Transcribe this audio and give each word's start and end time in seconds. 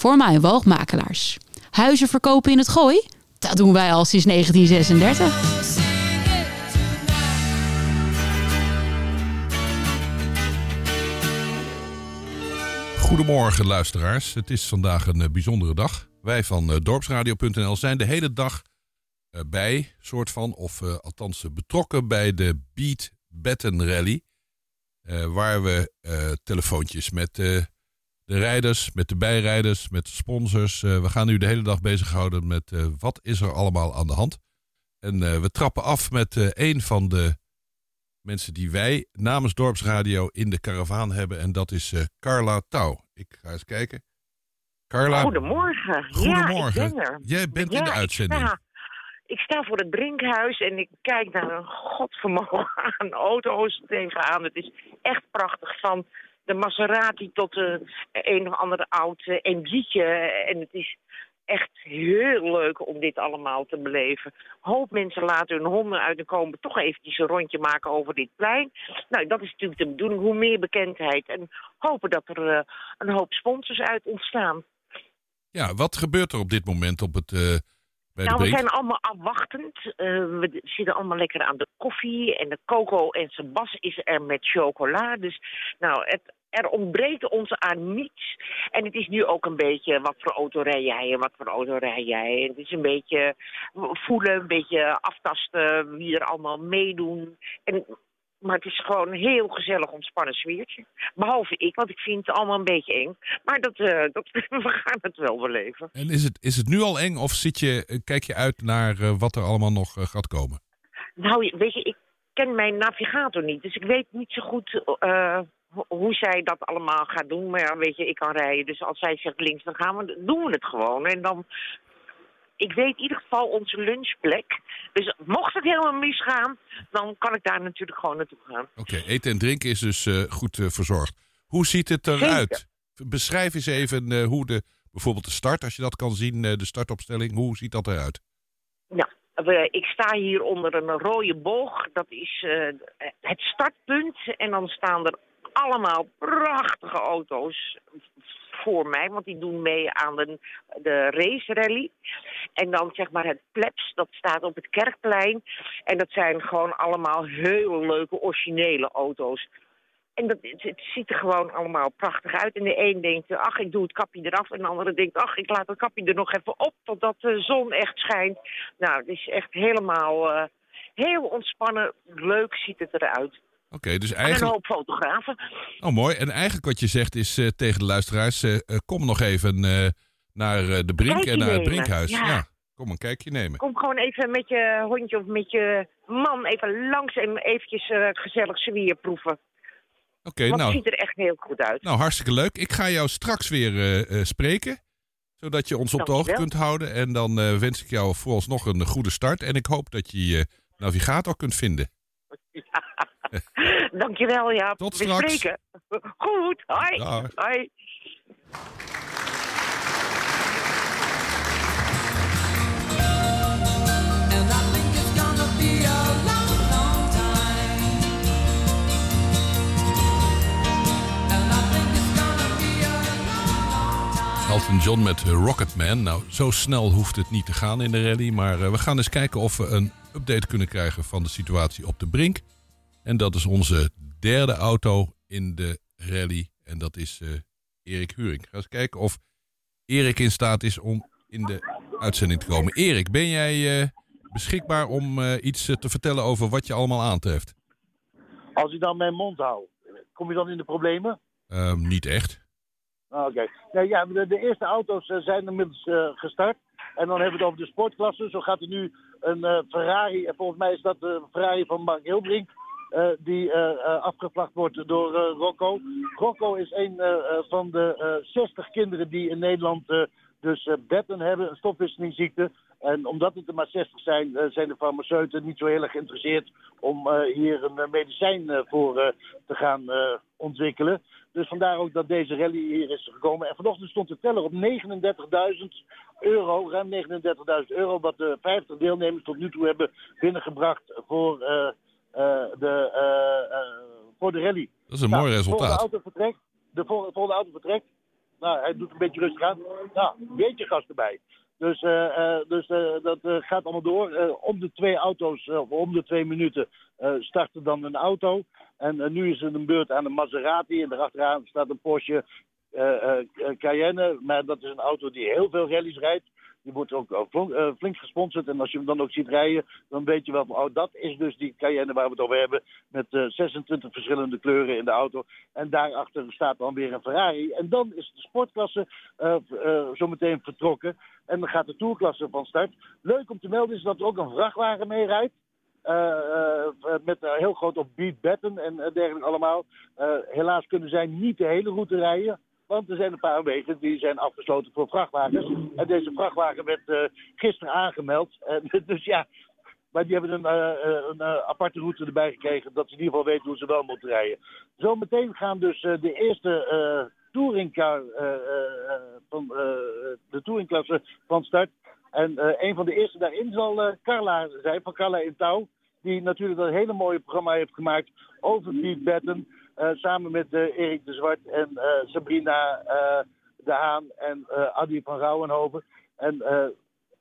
voor 0.00 0.40
woogmakelaars. 0.40 1.36
Huizen 1.70 2.08
verkopen 2.08 2.52
in 2.52 2.58
het 2.58 2.68
gooi? 2.68 3.02
Dat 3.38 3.56
doen 3.56 3.72
wij 3.72 3.92
al 3.92 4.04
sinds 4.04 4.26
1936. 4.26 5.88
Goedemorgen 12.98 13.66
luisteraars. 13.66 14.34
Het 14.34 14.50
is 14.50 14.68
vandaag 14.68 15.06
een 15.06 15.20
eh, 15.20 15.30
bijzondere 15.30 15.74
dag. 15.74 16.08
Wij 16.22 16.44
van 16.44 16.70
eh, 16.70 16.76
dorpsradio.nl 16.82 17.76
zijn 17.76 17.98
de 17.98 18.04
hele 18.04 18.32
dag 18.32 18.62
eh, 19.30 19.40
bij, 19.46 19.94
soort 19.98 20.30
van, 20.30 20.54
of 20.54 20.82
althans 20.82 21.44
betrokken 21.52 22.08
bij 22.08 22.34
de 22.34 22.60
Beat 22.74 23.10
Batten 23.28 23.86
Rally. 23.86 24.22
waar 25.28 25.62
we 25.62 25.92
telefoontjes 26.42 27.10
met 27.10 27.38
de 28.30 28.38
rijders, 28.38 28.92
met 28.92 29.08
de 29.08 29.16
bijrijders, 29.16 29.88
met 29.88 30.04
de 30.04 30.10
sponsors. 30.10 30.80
we 30.80 31.08
gaan 31.08 31.26
nu 31.26 31.38
de 31.38 31.46
hele 31.46 31.62
dag 31.62 31.80
bezighouden 31.80 32.46
met 32.46 32.70
wat 32.98 33.20
is 33.22 33.40
er 33.40 33.52
allemaal 33.52 33.94
aan 33.94 34.06
de 34.06 34.12
hand. 34.12 34.38
En 34.98 35.20
we 35.40 35.50
trappen 35.50 35.82
af 35.82 36.10
met 36.10 36.52
een 36.56 36.80
van 36.80 37.08
de 37.08 37.34
mensen 38.20 38.54
die 38.54 38.70
wij 38.70 39.06
namens 39.12 39.54
Dorpsradio 39.54 40.26
in 40.26 40.50
de 40.50 40.60
karavaan 40.60 41.12
hebben. 41.12 41.40
En 41.40 41.52
dat 41.52 41.70
is 41.70 41.94
Carla 42.18 42.60
Touw. 42.68 43.04
Ik 43.14 43.38
ga 43.42 43.50
eens 43.50 43.64
kijken. 43.64 44.02
Carla. 44.86 45.20
Goedemorgen. 45.20 46.14
Goedemorgen. 46.14 46.82
Ja, 46.82 46.86
ik 46.88 46.94
ben 46.94 47.04
er. 47.04 47.18
Jij 47.22 47.48
bent 47.48 47.72
in 47.72 47.84
de 47.84 47.90
uitzending. 47.90 48.40
Ik 48.40 48.46
sta, 48.46 48.60
ik 49.26 49.38
sta, 49.38 49.62
voor 49.62 49.76
het 49.76 49.92
drinkhuis 49.92 50.58
en 50.58 50.78
ik 50.78 50.88
kijk 51.02 51.32
naar 51.32 51.50
een 51.50 51.66
godvermogen 51.66 52.70
aan 52.98 53.10
auto's 53.10 53.82
tegenaan. 53.86 54.44
Het 54.44 54.54
is 54.54 54.70
echt 55.02 55.22
prachtig. 55.30 55.80
Van 55.80 56.06
de 56.44 56.54
Maserati 56.54 57.30
tot 57.32 57.52
de 57.52 57.80
een 58.12 58.46
of 58.46 58.58
andere 58.58 58.86
oud 58.88 59.26
MG'tje. 59.42 60.04
En 60.46 60.60
het 60.60 60.72
is 60.72 60.96
echt 61.44 61.70
heel 61.72 62.52
leuk 62.52 62.86
om 62.86 63.00
dit 63.00 63.18
allemaal 63.18 63.64
te 63.64 63.78
beleven. 63.78 64.32
Hoop 64.60 64.90
mensen 64.90 65.24
laten 65.24 65.56
hun 65.56 65.66
honden 65.66 66.00
uit 66.00 66.18
en 66.18 66.24
komen 66.24 66.58
toch 66.60 66.78
eventjes 66.78 67.18
een 67.18 67.26
rondje 67.26 67.58
maken 67.58 67.90
over 67.90 68.14
dit 68.14 68.30
plein. 68.36 68.72
Nou, 69.08 69.26
dat 69.26 69.42
is 69.42 69.50
natuurlijk 69.50 69.80
de 69.80 69.88
bedoeling. 69.88 70.20
Hoe 70.20 70.34
meer 70.34 70.58
bekendheid. 70.58 71.28
En 71.28 71.48
hopen 71.78 72.10
dat 72.10 72.22
er 72.24 72.56
uh, 72.56 72.60
een 72.98 73.10
hoop 73.10 73.32
sponsors 73.32 73.80
uit 73.80 74.02
ontstaan. 74.04 74.64
Ja, 75.50 75.74
wat 75.74 75.96
gebeurt 75.96 76.32
er 76.32 76.38
op 76.38 76.50
dit 76.50 76.64
moment 76.64 77.02
op 77.02 77.14
het... 77.14 77.32
Nou, 78.14 78.38
we 78.38 78.46
zijn 78.46 78.68
allemaal 78.68 78.98
afwachtend. 79.00 79.76
Uh, 79.84 79.94
we 80.40 80.60
zitten 80.62 80.94
allemaal 80.94 81.18
lekker 81.18 81.42
aan 81.42 81.56
de 81.56 81.66
koffie. 81.76 82.36
En 82.36 82.48
de 82.48 82.58
coco 82.64 83.10
en 83.10 83.28
Sebas 83.28 83.74
is 83.74 84.00
er 84.04 84.22
met 84.22 84.46
chocola. 84.46 85.16
Dus 85.16 85.40
nou, 85.78 86.02
het 86.04 86.20
er 86.50 86.68
ontbreekt 86.68 87.28
ons 87.28 87.52
aan 87.52 87.94
niets. 87.94 88.36
En 88.70 88.84
het 88.84 88.94
is 88.94 89.08
nu 89.08 89.24
ook 89.24 89.44
een 89.46 89.56
beetje 89.56 90.00
wat 90.00 90.14
voor 90.18 90.32
auto 90.32 90.60
rij 90.60 90.82
jij 90.82 91.12
en 91.12 91.18
wat 91.18 91.32
voor 91.36 91.46
auto 91.46 91.76
rij 91.76 92.02
jij. 92.02 92.40
Het 92.48 92.58
is 92.58 92.70
een 92.70 92.82
beetje 92.82 93.34
voelen, 93.92 94.40
een 94.40 94.46
beetje 94.46 95.00
aftasten 95.00 95.96
wie 95.96 96.14
er 96.14 96.24
allemaal 96.24 96.58
meedoen. 96.58 97.36
En, 97.64 97.84
maar 98.40 98.54
het 98.54 98.64
is 98.64 98.84
gewoon 98.84 99.08
een 99.08 99.20
heel 99.20 99.48
gezellig 99.48 99.90
ontspannen 99.90 100.34
sfeertje. 100.34 100.84
Behalve 101.14 101.54
ik, 101.56 101.74
want 101.74 101.90
ik 101.90 101.98
vind 101.98 102.26
het 102.26 102.36
allemaal 102.36 102.58
een 102.58 102.64
beetje 102.64 102.94
eng. 102.94 103.16
Maar 103.44 103.60
dat, 103.60 103.78
uh, 103.78 104.04
dat, 104.12 104.28
we 104.64 104.68
gaan 104.68 104.98
het 105.00 105.16
wel 105.16 105.38
beleven. 105.38 105.88
En 105.92 106.08
is 106.08 106.24
het, 106.24 106.38
is 106.40 106.56
het 106.56 106.68
nu 106.68 106.80
al 106.80 106.98
eng 106.98 107.16
of 107.16 107.30
zit 107.30 107.58
je, 107.58 108.00
kijk 108.04 108.24
je 108.24 108.34
uit 108.34 108.62
naar 108.62 109.00
uh, 109.00 109.12
wat 109.18 109.36
er 109.36 109.42
allemaal 109.42 109.72
nog 109.72 109.96
uh, 109.96 110.04
gaat 110.04 110.26
komen? 110.26 110.60
Nou, 111.14 111.52
weet 111.58 111.72
je, 111.72 111.82
ik 111.82 111.96
ken 112.32 112.54
mijn 112.54 112.76
navigator 112.76 113.42
niet. 113.42 113.62
Dus 113.62 113.74
ik 113.74 113.84
weet 113.84 114.06
niet 114.10 114.32
zo 114.32 114.42
goed 114.42 114.82
hoe 115.88 116.14
zij 116.14 116.42
dat 116.42 116.60
allemaal 116.60 117.04
gaat 117.04 117.28
doen. 117.28 117.50
Maar 117.50 117.60
ja, 117.60 117.76
weet 117.76 117.96
je, 117.96 118.06
ik 118.06 118.14
kan 118.14 118.32
rijden. 118.32 118.66
Dus 118.66 118.82
als 118.82 118.98
zij 118.98 119.16
zegt 119.16 119.40
links, 119.40 119.64
dan 119.64 119.74
gaan 119.74 119.96
we, 119.96 120.22
doen 120.26 120.44
we 120.44 120.50
het 120.50 120.64
gewoon. 120.64 121.06
En 121.06 121.22
dan, 121.22 121.44
ik 122.60 122.72
weet 122.72 122.96
in 122.96 123.02
ieder 123.02 123.16
geval 123.16 123.46
onze 123.48 123.76
lunchplek. 123.80 124.60
Dus 124.92 125.14
mocht 125.24 125.54
het 125.54 125.64
helemaal 125.64 125.92
misgaan, 125.92 126.58
dan 126.90 127.16
kan 127.18 127.34
ik 127.34 127.42
daar 127.42 127.62
natuurlijk 127.62 127.98
gewoon 127.98 128.16
naartoe 128.16 128.38
gaan. 128.46 128.68
Oké, 128.76 128.96
eten 129.06 129.30
en 129.30 129.38
drinken 129.38 129.70
is 129.70 129.80
dus 129.80 130.06
uh, 130.06 130.22
goed 130.28 130.58
uh, 130.58 130.68
verzorgd. 130.68 131.14
Hoe 131.46 131.66
ziet 131.66 131.88
het 131.88 132.06
eruit? 132.06 132.66
Beschrijf 133.06 133.54
eens 133.54 133.66
even 133.66 134.12
uh, 134.12 134.24
hoe 134.24 134.46
de, 134.46 134.62
bijvoorbeeld 134.92 135.24
de 135.24 135.30
start, 135.30 135.64
als 135.64 135.76
je 135.76 135.82
dat 135.82 135.96
kan 135.96 136.10
zien, 136.10 136.42
de 136.42 136.66
startopstelling, 136.66 137.32
hoe 137.34 137.56
ziet 137.56 137.72
dat 137.72 137.86
eruit? 137.86 138.20
Ja, 138.88 139.08
ik 139.70 139.84
sta 139.84 140.16
hier 140.16 140.42
onder 140.42 140.74
een 140.74 140.98
rode 140.98 141.36
boog. 141.36 141.88
Dat 141.92 142.06
is 142.08 142.44
het 143.20 143.40
startpunt. 143.40 144.18
En 144.36 144.50
dan 144.50 144.68
staan 144.68 145.06
er 145.06 145.18
allemaal 145.52 146.08
prachtige 146.18 146.98
auto's 146.98 147.78
voor 148.50 148.86
mij, 148.88 149.08
want 149.08 149.24
die 149.24 149.38
doen 149.38 149.62
mee 149.62 149.92
aan 149.92 150.16
de, 150.16 150.38
de 150.82 151.10
race 151.10 151.54
rally. 151.54 151.90
En 152.52 152.70
dan 152.70 152.90
zeg 152.92 153.10
maar 153.10 153.24
het 153.24 153.40
plebs, 153.52 153.92
dat 153.94 154.08
staat 154.10 154.42
op 154.42 154.54
het 154.54 154.68
kerkplein. 154.68 155.42
En 155.84 155.98
dat 155.98 156.10
zijn 156.10 156.40
gewoon 156.42 156.76
allemaal 156.76 157.24
heel 157.24 157.86
leuke 157.86 158.20
originele 158.20 158.88
auto's. 158.92 159.48
En 160.14 160.26
dat, 160.26 160.38
het, 160.40 160.82
ziet 160.94 161.10
er 161.10 161.16
gewoon 161.16 161.52
allemaal 161.52 161.88
prachtig 161.88 162.32
uit. 162.32 162.56
En 162.56 162.64
de 162.64 162.78
een 162.78 163.00
denkt, 163.00 163.32
ach, 163.32 163.58
ik 163.58 163.72
doe 163.72 163.82
het 163.82 163.92
kapje 163.92 164.22
eraf. 164.22 164.50
En 164.50 164.58
de 164.58 164.66
andere 164.66 164.94
denkt, 164.94 165.16
ach, 165.16 165.36
ik 165.36 165.50
laat 165.50 165.66
het 165.66 165.78
kapje 165.78 166.04
er 166.04 166.14
nog 166.14 166.32
even 166.32 166.58
op 166.60 166.74
totdat 166.84 167.16
de 167.20 167.40
zon 167.40 167.72
echt 167.72 167.98
schijnt. 167.98 168.38
Nou, 168.78 168.96
het 168.96 169.08
is 169.08 169.28
echt 169.28 169.52
helemaal 169.52 170.34
uh, 170.34 170.44
heel 170.94 171.22
ontspannen. 171.22 171.92
Leuk 172.06 172.54
ziet 172.54 172.78
het 172.78 172.94
eruit. 172.94 173.40
Oké, 173.72 173.98
dus 173.98 174.12
eigenlijk... 174.12 174.40
En 174.40 174.46
een 174.46 174.52
hoop 174.52 174.86
fotografen. 174.86 175.36
Oh, 175.80 175.92
mooi. 175.92 176.14
En 176.14 176.30
eigenlijk 176.30 176.64
wat 176.64 176.80
je 176.80 176.86
zegt 176.86 177.14
is 177.14 177.38
uh, 177.38 177.48
tegen 177.48 177.78
de 177.78 177.84
luisteraars... 177.84 178.42
Uh, 178.42 178.58
kom 178.84 179.06
nog 179.06 179.20
even 179.20 179.64
uh, 179.64 179.86
naar 180.32 180.86
de 180.86 180.94
Brink 180.94 181.24
en 181.24 181.38
naar 181.38 181.50
het 181.50 181.62
Brinkhuis. 181.62 182.10
Ja. 182.10 182.26
ja. 182.26 182.46
Kom 182.74 182.90
een 182.90 182.98
kijkje 182.98 183.30
nemen. 183.30 183.58
Kom 183.58 183.76
gewoon 183.76 183.96
even 183.96 184.30
met 184.30 184.48
je 184.48 184.84
hondje 184.88 185.18
of 185.18 185.24
met 185.24 185.50
je 185.50 185.86
man 186.06 186.46
even 186.46 186.88
langs 186.88 187.16
en 187.16 187.36
eventjes 187.36 187.92
gezellig 188.12 188.58
zwier 188.58 188.94
proeven. 188.94 189.38
Oké, 190.22 190.48
nou... 190.48 190.62
Het 190.62 190.72
ziet 190.72 190.86
er 190.86 190.98
echt 190.98 191.16
heel 191.16 191.36
goed 191.38 191.60
uit. 191.60 191.82
Nou, 191.82 191.98
hartstikke 191.98 192.32
leuk. 192.32 192.58
Ik 192.58 192.72
ga 192.72 192.90
jou 192.90 193.08
straks 193.08 193.48
weer 193.48 194.06
spreken. 194.26 194.78
Zodat 195.36 195.68
je 195.68 195.76
ons 195.76 195.94
op 195.94 196.06
de 196.06 196.12
hoogte 196.12 196.32
kunt 196.32 196.52
houden. 196.52 196.92
En 196.92 197.12
dan 197.12 197.58
wens 197.58 197.82
ik 197.82 197.90
jou 197.90 198.14
vooralsnog 198.14 198.66
een 198.66 198.86
goede 198.86 199.10
start. 199.10 199.42
En 199.42 199.54
ik 199.54 199.66
hoop 199.66 199.90
dat 199.90 200.10
je 200.10 200.26
je 200.26 200.46
navigator 200.76 201.36
kunt 201.36 201.54
vinden. 201.54 201.90
Dankjewel, 204.00 204.50
ja. 204.50 204.74
Tot 204.74 204.96
We 204.96 205.04
straks. 205.04 205.34
spreken. 205.34 205.60
Goed, 206.16 206.62
hoi. 206.66 206.98
Dag. 206.98 207.30
Hoi. 207.34 207.70
Elton 224.50 224.78
John 224.78 225.02
met 225.02 225.20
Rocketman. 225.22 226.02
Nou, 226.02 226.22
zo 226.28 226.50
snel 226.50 226.92
hoeft 226.92 227.16
het 227.16 227.30
niet 227.30 227.46
te 227.46 227.52
gaan 227.52 227.82
in 227.82 227.90
de 227.90 228.02
rally. 228.08 228.30
Maar 228.30 228.60
uh, 228.60 228.70
we 228.70 228.78
gaan 228.78 228.96
eens 228.96 229.08
kijken 229.08 229.40
of 229.40 229.56
we 229.56 229.66
een 229.66 229.92
update 230.16 230.46
kunnen 230.46 230.68
krijgen 230.68 231.04
van 231.04 231.22
de 231.22 231.28
situatie 231.28 231.86
op 231.86 231.98
de 231.98 232.06
brink. 232.06 232.40
En 233.10 233.16
dat 233.16 233.34
is 233.34 233.46
onze 233.46 233.90
derde 234.20 234.52
auto 234.52 235.06
in 235.26 235.54
de 235.54 235.78
rally. 235.96 236.48
En 236.64 236.78
dat 236.78 236.96
is 236.96 237.20
uh, 237.20 237.28
Erik 237.82 238.12
Huring. 238.16 238.48
Ga 238.48 238.56
eens 238.56 238.68
kijken 238.68 239.00
of 239.00 239.18
Erik 239.86 240.18
in 240.18 240.30
staat 240.30 240.62
is 240.62 240.78
om 240.78 241.04
in 241.28 241.42
de 241.42 241.58
uitzending 242.00 242.40
te 242.40 242.46
komen. 242.46 242.74
Erik, 242.74 243.10
ben 243.10 243.28
jij 243.28 243.80
uh, 243.80 243.86
beschikbaar 244.32 244.86
om 244.86 245.18
uh, 245.18 245.34
iets 245.40 245.64
te 245.64 245.88
vertellen 245.88 246.24
over 246.24 246.48
wat 246.48 246.66
je 246.66 246.72
allemaal 246.72 247.00
aantreft? 247.00 247.54
Als 248.54 248.72
ik 248.72 248.80
dan 248.80 248.96
mijn 248.96 249.14
mond 249.14 249.38
hou, 249.38 249.64
kom 250.12 250.28
je 250.28 250.34
dan 250.34 250.48
in 250.48 250.56
de 250.56 250.64
problemen? 250.64 251.20
Um, 251.48 251.88
niet 251.88 252.06
echt. 252.06 252.40
Ah, 253.08 253.26
oké. 253.26 253.46
Okay. 253.70 253.86
ja, 253.86 254.06
de, 254.06 254.26
de, 254.26 254.38
eerste 254.38 254.64
auto's 254.64 255.06
zijn 255.06 255.46
inmiddels 255.46 255.88
gestart. 256.14 256.56
En 256.96 257.06
dan 257.06 257.20
hebben 257.20 257.38
we 257.38 257.44
het 257.44 257.52
over 257.52 257.64
de 257.64 257.70
sportklasse. 257.70 258.28
Zo 258.30 258.40
gaat 258.40 258.60
er 258.60 258.68
nu 258.68 258.92
een 259.20 259.64
Ferrari, 259.68 260.24
en 260.24 260.34
volgens 260.34 260.58
mij 260.58 260.72
is 260.72 260.82
dat 260.82 261.00
de 261.00 261.22
Ferrari 261.32 261.64
van 261.64 261.82
Mark 261.82 262.04
Hilbrink 262.04 262.50
die 263.18 263.44
uh, 263.44 264.02
afgevlacht 264.02 264.54
wordt 264.54 264.88
door 264.88 265.12
Rocco. 265.12 265.80
Rocco 266.16 266.54
is 266.54 266.72
een 266.72 267.00
van 267.48 267.70
de 267.70 268.20
60 268.22 268.70
kinderen 268.70 269.08
die 269.08 269.28
in 269.28 269.38
Nederland 269.38 269.82
dus 270.40 270.70
betten 270.78 271.20
hebben, 271.20 271.50
een 271.50 271.56
stofwisselingsziekte. 271.56 272.50
En 272.80 273.06
omdat 273.06 273.34
het 273.34 273.48
er 273.48 273.54
maar 273.54 273.66
60 273.66 274.00
zijn, 274.00 274.50
zijn 274.50 274.68
de 274.68 274.76
farmaceuten 274.76 275.44
niet 275.44 275.58
zo 275.58 275.66
heel 275.66 275.82
erg 275.82 275.92
geïnteresseerd 275.92 276.50
om 276.80 277.10
hier 277.34 277.64
een 277.64 277.90
medicijn 277.90 278.64
voor 278.68 279.14
te 279.46 279.54
gaan 279.54 279.84
ontwikkelen. 280.36 281.02
Dus 281.32 281.48
vandaar 281.48 281.78
ook 281.78 281.92
dat 281.92 282.08
deze 282.08 282.36
rally 282.36 282.58
hier 282.58 282.90
is 282.90 283.10
gekomen. 283.12 283.48
En 283.48 283.56
vanochtend 283.56 283.90
stond 283.90 284.08
de 284.08 284.18
teller 284.20 284.42
op 284.42 284.52
39.000 284.52 284.58
euro, 286.20 286.70
ruim 286.70 286.90
39.000 286.90 287.66
euro, 287.66 288.00
wat 288.00 288.16
de 288.16 288.38
50 288.40 288.76
deelnemers 288.76 289.24
tot 289.24 289.36
nu 289.36 289.50
toe 289.50 289.66
hebben 289.66 289.90
binnengebracht 290.20 290.82
voor 291.06 291.40
eh, 291.40 291.68
de, 292.58 292.90
eh, 292.94 293.58
eh, 293.58 293.66
voor 294.18 294.32
de 294.32 294.40
rally. 294.40 294.68
Dat 294.88 294.98
is 294.98 295.04
een 295.04 295.10
mooi 295.10 295.32
resultaat. 295.32 295.58
De 295.60 295.66
volgende 295.66 295.80
auto 295.80 295.98
vertrekt. 296.10 296.38
De 296.70 296.84
volgende, 296.84 297.34
auto 297.34 297.50
vertrekt. 297.50 297.84
Nou, 298.40 298.60
hij 298.60 298.76
doet 298.76 298.90
een 298.90 298.98
beetje 298.98 299.20
rustig 299.20 299.42
aan. 299.42 299.58
Nou, 299.94 300.14
een 300.20 300.36
beetje 300.36 300.66
gas 300.66 300.84
erbij. 300.88 301.18
Dus, 301.58 301.82
eh, 301.82 302.36
eh, 302.36 302.40
dus 302.48 302.66
eh, 302.66 302.92
dat 303.02 303.18
eh, 303.22 303.36
gaat 303.40 303.64
allemaal 303.64 303.82
door. 303.82 304.10
Eh, 304.12 304.32
om 304.40 304.60
de 304.60 304.70
twee 304.72 304.96
auto's, 304.96 305.46
eh, 305.46 305.58
of 305.60 305.70
om 305.70 305.92
de 305.92 306.02
twee 306.04 306.24
minuten, 306.24 306.66
eh 306.96 307.14
startte 307.18 307.62
dan 307.62 307.84
een 307.84 307.96
auto. 307.96 308.42
En 308.76 309.00
eh, 309.00 309.10
nu 309.10 309.30
is 309.30 309.40
het 309.40 309.54
een 309.54 309.66
beurt 309.66 309.90
aan 309.90 310.04
een 310.04 310.12
Maserati. 310.12 310.82
En 310.82 310.88
daarachteraan 310.88 311.42
staat 311.46 311.70
een 311.70 311.78
Porsche 311.78 312.24
eh, 312.70 313.18
eh, 313.18 313.26
Cayenne. 313.58 314.18
Maar 314.20 314.44
dat 314.44 314.62
is 314.62 314.70
een 314.70 314.78
auto 314.78 315.10
die 315.10 315.24
heel 315.32 315.50
veel 315.50 315.70
rallies 315.70 315.98
rijdt. 315.98 316.24
Die 316.62 316.72
wordt 316.72 316.92
ook 316.92 317.12
eh, 317.12 317.20
flink, 317.30 317.50
eh, 317.50 317.70
flink 317.78 317.96
gesponsord. 317.96 318.48
En 318.48 318.60
als 318.60 318.70
je 318.70 318.76
hem 318.76 318.86
dan 318.86 319.00
ook 319.00 319.10
ziet 319.10 319.28
rijden, 319.28 319.64
dan 319.88 320.04
weet 320.04 320.26
je 320.26 320.32
wel 320.32 320.46
van, 320.46 320.56
oh, 320.56 320.74
dat 320.74 320.90
is 320.92 321.16
dus 321.16 321.36
die 321.36 321.54
Cayenne 321.58 321.92
waar 321.92 322.04
we 322.04 322.10
het 322.10 322.20
over 322.20 322.38
hebben. 322.38 322.62
Met 322.88 323.06
eh, 323.10 323.24
26 323.26 323.92
verschillende 323.92 324.38
kleuren 324.38 324.76
in 324.76 324.84
de 324.84 324.90
auto. 324.90 325.22
En 325.52 325.70
daarachter 325.70 326.32
staat 326.32 326.58
dan 326.58 326.74
weer 326.74 326.92
een 326.92 327.02
Ferrari. 327.02 327.50
En 327.50 327.68
dan 327.68 327.92
is 327.94 328.12
de 328.14 328.20
sportklasse 328.20 328.86
eh 329.16 329.36
eh, 329.64 329.88
zometeen 329.92 330.40
vertrokken. 330.42 330.96
En 331.26 331.40
dan 331.40 331.48
gaat 331.48 331.66
de 331.66 331.76
tourklasse 331.76 332.28
van 332.30 332.44
start. 332.44 332.70
Leuk 333.02 333.30
om 333.30 333.38
te 333.40 333.48
melden 333.48 333.76
is 333.76 333.82
dat 333.82 334.00
er 334.00 334.06
ook 334.06 334.18
een 334.18 334.30
vrachtwagen 334.30 334.88
mee 334.88 335.06
rijdt. 335.06 335.32
Eh, 335.82 336.66
eh, 336.66 336.94
met 337.04 337.18
heel 337.20 337.52
groot 337.52 337.76
op 337.76 337.88
beat 337.94 338.20
batten 338.20 338.58
en 338.58 338.80
eh, 338.80 338.92
dergelijke 338.92 339.28
allemaal. 339.28 339.64
Eh, 339.94 340.08
helaas 340.28 340.66
kunnen 340.66 340.88
zij 340.88 341.06
niet 341.06 341.38
de 341.38 341.46
hele 341.46 341.70
route 341.70 341.96
rijden. 341.96 342.40
Want 342.70 342.90
er 342.90 342.96
zijn 342.96 343.12
een 343.12 343.18
paar 343.18 343.42
wegen 343.42 343.78
die 343.80 343.98
zijn 343.98 344.18
afgesloten 344.18 344.72
voor 344.72 344.88
vrachtwagens. 344.88 345.52
En 345.76 345.86
deze 345.86 346.12
vrachtwagen 346.14 346.64
werd 346.64 346.88
eh, 346.88 347.02
gisteren 347.34 347.74
aangemeld. 347.74 348.28
Dus 348.86 349.04
ja, 349.04 349.26
maar 349.92 350.04
die 350.04 350.12
hebben 350.12 350.32
een, 350.32 350.44
eh, 350.44 350.70
eh, 350.70 351.04
een 351.10 351.22
aparte 351.22 351.78
route 351.78 352.04
erbij 352.04 352.30
gekregen. 352.30 352.70
Dat 352.74 352.88
ze 352.88 352.94
in 352.94 352.98
ieder 352.98 353.14
geval 353.14 353.32
weten 353.32 353.48
hoe 353.48 353.56
ze 353.56 353.66
wel 353.66 353.82
moeten 353.82 354.08
rijden. 354.08 354.38
Zometeen 354.76 355.34
gaan 355.34 355.58
dus 355.58 355.80
de 355.80 356.12
eerste 356.12 357.10
touringcar 357.32 358.02
van 359.28 359.46
de 360.30 360.42
touringklasse 360.42 361.02
van 361.26 361.42
start. 361.42 361.70
En 362.10 362.32
een 362.66 362.74
van 362.74 362.84
de 362.84 362.94
eerste 362.94 363.18
daarin 363.18 363.52
zal 363.52 363.94
Carla 364.02 364.48
zijn, 364.62 364.82
van 364.82 364.92
Carla 364.92 365.18
in 365.18 365.36
Touw. 365.36 365.68
Die 366.02 366.22
natuurlijk 366.22 366.60
een 366.60 366.72
hele 366.72 366.92
mooie 366.92 367.20
programma 367.20 367.52
heeft 367.52 367.74
gemaakt 367.74 368.10
over 368.40 368.80
Beat 368.80 369.02
Batten. 369.02 369.46
eh, 369.46 369.59
samen 369.92 370.30
met 370.30 370.52
eh, 370.52 370.78
Erik 370.78 371.04
de 371.04 371.12
Zwart 371.12 371.46
en 371.46 371.70
eh, 371.74 372.06
Sabrina 372.06 372.82
eh, 372.86 373.26
de 373.56 373.72
Haan 373.72 374.04
en 374.16 374.44
eh 374.48 374.78
Adi 374.78 375.02
van 375.02 375.18
Rouwenhoven. 375.18 375.84
En 376.16 376.42
eh, 376.42 376.66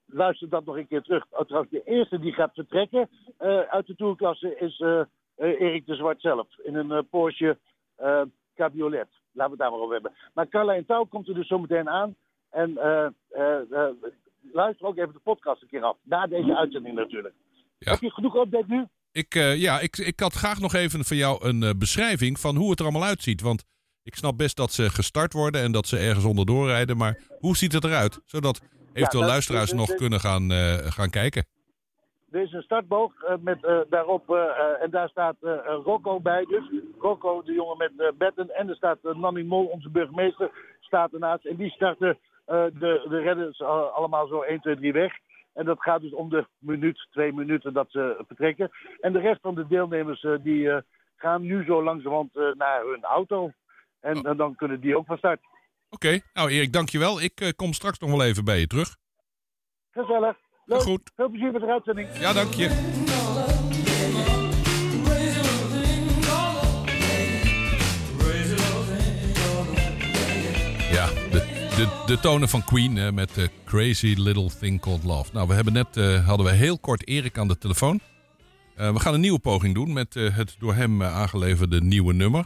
luister 0.06 0.50
dat 0.50 0.66
nog 0.66 0.78
een 0.78 0.88
keer 0.88 1.02
terug. 1.02 1.26
Oh, 1.30 1.42
trouwens, 1.42 1.72
de 1.72 1.84
eerste 1.84 2.20
die 2.20 2.34
gaat 2.34 2.54
vertrekken 2.54 3.10
eh, 3.38 3.60
uit 3.60 3.88
de 3.88 3.96
tourklasse 3.96 4.58
is 4.58 4.80
eh, 4.80 5.00
eh, 5.00 5.62
Erik 5.62 5.86
de 5.86 5.96
Zwart 5.96 6.22
zelf. 6.22 6.48
In 6.64 6.76
een 6.76 6.92
eh, 6.92 7.00
Porsche 7.10 7.58
eh, 7.96 8.22
cabriolet. 8.56 9.08
Laten 9.32 9.44
we 9.44 9.50
het 9.50 9.58
daar 9.60 9.72
maar 9.72 9.80
over 9.80 9.94
hebben. 9.94 10.14
Maar 10.34 10.48
Carla 10.48 10.74
in 10.74 10.86
Touw 10.86 11.04
komt 11.04 11.28
er 11.28 11.34
dus 11.34 11.48
zometeen 11.48 11.90
aan. 11.90 12.16
En 12.50 12.78
eh, 12.78 13.08
eh, 13.30 13.72
eh, 13.72 13.94
luister 14.52 14.88
ook 14.88 14.98
even 14.98 15.14
de 15.14 15.20
podcast 15.20 15.62
een 15.62 15.68
keer 15.68 15.84
af. 15.84 15.98
Na 16.04 16.28
deze 16.28 16.56
uitzending 16.56 16.96
natuurlijk. 16.96 17.36
Ja. 17.78 17.92
Heb 17.92 18.00
je 18.00 18.12
genoeg 18.12 18.36
update 18.36 18.66
nu? 18.68 18.86
Ik, 19.12 19.36
eh, 19.36 19.62
ja, 19.62 19.80
ik, 19.80 19.98
ik 19.98 20.20
had 20.20 20.34
graag 20.34 20.60
nog 20.60 20.74
even 20.74 21.06
van 21.06 21.18
jou 21.18 21.46
een 21.48 21.64
eh, 21.64 21.70
beschrijving 21.78 22.40
van 22.40 22.56
hoe 22.56 22.70
het 22.70 22.80
er 22.80 22.86
allemaal 22.86 23.08
uitziet. 23.08 23.42
Want 23.42 23.64
ik 24.04 24.16
snap 24.16 24.38
best 24.38 24.58
dat 24.58 24.72
ze 24.72 24.90
gestart 24.90 25.34
worden 25.34 25.62
en 25.62 25.72
dat 25.72 25.88
ze 25.88 25.98
ergens 25.98 26.26
onderdoor 26.26 26.68
rijden. 26.68 26.98
Maar 26.98 27.20
hoe 27.40 27.58
ziet 27.58 27.74
het 27.74 27.84
eruit? 27.84 28.22
Zodat 28.26 28.62
eventueel 28.94 29.22
dat- 29.22 29.32
luisteraars 29.32 29.74
nog 29.74 29.96
kunnen 29.96 30.20
gaan, 30.20 30.52
eh, 30.52 30.74
gaan 30.74 31.10
kijken. 31.10 31.46
Er 32.32 32.42
is 32.42 32.52
een 32.54 32.62
startboog 32.62 33.14
met 33.40 33.86
daarop, 33.90 34.30
en 34.82 34.90
daar 34.92 35.10
staat 35.10 35.36
Rocco 35.84 36.20
bij 36.20 36.46
dus. 36.46 36.72
Rocco, 37.00 37.42
de 37.44 37.54
jongen 37.54 37.78
met 37.78 38.18
betten. 38.18 38.56
En 38.56 38.70
er 38.70 38.76
staat 38.76 38.98
Nanny 39.02 39.42
Mol, 39.42 39.66
onze 39.66 39.90
burgemeester, 39.90 40.52
staat 40.80 41.14
ernaast. 41.14 41.46
En 41.46 41.56
die 41.56 41.70
starten 41.70 42.18
de, 42.46 43.06
de 43.10 43.22
redders 43.22 43.62
allemaal 43.62 44.28
zo 44.28 44.42
1, 44.42 44.60
2, 44.62 44.76
3 44.76 44.94
weg. 44.94 45.14
En 45.60 45.66
dat 45.66 45.82
gaat 45.82 46.02
dus 46.02 46.14
om 46.14 46.30
de 46.30 46.48
minuut, 46.58 47.08
twee 47.12 47.34
minuten 47.34 47.74
dat 47.74 47.92
ze 47.92 48.24
vertrekken. 48.28 48.70
En 49.00 49.14
de 49.14 49.20
rest 49.20 49.42
van 49.42 49.56
de 49.56 49.68
deelnemers 49.68 50.24
eh, 50.24 50.34
die 50.44 50.70
eh, 50.70 50.82
gaan 51.16 51.42
nu 51.42 51.64
zo 51.64 51.84
langzamerhand 51.84 52.36
eh, 52.36 52.44
naar 52.54 52.82
hun 52.84 53.04
auto. 53.04 53.52
En 54.00 54.24
eh, 54.24 54.38
dan 54.38 54.56
kunnen 54.56 54.80
die 54.80 54.98
ook 54.98 55.06
van 55.06 55.18
start. 55.18 55.40
Oké, 55.90 56.20
nou 56.34 56.50
Erik, 56.50 56.74
dankjewel. 56.74 57.22
Ik 57.22 57.54
kom 57.56 57.74
straks 57.74 58.00
nog 58.00 58.10
wel 58.10 58.24
even 58.24 58.46
bij 58.46 58.60
je 58.60 58.68
terug. 58.68 58.98
Gezellig. 59.92 60.38
Leuk. 60.66 60.82
Goed. 60.82 61.12
Veel 61.16 61.30
plezier 61.30 61.52
met 61.52 61.62
de 61.62 61.72
uitzending. 61.72 62.18
Ja, 62.18 62.34
dank 62.34 62.54
je. 62.54 63.09
De, 71.80 71.86
de, 71.86 72.04
de 72.16 72.20
tonen 72.20 72.50
van 72.50 72.64
Queen 72.64 72.96
hè, 72.96 73.12
met 73.12 73.38
eh, 73.38 73.48
Crazy 73.66 74.14
Little 74.18 74.50
Thing 74.60 74.82
Called 74.82 75.04
Love. 75.04 75.34
Nou, 75.34 75.48
we 75.48 75.54
hebben 75.54 75.74
net, 75.74 75.98
eh, 75.98 76.28
hadden 76.28 76.46
we 76.46 76.52
heel 76.52 76.80
kort 76.80 77.08
Erik 77.08 77.38
aan 77.38 77.48
de 77.48 77.58
telefoon. 77.58 78.00
Eh, 78.76 78.94
we 78.94 79.00
gaan 79.00 79.14
een 79.14 79.20
nieuwe 79.20 79.40
poging 79.40 79.74
doen 79.74 79.94
met 79.94 80.14
het 80.14 80.56
door 80.60 80.74
hem 80.74 81.04
aangeleverde 81.04 81.82
nieuwe 81.82 82.14
nummer. 82.14 82.46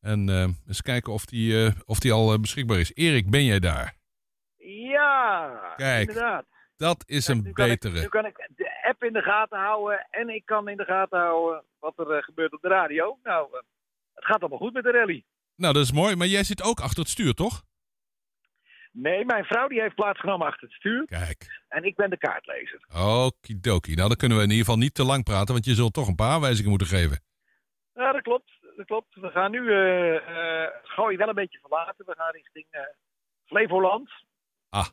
En 0.00 0.28
eens 0.66 0.82
kijken 0.82 1.12
of 1.12 1.24
die, 1.24 1.72
of 1.84 1.98
die 1.98 2.12
al 2.12 2.40
beschikbaar 2.40 2.78
is. 2.78 2.94
Erik, 2.94 3.30
ben 3.30 3.44
jij 3.44 3.58
daar? 3.58 3.94
Ja, 4.92 5.48
Kijk, 5.76 6.08
inderdaad. 6.08 6.44
Dat 6.76 7.04
is 7.06 7.26
Kijk, 7.26 7.38
een 7.38 7.46
ik- 7.46 7.54
betere. 7.54 8.00
nu 8.00 8.08
kan 8.08 8.26
ik 8.26 8.48
de 8.56 8.84
app 8.88 9.04
in 9.04 9.12
de 9.12 9.22
gaten 9.22 9.58
houden 9.58 10.06
en 10.10 10.28
ik 10.28 10.42
kan 10.44 10.68
in 10.68 10.76
de 10.76 10.84
gaten 10.84 11.18
houden 11.18 11.62
wat 11.78 11.98
er 11.98 12.22
gebeurt 12.22 12.52
op 12.52 12.62
de 12.62 12.68
radio. 12.68 13.18
Nou, 13.22 13.48
het 14.14 14.24
gaat 14.24 14.40
allemaal 14.40 14.58
goed 14.58 14.72
met 14.72 14.82
de 14.84 14.90
rally. 14.90 15.24
Nou, 15.56 15.74
dat 15.74 15.82
is 15.82 15.92
mooi. 15.92 16.16
Maar 16.16 16.26
jij 16.26 16.44
zit 16.44 16.62
ook 16.62 16.80
achter 16.80 16.98
het 16.98 17.08
stuur, 17.08 17.34
toch? 17.34 17.64
Nee, 18.98 19.24
mijn 19.24 19.44
vrouw 19.44 19.68
die 19.68 19.80
heeft 19.80 19.94
plaatsgenomen 19.94 20.46
achter 20.46 20.62
het 20.68 20.76
stuur 20.76 21.04
Kijk. 21.06 21.62
en 21.68 21.84
ik 21.84 21.96
ben 21.96 22.10
de 22.10 22.18
kaartlezer. 22.18 22.86
Okidoki. 22.94 23.94
Nou, 23.94 24.08
dan 24.08 24.16
kunnen 24.16 24.36
we 24.36 24.44
in 24.44 24.50
ieder 24.50 24.64
geval 24.64 24.80
niet 24.80 24.94
te 24.94 25.04
lang 25.04 25.24
praten, 25.24 25.52
want 25.52 25.64
je 25.64 25.74
zult 25.74 25.92
toch 25.92 26.08
een 26.08 26.14
paar 26.14 26.30
aanwijzingen 26.30 26.70
moeten 26.70 26.88
geven. 26.88 27.20
Ja, 27.94 28.12
dat 28.12 28.22
klopt. 28.22 28.50
Dat 28.76 28.86
klopt. 28.86 29.14
We 29.14 29.30
gaan 29.30 29.50
nu 29.50 29.72
eh 29.72 30.16
eh, 30.16 30.70
Gooi 30.82 31.16
wel 31.16 31.28
een 31.28 31.34
beetje 31.34 31.58
verlaten. 31.58 32.06
We 32.06 32.14
gaan 32.16 32.32
richting 32.32 32.66
eh, 32.70 32.80
Flevoland. 33.44 34.10
Ah. 34.68 34.86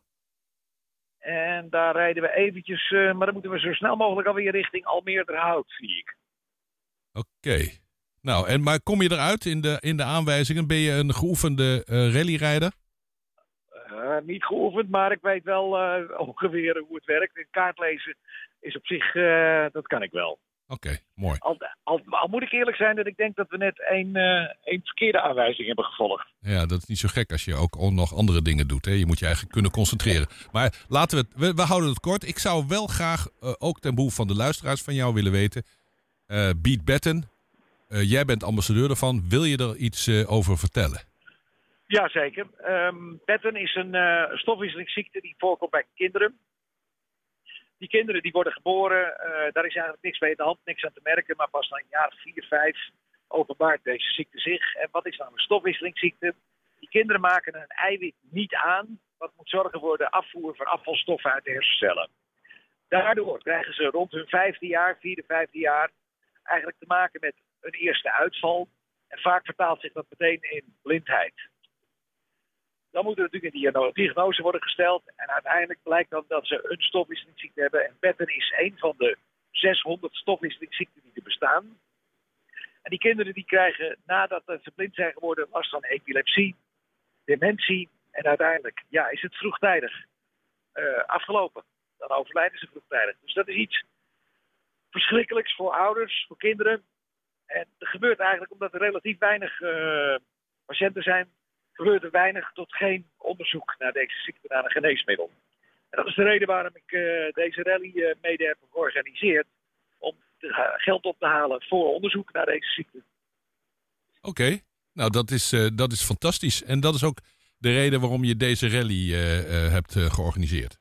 En 1.20 1.70
daar 1.70 1.96
rijden 1.96 2.24
we 2.24 2.36
eventjes, 2.36 2.90
maar 2.90 3.26
dan 3.26 3.34
moeten 3.34 3.52
we 3.52 3.60
zo 3.60 3.74
snel 3.74 3.96
mogelijk 3.96 4.28
alweer 4.28 4.52
richting 4.52 4.86
Almeerderhout, 4.86 5.66
zie 5.68 5.98
ik. 5.98 6.18
Oké. 7.14 7.70
Nou, 8.22 8.48
en, 8.48 8.64
maar 8.64 8.82
kom 8.82 9.02
je 9.02 9.12
eruit 9.12 9.46
in 9.46 9.62
de, 9.62 9.78
in 9.80 9.98
de 9.98 10.04
aanwijzingen? 10.04 10.68
Ben 10.68 10.78
je 10.78 10.92
een 10.92 11.14
geoefende 11.14 11.84
rallyrijder? 11.86 12.72
Eh, 13.94 14.18
niet 14.26 14.46
geoefend, 14.46 14.90
maar 14.90 15.12
ik 15.12 15.22
weet 15.22 15.44
wel 15.44 15.78
eh, 15.78 16.20
ongeveer 16.20 16.84
hoe 16.88 16.96
het 16.96 17.06
werkt. 17.06 17.38
En 17.38 17.48
kaartlezen 17.52 18.16
is 18.60 18.76
op 18.76 18.86
zich, 18.86 19.16
eh, 19.16 19.66
dat 19.72 19.88
kan 19.88 20.04
ik 20.04 20.12
wel. 20.12 20.40
Oké, 20.68 20.98
mooi. 21.16 21.36
Al, 21.40 21.58
al, 21.84 22.02
al 22.10 22.28
moet 22.28 22.42
ik 22.42 22.52
eerlijk 22.52 22.78
zijn 22.78 22.96
dat 22.96 23.08
ik 23.08 23.18
denk 23.18 23.36
dat 23.36 23.50
we 23.50 23.58
net 23.58 23.80
eh, 23.80 23.96
één 24.64 24.82
verkeerde 24.84 25.22
aanwijzing 25.22 25.68
hebben 25.68 25.86
gevolgd. 25.86 26.28
Ja, 26.40 26.66
dat 26.66 26.78
is 26.78 26.86
niet 26.86 26.98
zo 26.98 27.08
gek 27.12 27.32
als 27.32 27.46
je 27.46 27.56
ook 27.56 27.76
nog 27.92 28.16
andere 28.16 28.42
dingen 28.42 28.68
doet. 28.68 28.86
Hè? 28.86 28.92
Je 28.92 29.06
moet 29.06 29.20
je 29.20 29.26
eigenlijk 29.26 29.54
kunnen 29.54 29.72
concentreren. 29.72 30.28
Maar 30.52 30.74
laten 30.88 31.18
we 31.18 31.24
het, 31.24 31.40
we, 31.40 31.54
we 31.54 31.62
houden 31.62 31.90
het 31.90 32.00
kort. 32.00 32.28
Ik 32.28 32.40
zou 32.40 32.66
wel 32.68 32.88
graag, 32.88 33.28
ook 33.58 33.80
ten 33.80 33.96
behoeve 33.96 34.16
van 34.16 34.28
de 34.28 34.36
luisteraars 34.36 34.82
van 34.82 34.94
jou 34.94 35.14
willen 35.14 35.32
weten. 35.32 35.64
Beat 36.62 36.86
Batten, 36.86 37.30
eh, 37.88 38.10
jij 38.10 38.26
bent 38.26 38.44
ambassadeur 38.44 38.90
ervan. 38.90 39.30
Wil 39.30 39.44
je 39.44 39.58
er 39.58 39.76
iets 39.76 40.10
over 40.26 40.58
vertellen? 40.58 41.02
Jazeker. 41.86 42.48
Um, 42.66 43.22
Betten 43.26 43.56
is 43.56 43.76
een 43.76 43.96
eh, 43.96 44.36
stofwisselingsziekte 44.36 45.22
die 45.22 45.36
voorkomt 45.38 45.72
bij 45.72 45.86
kinderen. 45.94 46.40
Die 47.78 47.90
kinderen 47.90 48.22
die 48.22 48.32
worden 48.32 48.54
geboren, 48.54 49.20
eh, 49.20 49.52
daar 49.52 49.66
is 49.66 49.76
eigenlijk 49.76 50.04
niks 50.04 50.20
mee 50.20 50.30
in 50.30 50.38
de 50.38 50.44
hand, 50.44 50.60
niks 50.64 50.84
aan 50.84 50.94
te 50.94 51.00
merken. 51.04 51.36
Maar 51.36 51.50
pas 51.50 51.70
na 51.70 51.78
een 51.78 51.86
jaar 51.90 52.14
vier, 52.16 52.46
vijf 52.50 52.90
openbaart 53.28 53.84
deze 53.84 54.12
ziekte 54.12 54.40
zich. 54.40 54.76
En 54.76 54.88
wat 54.92 55.06
is 55.06 55.18
nou 55.18 55.32
een 55.32 55.40
stofwisselingsziekte? 55.40 56.36
Die 56.80 56.90
kinderen 56.90 57.22
maken 57.22 57.56
een 57.56 57.68
eiwit 57.68 58.16
niet 58.22 58.56
aan, 58.56 59.00
wat 59.18 59.32
moet 59.36 59.50
zorgen 59.50 59.80
voor 59.80 59.98
de 59.98 60.12
afvoer 60.12 60.56
van 60.56 60.66
afvalstoffen 60.66 61.32
uit 61.32 61.44
de 61.44 61.52
hersencellen. 61.52 62.10
Daardoor 62.88 63.40
krijgen 63.40 63.74
ze 63.74 63.84
rond 63.84 64.12
hun 64.12 64.28
vijfde 64.28 64.68
jaar, 64.68 64.98
vierde, 65.00 65.24
vijfde 65.28 65.60
jaar, 65.60 65.92
eigenlijk 66.44 66.80
te 66.80 66.86
maken 66.88 67.20
met 67.20 67.36
een 67.62 67.72
eerste 67.74 68.12
uitval. 68.12 68.68
En 69.08 69.20
vaak 69.20 69.46
vertaalt 69.46 69.82
zich 69.82 69.94
dat 69.94 70.06
meteen 70.10 70.52
in 70.52 70.76
blindheid. 70.82 71.52
Dan 72.94 73.04
moet 73.04 73.18
er 73.18 73.24
natuurlijk 73.24 73.54
een 73.54 73.60
diagno- 73.60 73.92
diagnose 73.92 74.42
worden 74.42 74.62
gesteld. 74.62 75.04
En 75.16 75.30
uiteindelijk 75.30 75.80
blijkt 75.84 76.10
dan 76.10 76.26
dat 76.28 76.48
ze 76.48 76.60
een 76.64 76.82
stofwisselingsziekte 76.82 77.62
hebben. 77.62 77.86
En 77.86 77.98
Betten 78.00 78.28
is 78.28 78.54
een 78.58 78.78
van 78.78 78.94
de 78.98 79.18
600 79.52 80.16
stofwisselingsziekten 80.16 81.02
die 81.02 81.12
er 81.16 81.24
bestaan. 81.24 81.80
En 82.82 82.90
die 82.90 83.00
kinderen 83.00 83.34
die 83.34 83.46
krijgen 83.46 83.98
nadat 84.06 84.44
ze 84.46 84.72
blind 84.76 84.96
zijn 84.96 85.14
geworden 85.14 85.48
last 85.52 85.70
van 85.70 85.84
epilepsie, 85.84 86.56
dementie. 87.26 87.90
En 88.12 88.24
uiteindelijk 88.24 88.84
ja, 88.90 89.10
is 89.10 89.22
het 89.22 89.36
vroegtijdig 89.36 90.06
eh, 90.72 91.04
afgelopen. 91.06 91.64
Dan 91.98 92.10
overlijden 92.10 92.60
ze 92.60 92.68
vroegtijdig. 92.68 93.16
Dus 93.22 93.34
dat 93.34 93.48
is 93.48 93.56
iets 93.56 93.84
verschrikkelijks 94.90 95.56
voor 95.56 95.72
ouders, 95.72 96.26
voor 96.28 96.38
kinderen. 96.38 96.84
En 97.46 97.66
dat 97.78 97.90
gebeurt 97.90 98.20
eigenlijk 98.20 98.52
omdat 98.52 98.74
er 98.74 98.80
relatief 98.80 99.18
weinig 99.18 99.62
eh, 99.62 100.16
patiënten 100.66 101.04
zijn 101.04 101.32
gebeurt 101.74 102.04
er 102.04 102.12
weinig 102.12 102.52
tot 102.54 102.76
geen 102.76 103.10
onderzoek 103.18 103.76
naar 103.80 103.92
deze 103.92 104.22
ziekte, 104.26 104.48
naar 104.48 104.64
een 104.64 104.72
geneesmiddel. 104.72 105.32
En 105.94 106.00
dat 106.00 106.08
is 106.08 106.16
de 106.16 106.24
reden 106.24 106.48
waarom 106.48 106.76
ik 106.76 106.92
eh, 106.92 107.34
deze 107.34 107.64
rally 107.64 107.92
eh, 107.96 108.16
mede 108.22 108.46
heb 108.46 108.58
georganiseerd. 108.72 109.48
Om 109.98 110.16
te- 110.38 110.74
geld 110.78 111.04
op 111.06 111.20
te 111.20 111.26
halen 111.26 111.62
voor 111.64 111.94
onderzoek 111.94 112.34
naar 112.34 112.46
deze 112.46 112.70
ziekte. 112.72 113.04
Oké, 114.22 114.60
nou 114.94 115.10
dat 115.10 115.32
is, 115.32 115.52
eh, 115.52 115.68
dat 115.76 115.92
is 115.92 116.04
fantastisch. 116.06 116.64
En 116.64 116.80
dat 116.80 116.96
is 116.96 117.04
ook 117.04 117.18
de 117.58 117.74
reden 117.74 118.00
waarom 118.00 118.24
je 118.24 118.36
deze 118.36 118.70
rally 118.70 119.12
hebt 119.72 119.94
georganiseerd. 119.96 120.78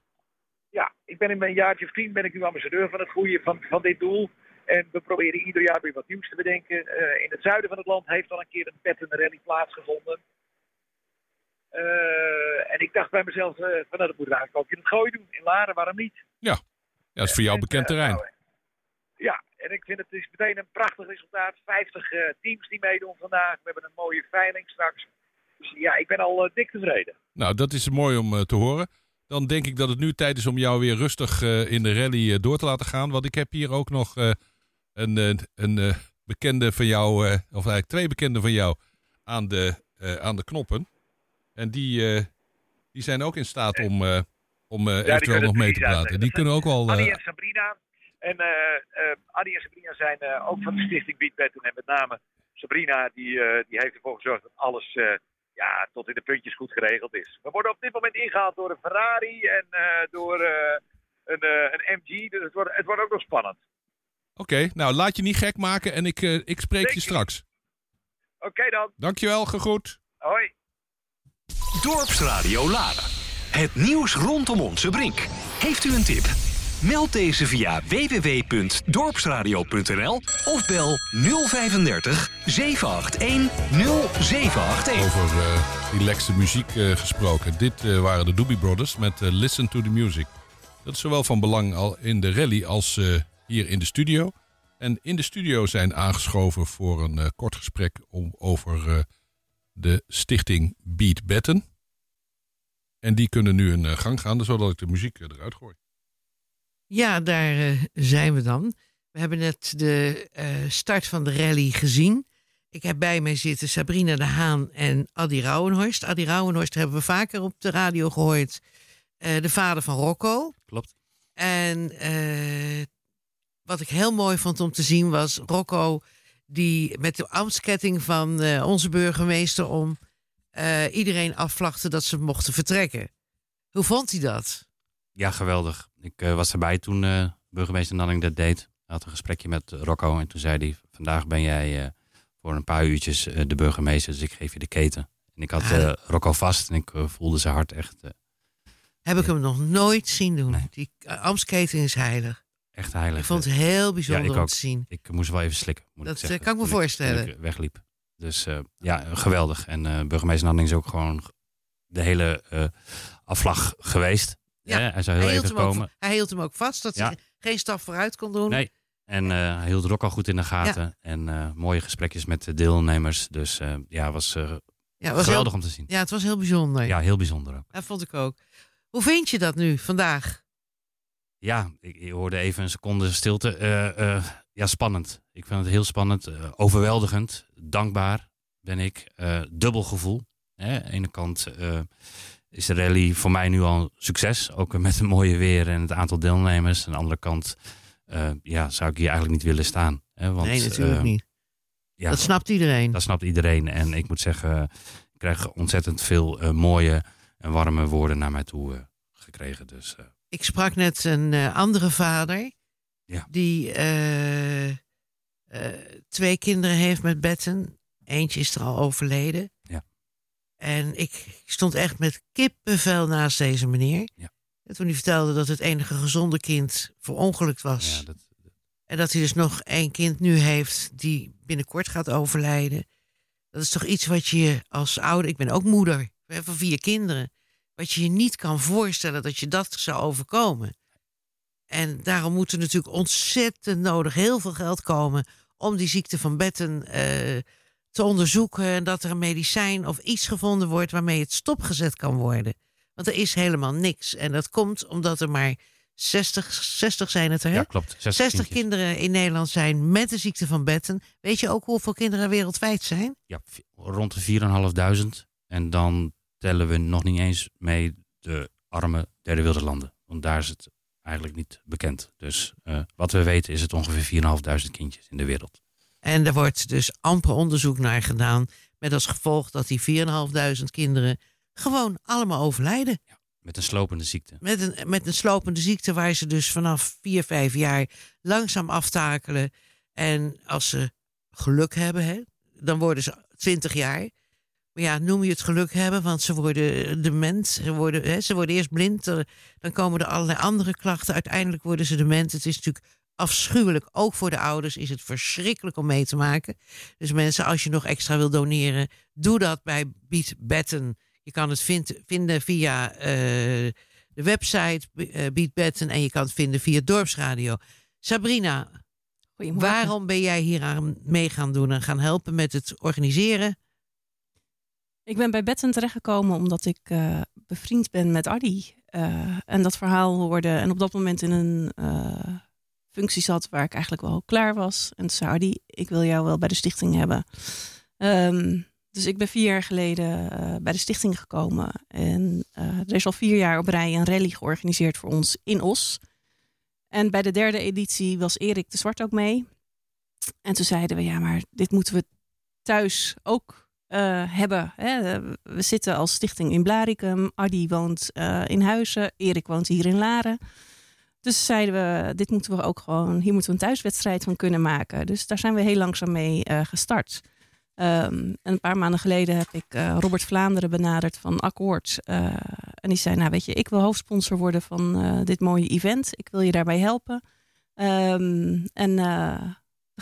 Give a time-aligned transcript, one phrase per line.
[0.70, 3.40] Ja, ik ben in mijn jaartje of tien ben ik nu ambassadeur van het goede
[3.42, 4.30] van, van dit doel.
[4.64, 6.76] En we proberen ieder jaar weer wat nieuws te bedenken.
[7.22, 10.18] In het zuiden van het land heeft al een keer een pet rally plaatsgevonden.
[11.72, 14.78] Eh, en ik dacht bij mezelf, eh, van, nou, dat moeten we eigenlijk ook in
[14.78, 15.26] het gooi doen.
[15.30, 16.14] In Laren, waarom niet?
[16.38, 16.56] Ja,
[17.14, 18.14] dat is voor jou En, bekend eh, terrein.
[18.14, 18.26] nou,
[19.16, 21.54] ja, en ik vind het is meteen een prachtig resultaat.
[21.64, 23.54] 50 eh, teams die meedoen vandaag.
[23.54, 25.06] We hebben een mooie veiling straks.
[25.58, 27.14] Dus ja, ik ben al eh, dik tevreden.
[27.32, 28.86] Nou, dat is mooi om eh, te horen.
[29.26, 31.94] Dan denk ik dat het nu tijd is om jou weer rustig eh, in de
[31.94, 33.10] rally eh, door te laten gaan.
[33.10, 34.30] Want ik heb hier ook nog eh,
[34.92, 38.76] een, eh, een eh, bekende van jou, eh, of eigenlijk twee bekenden van jou,
[39.24, 40.86] aan de, eh, aan de knoppen.
[41.54, 42.24] En die, eh,
[42.92, 44.20] die zijn ook in staat om, eh,
[44.68, 46.20] om eh, eventueel nog mee te praten.
[46.20, 46.90] Die kunnen ook wel.
[46.90, 47.76] Annie en Sabrina.
[48.18, 48.36] En
[49.26, 51.60] Annie en Sabrina zijn ook van de stichting Beat Betten.
[51.62, 52.20] En met name
[52.52, 53.34] Sabrina, die,
[53.68, 54.92] die heeft ervoor gezorgd dat alles
[55.54, 57.38] ja, tot in de puntjes goed geregeld is.
[57.42, 59.66] We worden op dit moment ingehaald door een Ferrari en
[60.10, 60.40] door
[61.24, 62.30] een, een MG.
[62.30, 63.56] Dus het wordt, het wordt ook nog spannend.
[64.34, 67.44] Oké, nou laat je niet gek maken en ik, ik spreek je straks.
[68.38, 70.00] Oké dan, Dankjewel, gegroet.
[70.18, 70.52] hoi.
[71.82, 73.04] Dorpsradio Laren.
[73.50, 75.26] Het nieuws rondom onze brink.
[75.58, 76.24] Heeft u een tip?
[76.80, 85.04] Meld deze via www.dorpsradio.nl of bel 035 781 0781.
[85.04, 85.64] Over eh
[85.98, 87.54] relaxe muziek eh, gesproken.
[87.58, 90.26] Dit eh, waren de Doobie Brothers met Listen to the Music.
[90.84, 93.00] Dat is zowel van belang al in de rally als
[93.46, 94.30] hier in de studio.
[94.78, 99.04] En in de studio zijn aangeschoven voor een kort gesprek om, over
[99.72, 101.64] de stichting Beat Betten.
[102.98, 105.74] En die kunnen nu in eh, gang gaan, zodat ik de muziek eh, eruit gooi.
[106.86, 108.74] Ja, daar eh, zijn we dan.
[109.10, 112.26] We hebben net de eh, start van de rally gezien.
[112.70, 116.04] Ik heb bij mij zitten Sabrina de Haan en Adi Rauwenhorst.
[116.04, 118.60] Adi Rauwenhorst hebben we vaker op de radio gehoord.
[119.16, 120.52] Eh, de vader van Rocco.
[120.64, 120.94] Klopt.
[121.32, 122.82] En eh,
[123.62, 126.00] wat ik heel mooi vond om te zien was Rocco...
[126.52, 129.98] die met de ambtsketting van eh, onze burgemeester om...
[130.50, 133.10] eh, iedereen afvlachten dat ze mochten vertrekken.
[133.70, 134.66] Hoe vond hij dat?
[135.12, 135.88] Ja, geweldig.
[136.00, 138.58] Ik eh, was erbij toen burgemeester Nanning dat deed.
[138.58, 140.76] Hij had een gesprekje met Rocco en toen zei hij...
[140.90, 141.92] vandaag ben jij
[142.40, 145.08] voor een paar uurtjes de burgemeester, dus ik geef je de keten.
[145.34, 145.92] En ik had Ah.
[146.06, 147.96] Rocco vast en ik voelde zijn hart echt,
[149.02, 150.50] Heb ik hem nog nooit zien doen.
[150.50, 150.66] Nee.
[150.70, 152.41] Die Amsketen is heilig.
[152.72, 153.18] Echt heilig.
[153.20, 154.48] Ik vond het heel bijzonder Ja, om ook.
[154.48, 154.84] te zien.
[154.88, 155.84] Ik moest wel even slikken.
[155.94, 157.28] Moet Dat, ik zeggen, eh, kan ik me voorstellen.
[157.28, 157.82] ik wegliep.
[158.16, 159.66] Dus eh, ja, geweldig.
[159.66, 161.22] En eh, burgemeester Nanning is ook gewoon
[161.86, 162.64] de hele eh,
[163.24, 164.36] afslag geweest.
[164.62, 165.90] Ja, hij zou heel Hij even ook, komen.
[165.98, 167.06] hij hield hem ook vast, dat Ja.
[167.06, 168.50] hij geen stap vooruit kon doen.
[168.50, 168.70] Nee.
[169.04, 170.96] En eh, hij hield Rocco goed in de gaten.
[171.00, 173.28] En eh, mooie gesprekjes met de deelnemers.
[173.28, 174.56] Dus eh, ja, was eh,
[174.96, 175.84] ja, was geweldig heel, om te zien.
[175.88, 176.84] ja, het was heel bijzonder.
[176.86, 177.64] Ja, heel bijzonder ook.
[177.72, 178.36] Dat vond ik ook.
[178.88, 180.41] Hoe vind je dat nu, vandaag?
[181.42, 183.56] Ja, ik, ik hoorde even een seconde stilte.
[183.56, 185.22] Eh, eh, ja, spannend.
[185.32, 186.26] Ik vind het heel spannend.
[186.26, 187.46] eh, overweldigend.
[187.54, 188.28] Dankbaar
[188.60, 189.12] ben ik.
[189.50, 190.22] dubbel gevoel.
[190.54, 190.74] Hè?
[190.76, 191.46] Aan de ene kant
[192.48, 194.52] is de rally voor mij nu al succes.
[194.52, 196.86] Ook met het mooie weer en het aantal deelnemers.
[196.86, 197.56] Aan de andere kant
[198.42, 200.02] ja, zou ik hier eigenlijk niet willen staan.
[200.14, 200.32] Hè?
[200.32, 201.24] Want, nee, natuurlijk niet.
[201.94, 202.92] Ja, dat snapt iedereen.
[202.92, 203.68] Dat snapt iedereen.
[203.68, 204.62] En ik moet zeggen,
[205.12, 207.04] ik krijg ontzettend veel mooie
[207.38, 209.66] en warme woorden naar mij toe gekregen.
[209.66, 209.96] Dus
[210.32, 212.52] Ik sprak net een eh, andere vader.
[213.04, 213.26] Ja.
[213.30, 214.76] Die eh, eh,
[216.08, 217.78] twee kinderen heeft met Betten.
[218.04, 219.50] Eentje is er al overleden.
[219.62, 219.84] Ja.
[220.56, 224.08] En ik stond echt met kippenvel naast deze meneer.
[224.14, 224.32] Ja.
[224.62, 227.98] En toen hij vertelde dat het enige gezonde kind verongelukt was.
[227.98, 228.16] ja, dat,
[228.86, 232.86] En dat hij dus nog één kind nu heeft die binnenkort gaat overlijden.
[233.50, 235.30] Dat is toch iets wat je als ouder...
[235.30, 237.32] Ik ben ook moeder van vier kinderen.
[237.74, 240.76] Wat je je niet kan voorstellen dat je dat zou overkomen.
[241.66, 245.26] En daarom moet er natuurlijk ontzettend nodig heel veel geld komen...
[245.56, 247.38] om die ziekte van Betten eh,
[247.90, 248.64] te onderzoeken...
[248.64, 250.92] en dat er een medicijn of iets gevonden wordt...
[250.92, 252.54] waarmee het stopgezet kan worden.
[252.94, 254.14] Want er is helemaal niks.
[254.14, 255.54] En dat komt omdat er maar
[255.94, 257.56] 60, 60 zijn het er, hè?
[257.56, 257.90] ja, klopt.
[257.90, 258.58] 60, 60 kindjes.
[258.58, 261.02] kinderen in Nederland zijn met de ziekte van Betten.
[261.20, 263.16] Weet je ook hoeveel kinderen er wereldwijd zijn?
[263.26, 263.42] Ja,
[263.74, 264.40] rond de
[265.04, 265.26] 4.500.
[265.46, 266.12] En dan
[266.42, 269.94] tellen we nog niet eens mee de arme derde werelдлanden.
[270.04, 270.70] Want daar is het
[271.02, 272.12] eigenlijk niet bekend.
[272.16, 275.60] Dus eh, wat we weten is het ongeveer 4.500 kindjes in de wereld.
[275.98, 278.46] En er wordt dus amper onderzoek naar gedaan.
[278.78, 281.18] Met als gevolg dat die 4.500 kinderen
[281.54, 283.00] gewoon allemaal overlijden.
[283.38, 284.36] Met een slopende ziekte.
[284.40, 287.86] Met een, met een slopende ziekte waar ze dus vanaf 4, 5 jaar
[288.20, 289.50] langzaam aftakelen.
[289.92, 290.90] En als ze
[291.30, 292.20] geluk hebben, hè,
[292.60, 294.08] dan worden ze 20 jaar.
[294.74, 297.46] Ja, noem je het geluk hebben, want ze worden dement.
[297.48, 301.14] Ze worden, hè, ze worden eerst blind, er- dan komen er allerlei andere klachten.
[301.14, 302.32] Uiteindelijk worden ze dement.
[302.32, 303.88] Het is natuurlijk afschuwelijk.
[303.92, 306.56] Ook voor de ouders is het verschrikkelijk om mee te maken.
[306.98, 310.96] Dus mensen, als je nog extra wil doneren, doe dat bij Beat Betten.
[311.22, 313.08] Je kan het vind- vinden via eh,
[314.08, 317.56] de website eh, Beat Betten en je kan het vinden via Dorpsradio.
[318.00, 318.70] Sabrina,
[319.36, 323.56] waarom ben jij hier aan mee gaan doen en gaan helpen met het organiseren?
[325.04, 328.74] Ik ben bij Betten terechtgekomen omdat ik eh, bevriend ben met Adi.
[328.84, 332.36] Eh, en dat verhaal hoorde en op dat moment in een eh,
[332.90, 334.90] functie zat waar ik eigenlijk wel klaar was.
[334.90, 337.24] En toen zei Adi, ik wil jou wel bij de stichting hebben.
[337.96, 340.28] Ehm, dus ik ben vier jaar geleden
[340.62, 341.70] bij de stichting gekomen.
[341.86, 345.98] En er is al vier jaar op rij een rally georganiseerd voor ons in Os.
[346.88, 349.46] En bij de derde editie was Erik de Zwart ook mee.
[350.40, 352.04] En toen zeiden we, ja, maar dit moeten we
[352.62, 353.62] thuis ook
[353.92, 354.72] eh, hebben.
[354.76, 355.20] Hè.
[355.42, 357.30] We zitten als stichting in Blaricum.
[357.34, 359.12] Adi woont eh, in Huizen.
[359.16, 360.38] Erik woont hier in Laren.
[361.20, 364.62] Dus zeiden we, dit moeten we ook gewoon, hier moeten we een thuiswedstrijd van kunnen
[364.62, 365.06] maken.
[365.06, 367.20] Dus daar zijn we heel langzaam mee eh, gestart.
[367.74, 369.64] Ehm, en een paar maanden geleden heb ik
[369.98, 371.98] Robert Vlaanderen benaderd van Akkoord.
[372.04, 376.10] En die zei, nou weet je, ik wil hoofdsponsor worden van dit mooie event.
[376.12, 377.22] Ik wil je daarbij helpen.
[377.74, 378.98] Ehm, en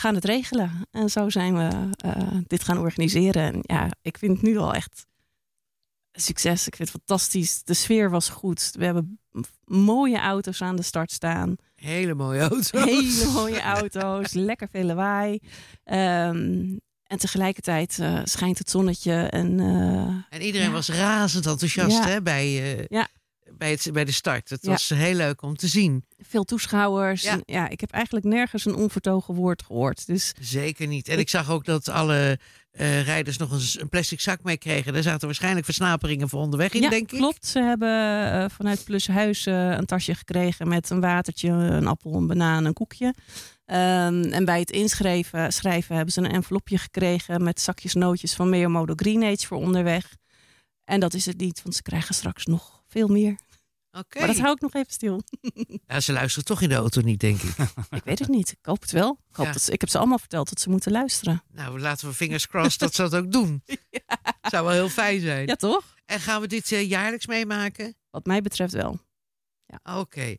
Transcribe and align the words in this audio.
we 0.01 0.07
gaan 0.07 0.15
het 0.15 0.25
regelen. 0.25 0.87
En 0.91 1.09
zo 1.11 1.29
zijn 1.31 1.57
we 1.57 1.91
eh, 1.97 2.23
dit 2.47 2.65
gaan 2.65 2.79
organiseren. 2.79 3.43
En 3.43 3.59
ja, 3.63 3.89
ik 4.03 4.19
vind 4.19 4.33
het 4.33 4.43
nu 4.43 4.57
al 4.57 4.75
echt 4.75 5.07
succes. 6.13 6.67
Ik 6.67 6.77
vind 6.77 6.93
het 6.93 7.03
fantastisch. 7.05 7.63
De 7.65 7.75
sfeer 7.75 8.11
was 8.11 8.29
goed. 8.29 8.71
We 8.73 8.85
hebben 8.85 9.19
mooie 9.65 10.19
auto's 10.19 10.63
aan 10.63 10.77
de 10.77 10.83
start 10.83 11.11
staan. 11.13 11.57
Hele 11.75 12.15
mooie 12.15 12.41
auto. 12.41 12.85
Hele 12.85 13.27
mooie 13.33 13.61
auto's. 13.77 14.33
lekker 14.33 14.69
veel 14.73 14.85
lawaai. 14.85 15.39
Ehm, 15.85 16.77
en 17.07 17.19
tegelijkertijd 17.19 17.99
eh, 17.99 18.21
schijnt 18.25 18.59
het 18.59 18.71
zonnetje. 18.71 19.13
En, 19.13 19.61
eh, 19.61 20.37
En 20.39 20.43
iedereen 20.43 20.67
Ja. 20.67 20.73
was 20.73 20.89
razend 20.89 21.47
enthousiast 21.47 21.97
Ja. 21.97 22.07
hè, 22.09 22.23
bij, 22.23 22.77
eh, 22.79 22.85
Ja. 22.89 23.09
Bij, 23.61 23.71
het, 23.71 23.89
bij 23.93 24.05
de 24.05 24.13
start. 24.13 24.51
Het 24.51 24.63
Ja. 24.63 24.71
was 24.71 24.89
heel 24.89 25.15
leuk 25.15 25.43
om 25.43 25.57
te 25.57 25.67
zien. 25.69 26.05
veel 26.19 26.45
toeschouwers. 26.45 27.23
Ja. 27.23 27.33
En 27.33 27.43
Ja. 27.47 27.69
ik 27.69 27.81
heb 27.81 27.91
eigenlijk 27.91 28.25
nergens 28.27 28.65
een 28.65 28.75
onvertogen 28.75 29.35
woord 29.35 29.63
gehoord. 29.63 30.07
Dus 30.07 30.33
Zeker 30.41 30.87
niet. 30.87 31.09
En 31.09 31.15
Ik- 31.15 31.21
ik 31.21 31.29
zag 31.29 31.51
ook 31.51 31.65
dat 31.65 31.89
alle 31.89 32.39
eh, 32.71 33.03
rijders 33.05 33.37
nog 33.37 33.53
eens 33.53 33.81
een 33.81 33.89
plastic 33.89 34.21
zak 34.21 34.43
mee 34.43 34.57
kregen. 34.57 34.93
Daar 34.93 35.03
zaten 35.03 35.27
waarschijnlijk 35.27 35.65
versnaperingen 35.65 36.29
voor 36.29 36.41
onderweg 36.41 36.73
in, 36.73 36.81
ja, 36.83 36.89
denk 36.89 37.13
ik. 37.13 37.19
klopt. 37.19 37.47
Ze 37.47 37.59
hebben 37.61 37.89
eh, 38.33 38.45
vanuit 38.51 38.85
Plushuis 38.85 39.47
eh, 39.47 39.71
een 39.71 39.87
tasje 39.87 40.15
gekregen 40.15 40.69
met 40.69 40.91
een 40.91 41.01
watertje, 41.01 41.49
een 41.49 41.87
appel, 41.87 42.15
een 42.15 42.27
banaan, 42.27 42.65
een 42.65 42.73
koekje. 42.73 43.15
Ehm, 43.65 44.23
en 44.23 44.45
bij 44.45 44.59
het 44.61 44.71
inschrijven 44.71 45.53
schrijven 45.53 45.95
hebben 45.97 46.15
ze 46.15 46.21
een 46.21 46.31
envelopje 46.31 46.79
gekregen 46.79 47.43
met 47.43 47.61
zakjes 47.61 47.95
nootjes 47.95 48.35
van 48.35 48.49
Meomodo 48.51 48.93
Green 48.97 49.23
Age 49.25 49.47
voor 49.47 49.59
onderweg. 49.59 50.15
En 50.85 51.01
dat 51.01 51.15
is 51.15 51.27
het 51.27 51.39
niet, 51.41 51.63
want 51.63 51.75
ze 51.75 51.83
krijgen 51.83 52.15
straks 52.15 52.45
nog 52.47 52.83
veel 52.89 53.09
meer. 53.09 53.39
Oké. 53.93 54.19
Maar 54.19 54.27
dat 54.27 54.39
hou 54.39 54.53
ik 54.53 54.61
nog 54.61 54.75
even 54.75 54.93
stil. 54.93 55.21
Ja, 55.87 56.01
ze 56.01 56.13
luisteren 56.13 56.45
toch 56.45 56.63
in 56.63 56.69
de 56.69 56.75
auto 56.75 57.01
niet, 57.01 57.21
denk 57.21 57.41
ik. 57.43 57.57
ik 57.99 58.05
weet 58.05 58.19
het 58.19 58.29
niet. 58.29 58.51
Ik 58.51 58.59
hoop 58.63 58.81
het 58.81 58.91
wel. 58.91 59.19
Ik, 59.31 59.37
hoop 59.37 59.47
Ja. 59.47 59.53
dat 59.53 59.63
ze- 59.63 59.73
ik 59.73 59.81
heb 59.81 59.91
ze 59.91 59.99
allemaal 59.99 60.19
verteld 60.19 60.49
dat 60.49 60.61
ze 60.61 60.71
moeten 60.71 60.93
luisteren. 60.93 61.43
nou, 61.51 61.81
laten 61.81 62.09
we 62.09 62.15
fingers 62.15 62.47
crossed 62.47 62.81
dat 62.81 62.95
ze 62.95 63.03
dat 63.03 63.15
ook 63.15 63.33
doen. 63.33 63.63
Zou 64.51 64.65
wel 64.65 64.73
heel 64.73 64.89
fijn 64.89 65.21
zijn. 65.21 65.47
Ja, 65.47 65.55
toch? 65.55 65.95
En 66.05 66.21
gaan 66.21 66.41
we 66.41 66.47
dit 66.47 66.73
eh, 66.73 66.89
jaarlijks 66.89 67.27
meemaken? 67.27 67.95
Wat 68.11 68.27
mij 68.27 68.41
betreft 68.41 68.73
wel. 68.73 69.01
Oké. 69.83 70.37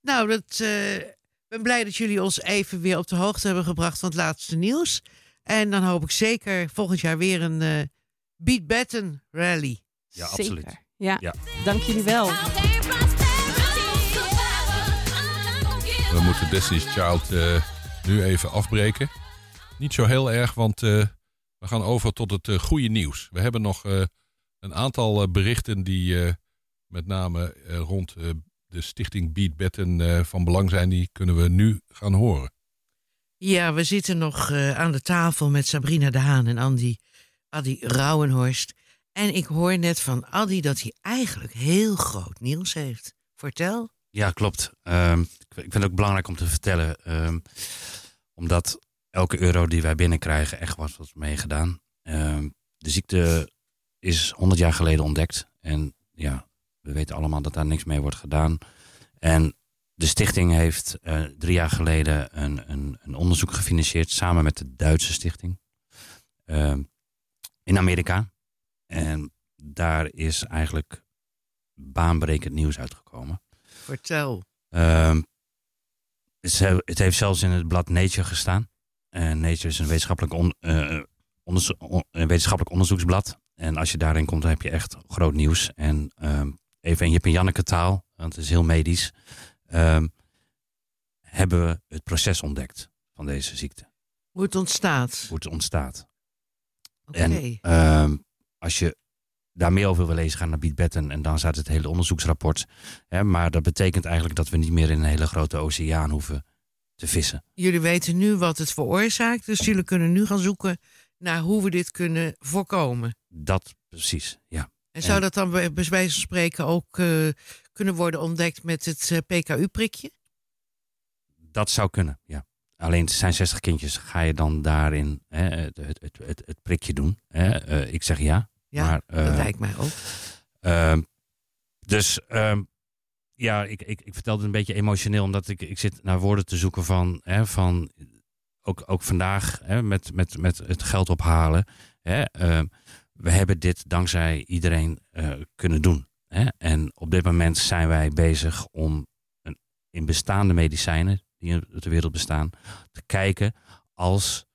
Nou, 0.00 0.28
dat, 0.28 0.60
eh, 0.60 0.96
ik 0.96 1.16
ben 1.48 1.62
blij 1.62 1.84
dat 1.84 1.96
jullie 1.96 2.22
ons 2.22 2.40
even 2.42 2.80
weer 2.80 2.98
op 2.98 3.06
de 3.06 3.16
hoogte 3.16 3.46
hebben 3.46 3.64
gebracht 3.64 3.98
van 3.98 4.08
het 4.08 4.18
laatste 4.18 4.56
nieuws. 4.56 5.02
En 5.42 5.70
dan 5.70 5.82
hoop 5.82 6.02
ik 6.02 6.10
zeker 6.10 6.70
volgend 6.70 7.00
jaar 7.00 7.18
weer 7.18 7.42
een 7.42 7.62
eh 7.62 7.82
Beat 8.36 8.66
Batten 8.66 9.22
rally. 9.30 9.80
Ja, 10.08 10.26
Zeker. 10.34 10.81
Ja. 11.02 11.16
Ja. 11.20 11.34
dank 11.64 11.82
jullie 11.82 12.02
wel. 12.02 12.26
We 16.12 16.20
moeten 16.24 16.50
Destiny's 16.50 16.84
Child 16.84 17.30
eh, 17.32 17.62
nu 18.06 18.22
even 18.22 18.50
afbreken. 18.50 19.10
Niet 19.78 19.92
zo 19.94 20.04
heel 20.04 20.32
erg, 20.32 20.54
want 20.54 20.82
eh, 20.82 20.90
we 21.58 21.66
gaan 21.66 21.82
over 21.82 22.12
tot 22.12 22.30
het 22.30 22.48
eh, 22.48 22.58
goede 22.58 22.88
nieuws. 22.88 23.28
We 23.30 23.40
hebben 23.40 23.62
nog 23.62 23.84
eh, 23.84 24.02
een 24.58 24.74
aantal 24.74 25.22
eh, 25.22 25.28
berichten 25.28 25.82
die 25.82 26.24
eh, 26.24 26.32
met 26.86 27.06
name 27.06 27.52
eh, 27.52 27.76
rond 27.78 28.14
eh, 28.16 28.30
de 28.66 28.80
stichting 28.80 29.32
Beat 29.34 29.56
Betten 29.56 30.00
eh, 30.00 30.24
van 30.24 30.44
belang 30.44 30.70
zijn. 30.70 30.88
Die 30.88 31.08
kunnen 31.12 31.36
we 31.36 31.48
nu 31.48 31.80
gaan 31.88 32.14
horen. 32.14 32.52
Ja, 33.36 33.72
we 33.72 33.84
zitten 33.84 34.18
nog 34.18 34.50
eh, 34.50 34.78
aan 34.78 34.92
de 34.92 35.00
tafel 35.00 35.50
met 35.50 35.66
Sabrina 35.66 36.10
de 36.10 36.18
Haan 36.18 36.46
en 36.46 36.58
Andy, 36.58 36.96
Adi 37.48 37.76
Rauwenhorst. 37.80 38.74
En 39.12 39.34
ik 39.34 39.44
hoor 39.44 39.78
net 39.78 40.00
van 40.00 40.26
Adi 40.26 40.60
dat 40.60 40.80
hij 40.80 40.94
eigenlijk 41.00 41.52
heel 41.52 41.96
groot 41.96 42.40
nieuws 42.40 42.74
heeft. 42.74 43.14
Vertel. 43.34 43.90
Ja, 44.10 44.30
klopt. 44.30 44.70
Ehm, 44.82 45.20
ik 45.20 45.54
vind 45.54 45.74
het 45.74 45.84
ook 45.84 45.94
belangrijk 45.94 46.28
om 46.28 46.36
te 46.36 46.46
vertellen. 46.46 46.96
ehm, 46.96 47.38
omdat 48.34 48.78
elke 49.10 49.40
euro 49.40 49.66
die 49.66 49.82
wij 49.82 49.94
binnenkrijgen 49.94 50.60
echt 50.60 50.76
wat 50.76 50.96
wordt 50.96 51.14
meegedaan. 51.14 51.80
Ehm, 52.02 52.48
de 52.76 52.90
ziekte 52.90 53.52
is 53.98 54.30
100 54.30 54.60
jaar 54.60 54.72
geleden 54.72 55.04
ontdekt. 55.04 55.46
En 55.60 55.94
ja, 56.10 56.48
we 56.80 56.92
weten 56.92 57.16
allemaal 57.16 57.42
dat 57.42 57.54
daar 57.54 57.66
niks 57.66 57.84
mee 57.84 58.00
wordt 58.00 58.16
gedaan. 58.16 58.58
En 59.18 59.56
de 59.94 60.06
stichting 60.06 60.52
heeft 60.52 60.98
eh, 61.02 61.22
drie 61.22 61.52
jaar 61.54 61.70
geleden 61.70 62.42
een, 62.42 62.70
een, 62.70 62.98
een 63.00 63.14
onderzoek 63.14 63.52
gefinancierd 63.52 64.10
samen 64.10 64.44
met 64.44 64.56
de 64.56 64.76
Duitse 64.76 65.12
stichting 65.12 65.60
in 67.62 67.78
Amerika. 67.78 68.31
En 68.92 69.32
daar 69.56 70.06
is 70.12 70.44
eigenlijk 70.44 71.04
baanbrekend 71.74 72.54
nieuws 72.54 72.78
uitgekomen. 72.78 73.42
Vertel. 73.62 74.42
Ehm, 74.68 75.22
het, 76.40 76.98
heeft 76.98 77.16
zelfs 77.16 77.42
in 77.42 77.50
het 77.50 77.68
blad 77.68 77.88
Nature 77.88 78.24
gestaan. 78.28 78.68
En 79.08 79.40
Nature 79.40 79.68
is 79.68 79.78
een 79.78 79.86
wetenschappelijk, 79.86 80.34
on- 80.34 80.54
eh, 80.60 81.00
onderzo- 81.42 81.74
on- 81.78 82.04
een 82.10 82.26
wetenschappelijk 82.26 82.70
onderzoeksblad. 82.70 83.38
En 83.54 83.76
als 83.76 83.90
je 83.92 83.98
daarin 83.98 84.24
komt, 84.24 84.42
dan 84.42 84.50
heb 84.50 84.62
je 84.62 84.70
echt 84.70 84.96
groot 85.06 85.34
nieuws. 85.34 85.72
En 85.74 86.10
ehm, 86.14 86.50
even 86.80 87.06
in 87.06 87.12
Jip 87.12 87.24
en 87.24 87.30
Janneke 87.30 87.62
taal, 87.62 88.04
want 88.14 88.34
het 88.34 88.44
is 88.44 88.50
heel 88.50 88.62
medisch. 88.64 89.12
ehm, 89.66 90.06
hebben 91.20 91.66
we 91.66 91.80
het 91.88 92.02
proces 92.04 92.42
ontdekt 92.42 92.88
van 93.14 93.26
deze 93.26 93.56
ziekte. 93.56 93.90
Hoe 94.30 94.42
het 94.42 94.54
ontstaat. 94.54 95.24
Hoe 95.28 95.34
het 95.36 95.46
ontstaat. 95.46 96.06
Oké. 97.04 97.18
En 97.18 97.58
ehm, 97.60 98.16
als 98.62 98.78
je 98.78 98.96
daar 99.52 99.72
meer 99.72 99.86
over 99.86 100.06
wil 100.06 100.14
lezen, 100.14 100.38
ga 100.38 100.46
naar 100.46 100.58
Beat 100.58 100.74
Betten 100.74 101.10
en 101.10 101.22
dan 101.22 101.38
staat 101.38 101.56
het 101.56 101.68
hele 101.68 101.88
onderzoeksrapport. 101.88 102.66
Hè, 103.08 103.24
maar 103.24 103.50
dat 103.50 103.62
betekent 103.62 104.04
eigenlijk 104.04 104.36
dat 104.36 104.48
we 104.48 104.56
niet 104.56 104.72
meer 104.72 104.90
in 104.90 104.98
een 104.98 105.04
hele 105.04 105.26
grote 105.26 105.56
oceaan 105.56 106.10
hoeven 106.10 106.44
te 106.94 107.06
vissen. 107.06 107.44
Jullie 107.54 107.80
weten 107.80 108.16
nu 108.16 108.36
wat 108.36 108.58
het 108.58 108.72
veroorzaakt. 108.72 109.46
Dus 109.46 109.58
jullie 109.58 109.84
kunnen 109.84 110.12
nu 110.12 110.26
gaan 110.26 110.38
zoeken 110.38 110.78
naar 111.18 111.40
hoe 111.40 111.62
we 111.62 111.70
dit 111.70 111.90
kunnen 111.90 112.34
voorkomen. 112.38 113.16
Dat 113.28 113.74
precies, 113.88 114.38
ja. 114.48 114.70
En 114.90 115.02
zou 115.02 115.20
dat 115.20 115.34
dan 115.34 115.50
bij 115.50 115.70
wijze 115.72 116.12
van 116.12 116.22
spreken 116.22 116.66
ook 116.66 116.98
eh, 116.98 117.28
kunnen 117.72 117.94
worden 117.94 118.20
ontdekt 118.20 118.62
met 118.62 118.84
het 118.84 119.22
PKU-prikje? 119.26 120.10
Dat 121.36 121.70
zou 121.70 121.90
kunnen, 121.90 122.20
ja. 122.24 122.46
alleen 122.76 123.04
het 123.04 123.12
zijn 123.12 123.34
60 123.34 123.60
kindjes. 123.60 123.96
Ga 123.96 124.20
je 124.20 124.34
dan 124.34 124.62
daarin 124.62 125.22
hè, 125.28 125.42
het, 125.42 125.76
het, 125.76 125.98
het, 126.00 126.18
het, 126.26 126.42
het 126.44 126.62
prikje 126.62 126.92
doen? 126.92 127.18
Hè? 127.28 127.50
Eh, 127.50 127.92
ik 127.92 128.02
zeg 128.02 128.18
ja. 128.18 128.50
Ja, 128.72 128.84
maar, 128.86 129.02
dat 129.06 129.26
eh, 129.26 129.34
lijkt 129.34 129.58
mij 129.58 129.76
ook. 129.76 129.90
Ehm, 130.60 131.02
dus 131.78 132.26
ehm, 132.26 132.62
ja, 133.34 133.64
ik, 133.64 133.82
ik, 133.82 134.00
ik 134.00 134.14
vertel 134.14 134.36
het 134.36 134.44
een 134.44 134.50
beetje 134.50 134.74
emotioneel, 134.74 135.24
omdat 135.24 135.48
ik, 135.48 135.60
ik 135.62 135.78
zit 135.78 136.02
naar 136.02 136.18
woorden 136.18 136.44
te 136.44 136.56
zoeken 136.56 136.84
van, 136.84 137.20
hè, 137.24 137.46
van 137.46 137.90
ook, 138.62 138.82
ook 138.86 139.02
vandaag 139.02 139.60
hè, 139.64 139.82
met, 139.82 140.12
met, 140.14 140.38
met 140.38 140.58
het 140.58 140.82
geld 140.82 141.08
ophalen. 141.08 141.64
Hè, 142.00 142.22
ehm, 142.22 142.66
we 143.12 143.30
hebben 143.30 143.58
dit 143.58 143.88
dankzij 143.88 144.44
iedereen 144.46 144.98
eh, 145.10 145.32
kunnen 145.54 145.82
doen. 145.82 146.08
Hè? 146.26 146.46
En 146.58 146.90
op 146.94 147.10
dit 147.10 147.24
moment 147.24 147.58
zijn 147.58 147.88
wij 147.88 148.10
bezig 148.10 148.66
om 148.66 149.06
een, 149.42 149.58
in 149.90 150.06
bestaande 150.06 150.54
medicijnen 150.54 151.22
die 151.38 151.50
in 151.50 151.64
de 151.68 151.90
wereld 151.90 152.12
bestaan, 152.12 152.50
te 152.90 153.02
kijken 153.06 153.54
als 153.94 154.46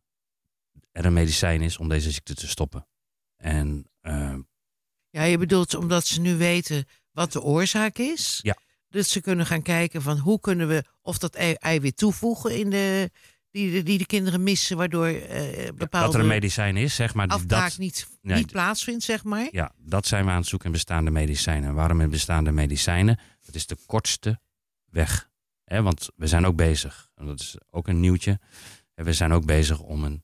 er 0.91 1.05
een 1.05 1.13
medicijn 1.13 1.61
is 1.61 1.77
om 1.77 1.89
deze 1.89 2.11
ziekte 2.11 2.35
te 2.35 2.47
stoppen. 2.47 2.87
En 3.37 3.89
ehm, 4.07 4.39
Ja, 5.09 5.23
je 5.23 5.37
bedoelt 5.37 5.75
omdat 5.75 6.05
ze 6.05 6.21
nu 6.21 6.35
weten 6.37 6.85
wat 7.11 7.31
de 7.31 7.41
oorzaak 7.41 7.97
is. 7.97 8.39
Ja. 8.41 8.55
Dus 8.89 9.09
ze 9.09 9.21
kunnen 9.21 9.45
gaan 9.45 9.61
kijken 9.61 10.01
van 10.01 10.17
hoe 10.17 10.39
kunnen 10.39 10.67
we 10.67 10.83
of 11.01 11.17
dat 11.17 11.35
ei- 11.35 11.53
eiwit 11.53 11.97
toevoegen 11.97 12.57
in 12.59 12.69
de, 12.69 13.11
die, 13.51 13.71
de- 13.71 13.83
die 13.83 13.97
de 13.97 14.05
kinderen 14.05 14.43
missen, 14.43 14.77
waardoor 14.77 15.11
dat 15.11 15.75
bepaalde 15.75 16.13
er 16.17 16.19
een 16.23 16.27
medicijn 16.27 16.77
is, 16.77 16.95
zeg 16.95 17.13
maar. 17.13 17.27
die 17.27 17.35
afbraak 17.37 17.69
dat, 17.69 17.77
niet, 17.77 18.07
Nee, 18.21 18.37
niet 18.37 18.47
d- 18.47 18.51
plaatsvindt, 18.51 19.03
zeg 19.03 19.23
maar. 19.23 19.47
Ja, 19.51 19.71
dat 19.77 20.05
zijn 20.07 20.25
we 20.25 20.31
aan 20.31 20.37
het 20.37 20.47
zoeken 20.47 20.67
in 20.67 20.73
bestaande 20.73 21.11
medicijnen. 21.11 21.69
En 21.69 21.75
waarom 21.75 22.01
in 22.01 22.09
bestaande 22.09 22.51
medicijnen? 22.51 23.19
Dat 23.45 23.55
is 23.55 23.65
de 23.67 23.77
kortste 23.85 24.39
weg. 24.85 25.29
Hè, 25.63 25.81
want 25.81 26.09
we 26.15 26.27
zijn 26.27 26.45
ook 26.45 26.55
bezig, 26.55 27.09
en 27.15 27.25
dat 27.25 27.39
is 27.39 27.57
ook 27.69 27.87
een 27.87 27.99
nieuwtje. 27.99 28.39
En 28.93 29.05
we 29.05 29.13
zijn 29.13 29.31
ook 29.33 29.45
bezig 29.45 29.79
om 29.79 30.03
een 30.03 30.23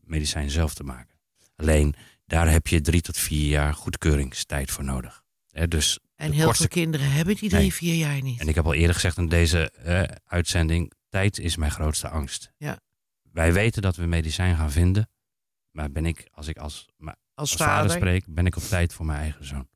medicijn 0.00 0.50
zelf 0.50 0.74
te 0.74 0.84
maken. 0.84 1.18
Alleen 1.56 1.94
daar 2.24 2.50
heb 2.50 2.66
je 2.66 2.80
drie 2.80 3.00
tot 3.00 3.16
vier 3.18 3.48
jaar 3.48 3.74
goedkeuringstijd 3.74 4.70
voor 4.70 4.84
nodig. 4.84 5.22
Dus 5.68 5.98
En 6.14 6.32
heel 6.32 6.44
kortste- 6.44 6.68
veel 6.68 6.82
kinderen 6.82 7.10
hebben 7.12 7.34
die 7.36 7.48
drie, 7.48 7.60
Nee. 7.60 7.72
vier 7.72 7.94
jaar 7.94 8.22
niet. 8.22 8.40
En 8.40 8.48
ik 8.48 8.54
heb 8.54 8.64
al 8.64 8.74
eerder 8.74 8.94
gezegd 8.94 9.16
in 9.16 9.28
deze 9.28 9.72
uitzending: 10.24 10.92
tijd 11.08 11.38
is 11.38 11.56
mijn 11.56 11.70
grootste 11.70 12.08
angst. 12.08 12.52
Ja. 12.56 12.78
Wij 13.32 13.52
weten 13.52 13.82
dat 13.82 13.96
we 13.96 14.06
medicijn 14.06 14.56
gaan 14.56 14.70
vinden. 14.70 15.08
Maar 15.70 15.90
ben 15.92 16.06
ik, 16.06 16.28
als 16.32 16.48
ik 16.48 16.56
als, 16.58 16.88
maar 16.96 17.16
Als 17.34 17.50
als 17.50 17.60
vader, 17.60 17.76
vader. 17.90 17.96
spreek, 17.96 18.24
ben 18.34 18.46
ik 18.46 18.56
op 18.56 18.62
tijd 18.62 18.92
voor 18.92 19.06
mijn 19.06 19.18
eigen 19.20 19.46
zoon. 19.46 19.68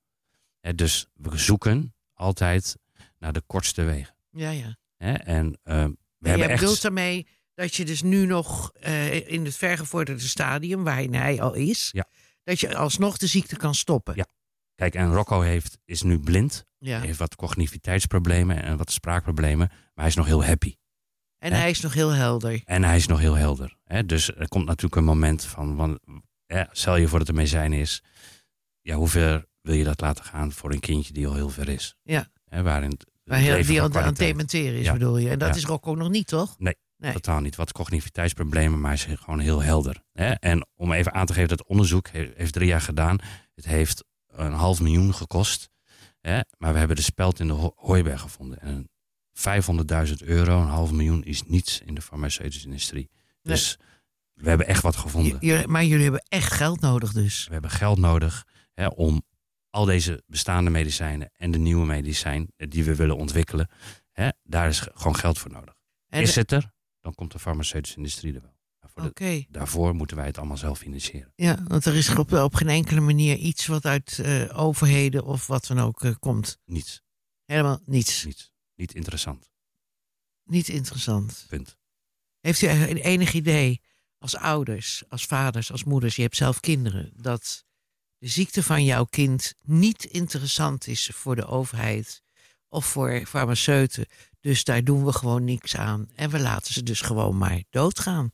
Dus 0.75 1.07
we 1.15 1.39
zoeken 1.39 1.95
altijd 2.15 2.77
naar 3.19 3.33
de 3.33 3.43
kortste 3.47 3.83
wegen. 3.83 4.15
Ja, 4.31 4.51
ja. 4.51 4.77
Hè? 4.97 5.13
En 5.13 5.59
eh, 5.63 5.75
we 5.75 5.81
En 5.81 5.97
hebben 6.21 6.39
je 6.47 6.53
echt. 6.53 6.61
bedoelt 6.61 6.83
daarmee 6.83 7.27
dat 7.55 7.75
je 7.75 7.85
dus 7.85 8.03
nu 8.03 8.27
nog 8.27 8.71
eh, 8.73 9.29
in 9.31 9.45
het 9.45 9.57
vergevorderde 9.57 10.23
stadium, 10.29 10.85
waarin 10.85 11.15
hij 11.15 11.41
al 11.41 11.55
is, 11.55 11.89
Ja. 11.93 12.07
Dat 12.47 12.61
je 12.61 12.77
alsnog 12.77 13.17
de 13.17 13.27
ziekte 13.27 13.57
kan 13.57 13.75
stoppen. 13.75 14.15
Ja. 14.17 14.27
Kijk, 14.75 14.95
en 14.95 15.13
Rocco 15.13 15.41
heeft, 15.41 15.79
is 15.85 16.03
nu 16.03 16.19
blind. 16.19 16.65
Ja. 16.79 16.97
Hij 16.99 17.07
heeft 17.07 17.19
wat 17.19 17.37
cognitiviteitsproblemen 17.37 18.63
en 18.63 18.77
wat 18.77 18.91
spraakproblemen. 18.91 19.69
Maar 19.69 19.79
hij 19.95 20.07
is 20.07 20.15
nog 20.15 20.27
heel 20.27 20.45
happy. 20.45 20.77
En 21.39 21.53
hij 21.53 21.71
is 21.71 21.81
nog 21.81 21.95
heel 21.95 22.11
helder. 22.11 22.61
En 22.65 22.85
hij 22.85 22.97
is 22.97 23.07
nog 23.07 23.19
heel 23.19 23.35
helder. 23.35 23.77
Dus 24.07 24.35
er 24.35 24.49
komt 24.49 24.67
natuurlijk 24.67 24.97
een 24.97 25.05
moment 25.05 25.45
van, 25.45 25.77
van 25.77 26.01
hè, 26.47 26.63
stel 26.71 26.97
je 26.97 27.09
voor 27.09 27.19
dat 27.19 27.29
er 27.29 27.35
medicijn 27.35 27.73
is. 27.73 28.03
Ja, 28.81 28.95
hoe 28.95 29.09
ver 29.09 29.47
wil 29.61 29.75
je 29.75 29.85
dat 29.85 30.01
laten 30.01 30.25
gaan 30.25 30.53
voor 30.53 30.73
een 30.73 30.81
kindje 30.81 31.13
die 31.13 31.27
al 31.27 31.35
heel 31.35 31.49
ver 31.49 31.69
is? 31.69 31.95
Ja. 32.03 32.29
Waarin 32.45 32.91
het 32.91 33.07
heel, 33.25 33.63
die 33.63 33.83
aan, 33.83 34.05
het 34.05 34.17
dementeren 34.17 34.79
is, 34.79 34.85
Ja. 34.85 34.93
bedoel 34.93 35.19
je. 35.19 35.31
En 35.31 35.39
dat 35.39 35.49
Ja. 35.49 35.55
is 35.55 35.65
Rocco 35.65 35.95
nog 35.95 36.11
niet, 36.11 36.27
toch? 36.27 36.59
Nee, 36.59 36.77
Nee. 36.97 37.13
totaal 37.13 37.41
niet. 37.41 37.57
Wat 37.57 37.73
cognitiviteitsproblemen, 37.73 38.81
maar 38.81 38.93
is 38.93 39.05
gewoon 39.05 39.39
heel 39.39 39.63
helder. 39.63 40.03
Hè? 40.13 40.31
En 40.33 40.67
om 40.75 40.93
even 40.93 41.13
aan 41.15 41.27
te 41.27 41.33
geven, 41.33 41.49
dat 41.49 41.67
onderzoek 41.67 42.09
he- 42.09 42.33
heeft 42.37 42.53
drie 42.53 42.67
jaar 42.69 42.81
gedaan. 42.81 43.19
Het 43.55 43.65
heeft 43.67 44.05
een 44.27 44.53
half 44.53 44.81
miljoen 44.81 45.15
gekost. 45.15 45.69
Hè? 46.21 46.41
Maar 46.59 46.73
we 46.73 46.79
hebben 46.79 46.97
de 46.97 47.03
speld 47.03 47.41
in 47.41 47.47
de 47.47 47.53
ho- 47.53 47.73
hooiberg 47.77 48.21
gevonden. 48.21 48.59
En 48.61 48.89
500.000 49.33 50.23
euro, 50.25 50.61
een 50.61 50.67
half 50.69 50.93
miljoen, 50.93 51.25
is 51.25 51.43
niets 51.43 51.81
in 51.81 51.95
de 51.95 52.03
farmaceutische 52.03 52.67
industrie. 52.67 53.11
Dus 53.43 53.79
we 54.33 54.49
hebben 54.49 54.67
echt 54.67 54.83
wat 54.83 54.97
gevonden. 54.97 55.37
J- 55.41 55.65
maar 55.67 55.85
jullie 55.85 56.03
hebben 56.05 56.25
echt 56.29 56.53
geld 56.53 56.81
nodig 56.81 57.13
dus. 57.13 57.47
We 57.47 57.53
hebben 57.53 57.71
geld 57.71 57.99
nodig 57.99 58.45
hè, 58.75 58.87
om 58.87 59.23
al 59.71 59.85
deze 59.85 60.23
bestaande 60.27 60.71
medicijnen 60.71 61.31
en 61.37 61.51
de 61.51 61.59
nieuwe 61.59 61.87
medicijn 61.87 62.53
eh, 62.57 62.71
die 62.71 62.85
we 62.85 62.95
willen 62.95 63.17
ontwikkelen, 63.17 63.69
hè, 64.13 64.29
daar 64.43 64.69
is 64.69 64.81
ge- 64.81 64.91
gewoon 64.95 65.17
geld 65.17 65.39
voor 65.39 65.51
nodig. 65.51 65.75
En 66.09 66.23
is 66.23 66.35
het 66.35 66.53
er, 66.53 66.73
dan 67.07 67.15
komt 67.15 67.33
de 67.33 67.39
farmaceutische 67.39 67.97
industrie 67.97 68.35
er 68.35 68.41
wel. 68.41 68.55
Voor 68.95 69.11
de- 69.15 69.47
daarvoor 69.49 69.95
moeten 69.95 70.17
wij 70.17 70.27
het 70.27 70.39
allemaal 70.39 70.57
zelf 70.57 70.79
financieren. 70.79 71.33
Ja, 71.37 71.63
want 71.67 71.85
er 71.85 71.95
is 71.95 72.15
op, 72.15 72.33
op 72.33 72.55
geen 72.55 72.69
enkele 72.69 73.01
manier 73.01 73.37
iets 73.37 73.67
wat 73.67 73.85
uit 73.85 74.19
eh, 74.19 74.59
overheden 74.59 75.25
of 75.25 75.47
wat 75.47 75.67
dan 75.67 75.79
ook 75.79 76.03
eh, 76.05 76.15
komt. 76.19 76.59
Niets, 76.65 77.03
Helemaal 77.45 77.81
niets. 77.85 78.25
niets. 78.25 78.53
Niet 78.75 78.95
interessant. 78.95 79.51
Niet 80.45 80.69
interessant. 80.69 81.47
Punt. 81.49 81.77
Heeft 82.41 82.63
u 82.63 82.67
eigenlijk 82.67 83.05
enig 83.05 83.33
idee 83.33 83.81
als 84.19 84.37
ouders, 84.37 85.03
als 85.09 85.27
vaders, 85.27 85.73
als 85.73 85.85
moeders, 85.85 86.17
je 86.17 86.23
hebt 86.23 86.37
zelf 86.37 86.61
kinderen, 86.61 87.13
dat 87.17 87.65
de 88.19 88.29
ziekte 88.29 88.63
van 88.63 88.85
jouw 88.85 89.05
kind 89.05 89.55
niet 89.63 90.05
interessant 90.05 90.87
is 90.87 91.11
voor 91.15 91.37
de 91.37 91.47
overheid 91.47 92.23
of 92.77 92.87
voor 92.87 93.27
farmaceuten. 93.27 94.07
Dus 94.41 94.65
daar 94.65 94.85
doen 94.85 95.05
we 95.05 95.13
gewoon 95.13 95.45
niks 95.45 95.77
aan. 95.77 96.09
En 96.15 96.31
we 96.31 96.41
laten 96.41 96.73
ze 96.73 96.83
dus 96.83 97.01
gewoon 97.01 97.39
maar 97.39 97.63
doodgaan. 97.71 98.31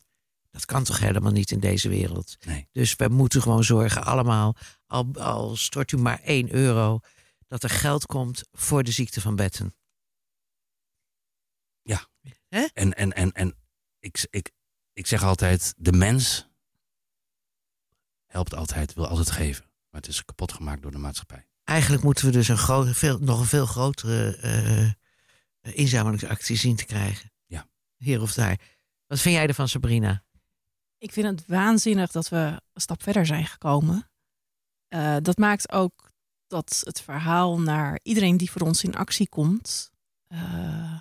Dat 0.50 0.64
kan 0.64 0.84
toch 0.84 0.98
helemaal 0.98 1.32
niet 1.32 1.50
in 1.50 1.60
deze 1.60 1.88
wereld. 1.88 2.36
Nee. 2.46 2.68
Dus 2.72 2.96
we 2.96 3.08
moeten 3.08 3.42
gewoon 3.42 3.64
zorgen 3.64 4.04
allemaal, 4.04 4.56
al, 4.86 5.10
al 5.12 5.56
stort 5.56 5.92
u 5.92 5.96
maar 5.96 6.20
1 6.20 6.54
euro, 6.54 7.00
dat 7.48 7.62
er 7.62 7.70
geld 7.70 8.06
komt 8.06 8.44
voor 8.52 8.82
de 8.82 8.90
ziekte 8.90 9.20
van 9.20 9.36
Betten. 9.36 9.74
En, 12.48 12.92
en, 12.92 13.12
en, 13.12 13.32
en 13.32 13.54
ik, 13.98 14.26
ik, 14.30 14.50
ik 14.92 15.06
zeg 15.06 15.22
altijd, 15.22 15.74
de 15.76 15.92
mens 15.92 16.48
helpt 18.26 18.54
altijd, 18.54 18.94
wil 18.94 19.06
altijd 19.06 19.30
geven. 19.30 19.64
Maar 19.64 20.00
het 20.00 20.10
is 20.10 20.24
kapot 20.24 20.52
gemaakt 20.52 20.82
door 20.82 20.90
de 20.90 20.98
maatschappij. 20.98 21.46
Eigenlijk 21.64 22.02
moeten 22.02 22.24
we 22.24 22.32
dus 22.32 22.48
een 22.48 22.56
grote, 22.56 22.94
veel, 22.94 23.18
nog 23.18 23.40
een 23.40 23.46
veel 23.46 23.66
grotere 23.66 24.36
eh, 24.36 25.76
inzamelingsactie 25.76 26.56
zien 26.56 26.76
te 26.76 26.84
krijgen. 26.84 27.32
Ja. 27.46 27.66
Hier 27.96 28.20
of 28.20 28.34
daar. 28.34 28.58
Wat 29.06 29.20
vind 29.20 29.34
jij 29.34 29.46
ervan, 29.46 29.68
Sabrina? 29.68 30.24
Ik 30.98 31.12
vind 31.12 31.26
het 31.26 31.46
waanzinnig 31.46 32.10
dat 32.10 32.28
we 32.28 32.60
een 32.72 32.80
stap 32.80 33.02
verder 33.02 33.26
zijn 33.26 33.46
gekomen. 33.46 34.10
Eh, 34.88 35.16
dat 35.22 35.38
maakt 35.38 35.72
ook 35.72 36.10
dat 36.46 36.82
het 36.84 37.00
verhaal 37.00 37.60
naar 37.60 38.00
iedereen 38.02 38.36
die 38.36 38.50
voor 38.50 38.62
ons 38.62 38.84
in 38.84 38.94
actie 38.94 39.28
komt 39.28 39.92
eh, 40.26 41.00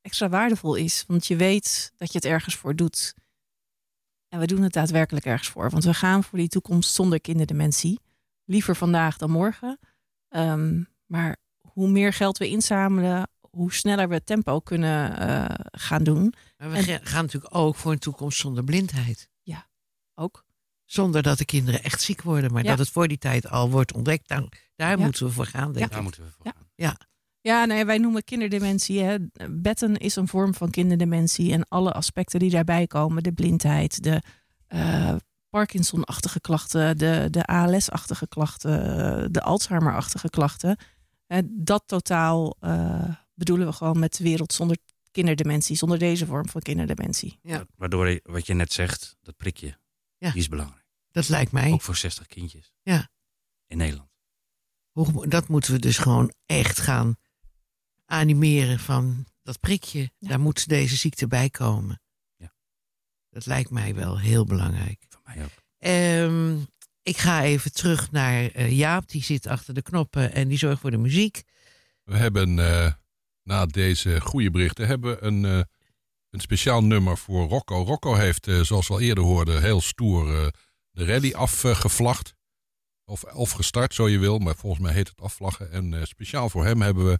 extra 0.00 0.28
waardevol 0.28 0.74
is. 0.74 1.04
Want 1.06 1.26
je 1.26 1.36
weet 1.36 1.92
dat 1.96 2.12
je 2.12 2.18
het 2.18 2.26
ergens 2.26 2.56
voor 2.56 2.76
doet. 2.76 3.14
En 4.28 4.38
we 4.38 4.46
doen 4.46 4.62
het 4.62 4.72
daadwerkelijk 4.72 5.26
ergens 5.26 5.48
voor. 5.48 5.70
Want 5.70 5.84
we 5.84 5.94
gaan 5.94 6.24
voor 6.24 6.38
die 6.38 6.48
toekomst 6.48 6.94
zonder 6.94 7.20
kinderdementie. 7.20 8.00
Liever 8.44 8.76
vandaag 8.76 9.16
dan 9.16 9.30
morgen. 9.30 9.78
Ehm, 10.30 10.82
maar 11.06 11.36
hoe 11.60 11.88
meer 11.88 12.12
geld 12.12 12.38
we 12.38 12.48
inzamelen, 12.48 13.28
hoe 13.50 13.72
sneller 13.72 14.08
we 14.08 14.14
het 14.14 14.26
tempo 14.26 14.60
kunnen 14.60 15.18
eh, 15.18 15.44
gaan 15.70 16.04
doen. 16.04 16.34
Maar 16.56 16.70
we 16.70 16.76
En- 16.76 17.06
gaan 17.06 17.24
natuurlijk 17.24 17.54
ook 17.56 17.76
voor 17.76 17.92
een 17.92 17.98
toekomst 17.98 18.38
zonder 18.38 18.64
blindheid. 18.64 19.28
Ook. 20.14 20.44
Zonder 20.84 21.22
dat 21.22 21.38
de 21.38 21.44
kinderen 21.44 21.82
echt 21.82 22.00
ziek 22.02 22.22
worden. 22.22 22.52
Maar 22.52 22.62
Ja. 22.62 22.68
dat 22.68 22.78
het 22.78 22.88
voor 22.90 23.08
die 23.08 23.18
tijd 23.18 23.48
al 23.48 23.70
wordt 23.70 23.92
ontdekt. 23.92 24.28
Daar, 24.28 24.44
daar 24.76 24.98
Ja. 24.98 25.04
moeten 25.04 25.26
we 25.26 25.32
voor 25.32 25.46
gaan, 25.46 25.72
denk 25.72 25.88
Daar 25.88 25.98
ik. 25.98 26.04
moeten 26.04 26.22
we 26.24 26.30
voor 26.30 26.46
Ja. 26.74 26.88
gaan. 26.88 26.96
Ja, 27.40 27.64
nee, 27.64 27.84
wij 27.84 27.98
noemen 27.98 28.24
kinderdementie. 28.24 29.00
Hè. 29.02 29.16
Betten 29.50 29.96
is 29.96 30.16
een 30.16 30.28
vorm 30.28 30.54
van 30.54 30.70
kinderdementie. 30.70 31.52
En 31.52 31.68
alle 31.68 31.92
aspecten 31.92 32.40
die 32.40 32.50
daarbij 32.50 32.86
komen. 32.86 33.22
De 33.22 33.32
blindheid, 33.32 34.02
de 34.02 34.22
eh, 34.66 35.16
Parkinson-achtige 35.50 36.40
klachten, 36.40 36.98
de, 36.98 37.28
de 37.30 37.44
ALS-achtige 37.44 38.28
klachten, 38.28 39.32
de 39.32 39.42
Alzheimer-achtige 39.42 40.30
klachten. 40.30 40.78
Hè, 41.26 41.40
dat 41.44 41.82
totaal 41.86 42.56
eh, 42.60 43.14
bedoelen 43.34 43.66
we 43.66 43.72
gewoon 43.72 43.98
met 43.98 44.16
de 44.16 44.24
wereld 44.24 44.52
zonder 44.52 44.76
kinderdementie. 45.10 45.76
Zonder 45.76 45.98
deze 45.98 46.26
vorm 46.26 46.48
van 46.48 46.60
kinderdementie. 46.60 47.38
Ja. 47.42 47.66
Waardoor 47.76 48.08
je- 48.08 48.20
wat 48.24 48.46
je 48.46 48.54
net 48.54 48.72
zegt, 48.72 49.16
dat 49.22 49.36
prikje, 49.36 49.78
Ja. 50.18 50.30
die 50.30 50.40
is 50.40 50.48
belangrijk. 50.48 50.86
Dat 51.10 51.28
lijkt 51.28 51.52
mij. 51.52 51.72
Ook 51.72 51.82
voor 51.82 51.96
60 51.96 52.26
kindjes. 52.26 52.72
Ja. 52.82 53.08
In 53.66 53.76
Nederland. 53.76 54.08
Hoe, 54.90 55.28
dat 55.28 55.48
moeten 55.48 55.72
we 55.72 55.78
dus 55.78 55.98
gewoon 55.98 56.32
echt 56.46 56.78
gaan 56.78 57.16
animeren 58.04 58.78
van 58.78 59.26
dat 59.42 59.60
prikje. 59.60 60.10
Ja. 60.18 60.28
Daar 60.28 60.40
moet 60.40 60.68
deze 60.68 60.96
ziekte 60.96 61.26
bij 61.26 61.50
komen. 61.50 62.00
Ja. 62.36 62.52
Dat 63.30 63.46
lijkt 63.46 63.70
mij 63.70 63.94
wel 63.94 64.18
heel 64.18 64.44
belangrijk. 64.44 65.06
Ehm, 65.78 66.56
ik 67.02 67.16
ga 67.16 67.42
even 67.42 67.72
terug 67.72 68.10
naar 68.10 68.50
eh, 68.50 68.70
Jaap. 68.70 69.08
Die 69.08 69.22
zit 69.22 69.46
achter 69.46 69.74
de 69.74 69.82
knoppen 69.82 70.32
en 70.32 70.48
die 70.48 70.58
zorgt 70.58 70.80
voor 70.80 70.90
de 70.90 70.98
muziek. 70.98 71.42
We 72.04 72.16
hebben 72.16 72.58
eh, 72.58 72.92
na 73.42 73.66
deze 73.66 74.20
goede 74.20 74.50
berichten 74.50 74.86
hebben 74.86 75.10
we 75.10 75.22
een, 75.22 75.44
eh, 75.44 75.60
een 76.30 76.40
speciaal 76.40 76.84
nummer 76.84 77.18
voor 77.18 77.48
Rocco. 77.48 77.82
Rocco 77.82 78.14
heeft, 78.14 78.48
zoals 78.62 78.88
we 78.88 78.94
al 78.94 79.00
eerder 79.00 79.24
hoorden, 79.24 79.62
heel 79.62 79.80
stoer 79.80 80.52
de 80.90 81.04
rally 81.04 81.32
afgevlacht. 81.32 82.34
Of, 83.04 83.24
of 83.24 83.50
gestart, 83.50 83.94
zo 83.94 84.08
je 84.08 84.18
wil, 84.18 84.38
maar 84.38 84.56
volgens 84.56 84.82
mij 84.82 84.92
heet 84.92 85.08
het 85.08 85.20
afvlaggen. 85.20 85.72
En 85.72 85.94
eh, 85.94 86.04
speciaal 86.04 86.48
voor 86.48 86.64
hem 86.64 86.80
hebben 86.80 87.06
we 87.06 87.18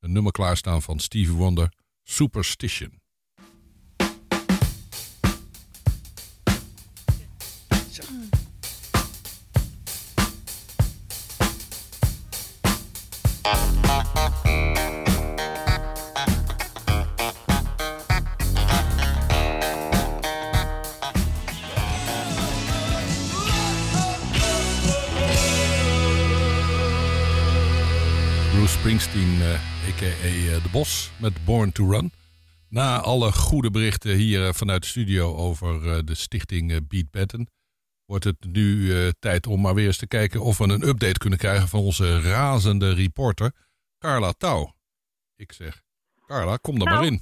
een 0.00 0.12
nummer 0.12 0.32
klaarstaan 0.32 0.82
van 0.82 0.98
Stevie 0.98 1.34
Wonder, 1.34 1.72
Superstition. 2.02 3.01
Bruce 29.12 29.26
Springsteen, 29.26 29.40
eh, 29.40 29.88
a.k.a. 29.88 30.56
eh, 30.56 30.62
De 30.62 30.68
Bos, 30.72 31.12
met 31.20 31.44
Born 31.44 31.72
to 31.72 31.90
Run. 31.90 32.12
Na 32.68 33.00
alle 33.00 33.32
goede 33.32 33.70
berichten 33.70 34.14
hier 34.14 34.46
eh, 34.46 34.52
vanuit 34.52 34.82
de 34.82 34.88
studio 34.88 35.36
over 35.36 36.04
de 36.06 36.14
stichting 36.14 36.88
Beat 36.88 37.10
Batten... 37.10 37.50
wordt 38.06 38.24
het 38.24 38.44
nu 38.52 38.90
tijd 39.18 39.46
om 39.46 39.60
maar 39.60 39.74
weer 39.74 39.86
eens 39.86 39.96
te 39.96 40.08
kijken 40.08 40.40
of 40.40 40.58
we 40.58 40.64
een 40.64 40.88
update 40.88 41.18
kunnen 41.18 41.38
krijgen... 41.38 41.68
van 41.68 41.80
onze 41.80 42.20
razende 42.20 42.94
reporter 42.94 43.52
Carla 43.98 44.32
Touw. 44.32 44.72
Ik 45.36 45.52
zeg, 45.52 45.82
Carla, 46.26 46.56
kom 46.56 46.80
er 46.80 46.84
maar 46.84 46.94
Nou, 46.94 47.06
in. 47.06 47.20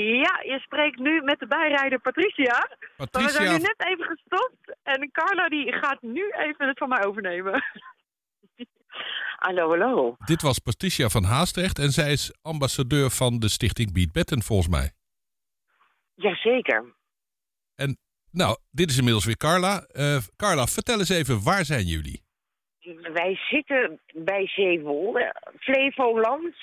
Ja, 0.00 0.40
je 0.42 0.58
spreekt 0.60 0.98
nu 0.98 1.22
met 1.22 1.38
de 1.38 1.46
bijrijder 1.46 2.00
Patricia. 2.00 2.68
Maar 2.96 3.08
we 3.10 3.18
zijn 3.18 3.32
Patricia, 3.32 3.52
nu 3.52 3.58
net 3.58 3.84
even 3.86 4.04
gestopt 4.04 4.76
en 4.82 5.10
Carla 5.12 5.48
die 5.48 5.72
gaat 5.72 6.02
nu 6.02 6.30
even 6.30 6.68
het 6.68 6.78
van 6.78 6.88
mij 6.88 7.04
overnemen. 7.04 7.64
Hallo, 9.38 9.68
hallo. 9.68 10.16
dit 10.24 10.42
was 10.42 10.58
Patricia 10.58 11.08
van 11.08 11.24
Haastrecht... 11.24 11.78
en 11.78 11.90
zij 11.90 12.12
is 12.12 12.34
ambassadeur 12.42 13.10
van 13.10 13.38
de 13.38 13.48
stichting 13.48 13.92
Beat 13.92 14.12
Batten, 14.12 14.42
volgens 14.42 14.68
mij. 14.68 14.92
Jazeker. 16.14 16.84
Nou, 18.30 18.56
dit 18.70 18.90
is 18.90 18.96
inmiddels 18.98 19.24
weer 19.24 19.36
Carla. 19.36 19.80
Eh, 19.92 20.16
Carla, 20.36 20.66
vertel 20.66 20.98
eens 20.98 21.08
even, 21.08 21.44
waar 21.44 21.64
zijn 21.64 21.84
jullie? 21.84 22.22
Wij 23.12 23.38
zitten 23.50 24.00
bij 24.14 24.46
Zeewolde, 24.46 25.34
Flevoland. 25.60 26.54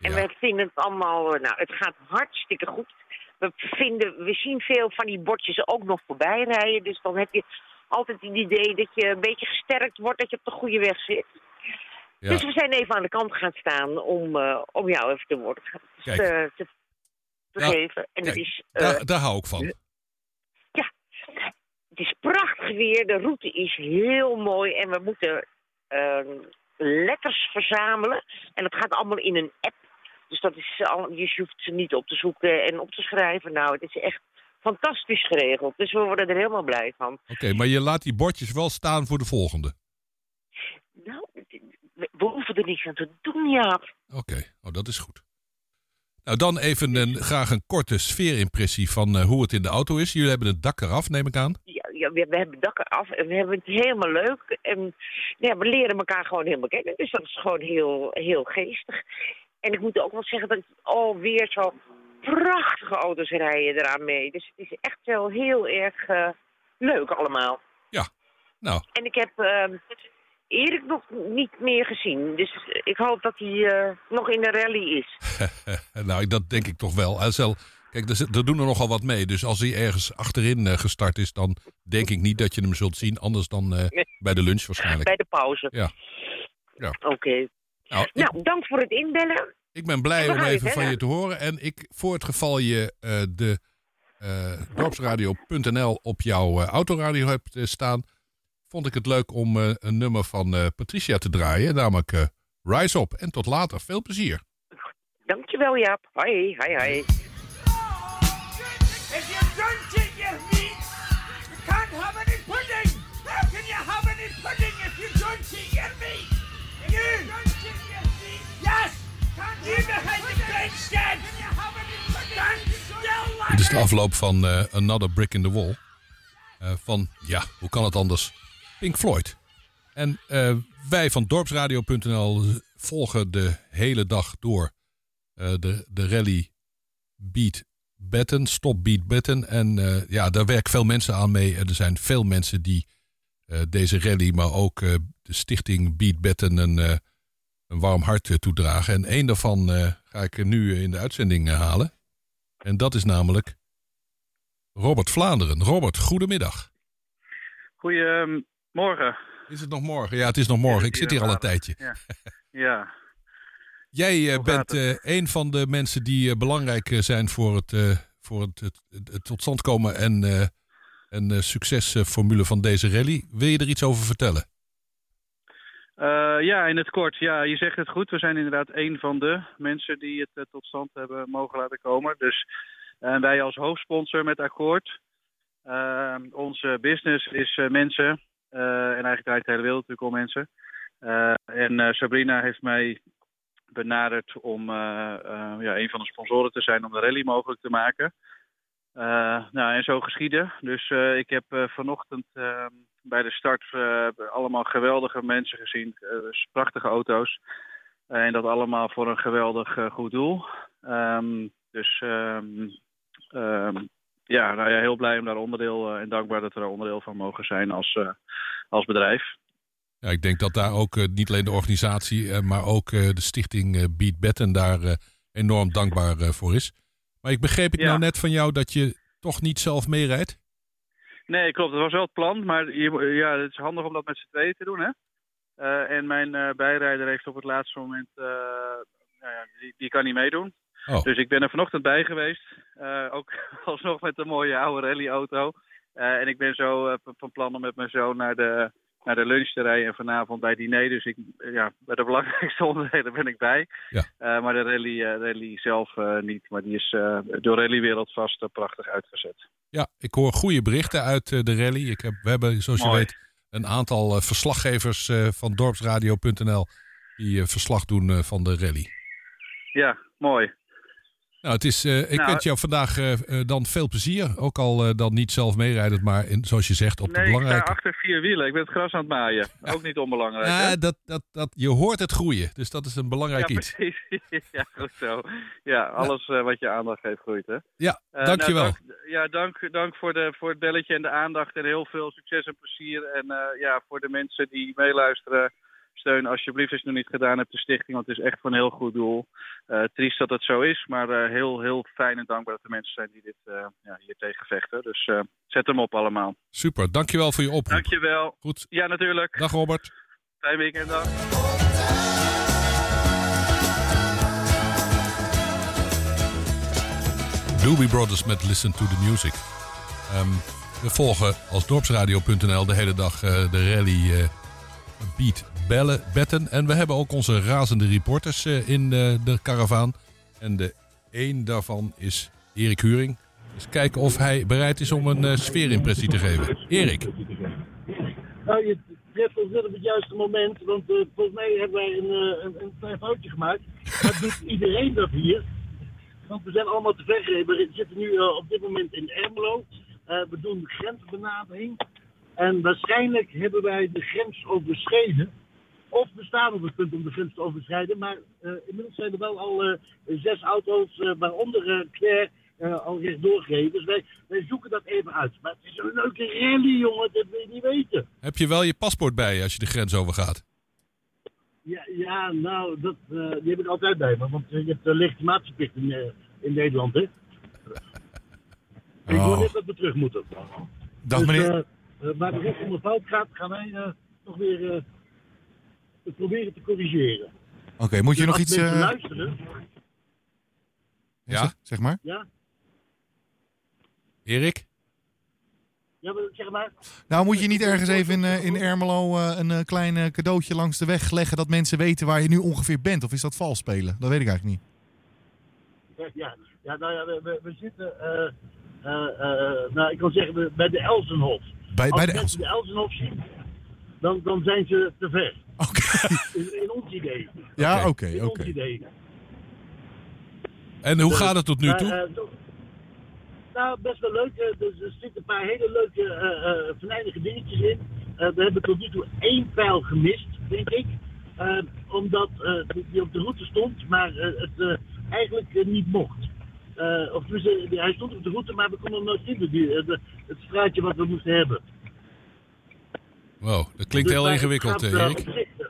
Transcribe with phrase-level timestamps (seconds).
[0.00, 0.16] En Ja.
[0.26, 2.94] we vinden het allemaal, eh, nou, het gaat hartstikke goed.
[3.38, 6.82] We, vinden, we zien veel van die bordjes ook nog voorbij rijden.
[6.82, 7.42] Dus dan heb je
[7.88, 11.04] altijd het idee dat je een beetje gesterkt wordt, dat je op de goede weg
[11.04, 11.26] zit.
[12.18, 12.28] Ja.
[12.28, 15.54] Dus we zijn even aan de kant gaan staan om, eh, om jou even te
[16.04, 16.66] te, te,
[17.52, 18.08] Ja, geven.
[18.12, 19.72] En kijk, is, eh, Daar, daar hou ik van.
[21.88, 25.46] het is prachtig weer, de route is heel mooi en we moeten
[25.88, 26.26] ehm,
[26.76, 28.24] letters verzamelen.
[28.54, 29.74] En dat gaat allemaal in een app.
[30.28, 33.52] Dus dat is al, je hoeft ze niet op te zoeken en op te schrijven.
[33.52, 34.20] Nou, het is echt
[34.60, 35.74] fantastisch geregeld.
[35.76, 37.18] Dus we worden er helemaal blij van.
[37.28, 39.72] Oké, maar je laat die bordjes wel staan voor de volgende.
[41.08, 41.26] Nou,
[41.94, 43.94] we hoeven er niks aan te doen, Jaap.
[44.14, 45.22] Oké, oh, dat is goed.
[46.24, 49.96] Nou, dan even een, graag een korte sfeerimpressie van eh, hoe het in de auto
[49.96, 50.12] is.
[50.12, 51.54] Jullie hebben het dak eraf, neem ik aan.
[51.64, 54.58] Ja, ja, we, we hebben dakken af en we hebben het helemaal leuk.
[54.62, 54.94] En
[55.38, 56.94] ja, we leren elkaar gewoon helemaal kennen.
[56.96, 59.02] Dus dat is gewoon heel, heel geestig.
[59.60, 61.72] En ik moet ook wel zeggen dat alweer zo
[62.20, 64.30] prachtige auto's rijden eraan mee.
[64.30, 66.28] Dus het is echt wel heel erg eh,
[66.78, 67.60] leuk allemaal.
[68.60, 69.76] Nou, En ik heb ehm,
[70.48, 72.36] Erik nog niet meer gezien.
[72.36, 75.18] Dus ik hoop dat hij eh, nog in de rally is.
[76.06, 77.20] nou, dat denk ik toch wel.
[77.20, 77.56] Hij zal-
[77.90, 79.26] kijk, er, er doen er nogal wat mee.
[79.26, 82.74] Dus als hij ergens achterin eh, gestart is, dan denk ik niet dat je hem
[82.74, 83.18] zult zien.
[83.18, 83.86] Anders dan eh,
[84.18, 85.04] bij de lunch waarschijnlijk.
[85.04, 85.68] Bij de pauze.
[85.70, 85.90] Ja.
[86.74, 86.88] Ja.
[87.08, 87.48] Oké.
[87.88, 89.54] Nou, ik, Nou, dank voor het inbellen.
[89.72, 91.38] ik ben blij om even van je te horen.
[91.38, 92.94] En ik, voor het geval je
[93.30, 93.58] de
[94.74, 98.02] dorpsradio.nl op jouw autoradio hebt staan,
[98.68, 101.74] vond ik het leuk om eh, een nummer van eh, Patricia te draaien.
[101.74, 102.22] Namelijk eh,
[102.62, 103.12] Rise Up.
[103.12, 103.80] En tot later.
[103.80, 104.40] Veel plezier.
[105.26, 106.08] Dankjewel, Jaap.
[106.12, 107.04] Hoi, hoi, hoi.
[123.50, 125.76] Dit is de afloop van eh, Another Brick in the Wall.
[126.58, 128.32] Eh, van, ja, hoe kan het anders?
[128.78, 129.36] Pink Floyd.
[129.94, 130.56] En eh,
[130.88, 132.44] wij van dorpsradio.nl
[132.76, 134.70] volgen de hele dag door
[135.34, 136.50] eh, de, de rally
[137.14, 137.64] Beat
[137.94, 139.48] Betten, Stop Beat Betten.
[139.48, 141.56] En eh, ja, daar werken veel mensen aan mee.
[141.56, 142.86] En er zijn veel mensen die
[143.68, 144.80] deze rally, maar ook
[145.22, 146.76] de stichting Beat Betten een,
[147.66, 148.94] een warm hart toedragen.
[148.94, 149.68] En één daarvan
[150.04, 151.92] ga ik nu in de uitzending halen.
[152.58, 153.56] En dat is namelijk
[154.72, 155.62] Robert Vlaanderen.
[155.62, 156.72] Robert, goedemiddag.
[158.72, 159.16] Goedemorgen.
[159.48, 160.16] Is het nog morgen?
[160.16, 160.86] Ja, het is nog morgen.
[160.86, 161.74] Ik zit hier al een tijdje.
[161.78, 161.94] Ja.
[162.50, 162.88] ja.
[163.90, 167.72] Jij eh, bent eh, een van de mensen die eh, belangrijk zijn voor het,
[168.20, 170.24] voor het, het, tot stand komen en,
[171.08, 173.24] en succesformule van deze rally.
[173.32, 174.44] Wil je er iets over vertellen?
[176.40, 177.16] Ja, in het kort.
[177.16, 178.10] Ja, je zegt het goed.
[178.10, 182.14] We zijn inderdaad een van de mensen die het tot stand hebben mogen laten komen.
[182.18, 182.46] Dus
[182.98, 185.00] wij als hoofdsponsor met Akkoord.
[185.62, 188.20] Eh, onze business is mensen.
[188.50, 190.48] Eh, en eigenlijk draait de hele wereld natuurlijk om mensen.
[190.98, 193.00] Eh, en eh, Sabrina heeft mij
[193.72, 197.60] benaderd om eh, eh, ja, een van de sponsoren te zijn om de rally mogelijk
[197.60, 198.14] te maken.
[198.92, 200.52] Eh, nou, en zo geschieden.
[200.60, 202.66] Dus eh, ik heb eh, vanochtend eh,
[203.02, 205.94] bij de start eh, allemaal geweldige mensen gezien.
[205.98, 207.40] eh, dus prachtige auto's.
[208.06, 210.44] Eh, en dat allemaal voor een geweldig eh, goed doel.
[210.80, 212.68] Ehm, dus ehm,
[213.28, 213.84] ehm,
[214.28, 217.00] ja, nou ja, heel blij om daar onderdeel eh, en dankbaar dat we daar onderdeel
[217.00, 218.08] van mogen zijn als, eh,
[218.68, 219.22] als bedrijf.
[219.98, 223.96] Ja, ik denk dat daar ook eh, niet alleen de organisatie, maar ook de stichting
[223.96, 224.98] Beat Betten daar
[225.32, 226.72] enorm dankbaar voor is.
[227.20, 227.86] Maar ik begreep ik Ja.
[227.86, 230.38] nou net van jou dat je toch niet zelf meerijdt?
[231.26, 231.72] Nee, klopt.
[231.72, 232.44] Dat was wel het plan.
[232.44, 234.90] Maar je, ja, het is handig om dat met z'n tweeën te doen, hè?
[235.84, 238.08] En mijn bijrijder heeft op het laatste moment...
[238.16, 240.54] nou ja, die, die kan niet meedoen.
[240.86, 241.02] Oh.
[241.02, 242.42] Dus ik ben er vanochtend bij geweest.
[242.74, 243.32] Eh, ook
[243.64, 245.52] alsnog met een mooie oude rallyauto.
[245.92, 248.70] Eh, en ik ben zo eh, van plan om met mijn zoon naar de,
[249.04, 249.86] naar de lunch te rijden.
[249.86, 250.88] En vanavond bij diner.
[250.88, 253.66] Dus ik, ja, bij de belangrijkste onderdelen ben ik bij.
[253.88, 254.40] Ja.
[254.40, 256.50] Maar de rally, rally zelf niet.
[256.50, 256.90] Maar die is
[257.40, 259.48] door Rallywereld vast prachtig uitgezet.
[259.68, 261.90] Ja, ik hoor goede berichten uit de rally.
[261.90, 263.18] Ik heb, we hebben, zoals je weet,
[263.50, 266.66] een aantal verslaggevers van dorpsradio.nl
[267.16, 268.86] die verslag doen van de rally.
[269.72, 270.52] Ja, mooi.
[271.40, 274.38] Nou, het is, eh, ik Nou, wens jou vandaag eh, eh, dan veel plezier.
[274.38, 277.28] Ook al dan niet zelf meerijdend, maar in, zoals je zegt, op de Nee, ik
[277.28, 277.70] sta belangrijke...
[277.70, 278.46] achter vier wielen.
[278.46, 279.48] Ik ben het gras aan het maaien.
[279.62, 280.46] Ook niet onbelangrijk?
[280.46, 283.74] Ja, dat, dat, dat, je hoort het groeien, dus dat is een belangrijk ja, iets.
[283.74, 284.00] precies.
[284.58, 285.20] ja, goed zo.
[285.64, 287.56] Ja, alles eh, wat je aandacht geeft groeit, hè?
[287.76, 288.62] Ja, Eh, dankjewel.
[288.62, 291.56] nou, dank, ja, dank, dank voor, de, voor het belletje en de aandacht.
[291.56, 293.04] En heel veel succes en plezier.
[293.04, 293.26] En
[293.60, 295.52] ja, voor de mensen die meeluisteren,
[295.98, 297.96] steun alsjeblieft als je het nog niet gedaan hebt de stichting.
[297.96, 299.26] Want het is echt voor een heel goed doel.
[299.66, 302.70] Eh, triest dat het zo is, maar eh, heel, heel fijn en dankbaar dat er
[302.70, 304.82] mensen zijn die dit eh, ja, hier tegen vechten.
[304.82, 305.10] Dus
[305.46, 306.34] zet hem op allemaal.
[306.50, 307.72] Super, dankjewel voor je oproep.
[307.72, 308.36] Dankjewel.
[308.40, 308.66] Goed.
[308.68, 309.38] Ja, natuurlijk.
[309.38, 309.92] Dag Robert.
[310.38, 311.04] Fijn weekend, dag.
[317.64, 319.32] Doobie Brothers met Listen to the Music.
[320.12, 320.30] Ehm,
[320.82, 324.28] we volgen als dorpsradio.nl de hele dag de rally
[325.16, 326.48] Beat Bellen, Betten.
[326.50, 329.92] En we hebben ook onze razende reporters eh, in eh, de karavaan.
[330.38, 330.74] En de
[331.10, 333.16] één daarvan is Erik Huring.
[333.54, 336.58] Dus kijken of hij bereid is om een eh, sfeerimpressie te geven.
[336.68, 337.06] Erik.
[338.46, 338.78] Nou, je
[339.12, 340.82] treft ons net op het juiste moment, want
[341.14, 342.10] volgens mij hebben wij een,
[342.44, 343.60] een, een klein foutje gemaakt.
[344.02, 345.42] Maar doet iedereen dat hier?
[346.26, 347.44] Want we zijn allemaal te ver.
[347.46, 349.64] We zitten nu op dit moment in Ermelo.
[350.06, 351.76] We doen grensbenadering.
[352.46, 355.30] En waarschijnlijk hebben wij de grens overschreden.
[355.88, 357.98] Of we staan op het punt om de grens te overschrijden.
[357.98, 363.00] Maar eh, inmiddels zijn er wel al eh, zes auto's, eh, waaronder Claire, eh, al
[363.00, 363.72] rechtdoor gereden.
[363.72, 365.32] Dus wij, wij zoeken dat even uit.
[365.42, 367.10] Maar het is een leuke rally, jongen.
[367.12, 368.08] Dat wil je niet weten.
[368.20, 370.44] Heb je wel je paspoort bij je als je de grens overgaat?
[371.62, 374.28] Ja, ja nou, dat, eh, die heb ik altijd bij me.
[374.28, 375.98] Want je hebt uh, legitimatieplicht in, eh,
[376.40, 377.00] in Nederland, hè?
[379.06, 379.40] Ik hoor Oh.
[379.40, 380.22] net dat we terug moeten.
[381.02, 381.64] Dag, dus, meneer.
[382.00, 383.90] Eh, eh, waar de rest om de fout gaat, gaan wij eh,
[384.24, 384.82] nog weer eh,
[386.04, 387.28] het proberen te corrigeren.
[387.78, 388.56] Oké, moet je Dus nog iets...
[388.56, 389.36] eh, luisteren,
[391.24, 391.38] Ja?
[391.40, 391.98] Zeg, zeg maar.
[392.02, 392.26] ja?
[394.24, 394.66] Erik?
[396.00, 396.72] Ja, maar zeg maar.
[397.08, 400.06] Nou, moet je niet ergens even in, eh, in Ermelo eh, een eh, klein eh,
[400.06, 401.36] cadeautje langs de weg leggen...
[401.36, 403.04] dat mensen weten waar je nu ongeveer bent?
[403.04, 403.96] Of is dat vals spelen?
[403.98, 404.66] Dat weet ik eigenlijk niet.
[406.14, 408.26] Ja, ja nou ja, we, we, we zitten, eh,
[408.82, 411.42] eh, eh, nou, ik kan zeggen, we- bij de Elsenhof.
[411.74, 413.22] Bij, Als bij de mensen de Elsenhof zien,
[414.00, 415.34] dan, dan zijn ze te ver.
[416.34, 417.28] In, in ons idee.
[417.56, 418.38] Ja, oké, In oké.
[418.40, 418.86] ons idee.
[420.80, 421.92] En hoe Dus, gaat het tot nu maar, toe?
[421.92, 422.08] eh,
[423.54, 424.32] nou, best wel leuk.
[424.36, 427.78] eh, Dus er zitten een paar hele leuke eh eh, venijnige dingetjes in.
[428.16, 430.86] Eh, we hebben tot nu toe één pijl gemist, denk ik.
[431.36, 434.76] Eh, omdat eh, die- op de route stond, maar eh, het eh,
[435.10, 436.16] eigenlijk niet mocht.
[436.78, 439.50] Eh, of tenminste, die- hij stond op de route, maar we konden hem nooit vinden.
[439.50, 441.60] Die, eh, de- het straatje wat we moesten hebben.
[443.38, 445.18] Wow, dat klinkt Dus, heel ingewikkeld, gaat, Erik.
[445.18, 445.66] eh, eh,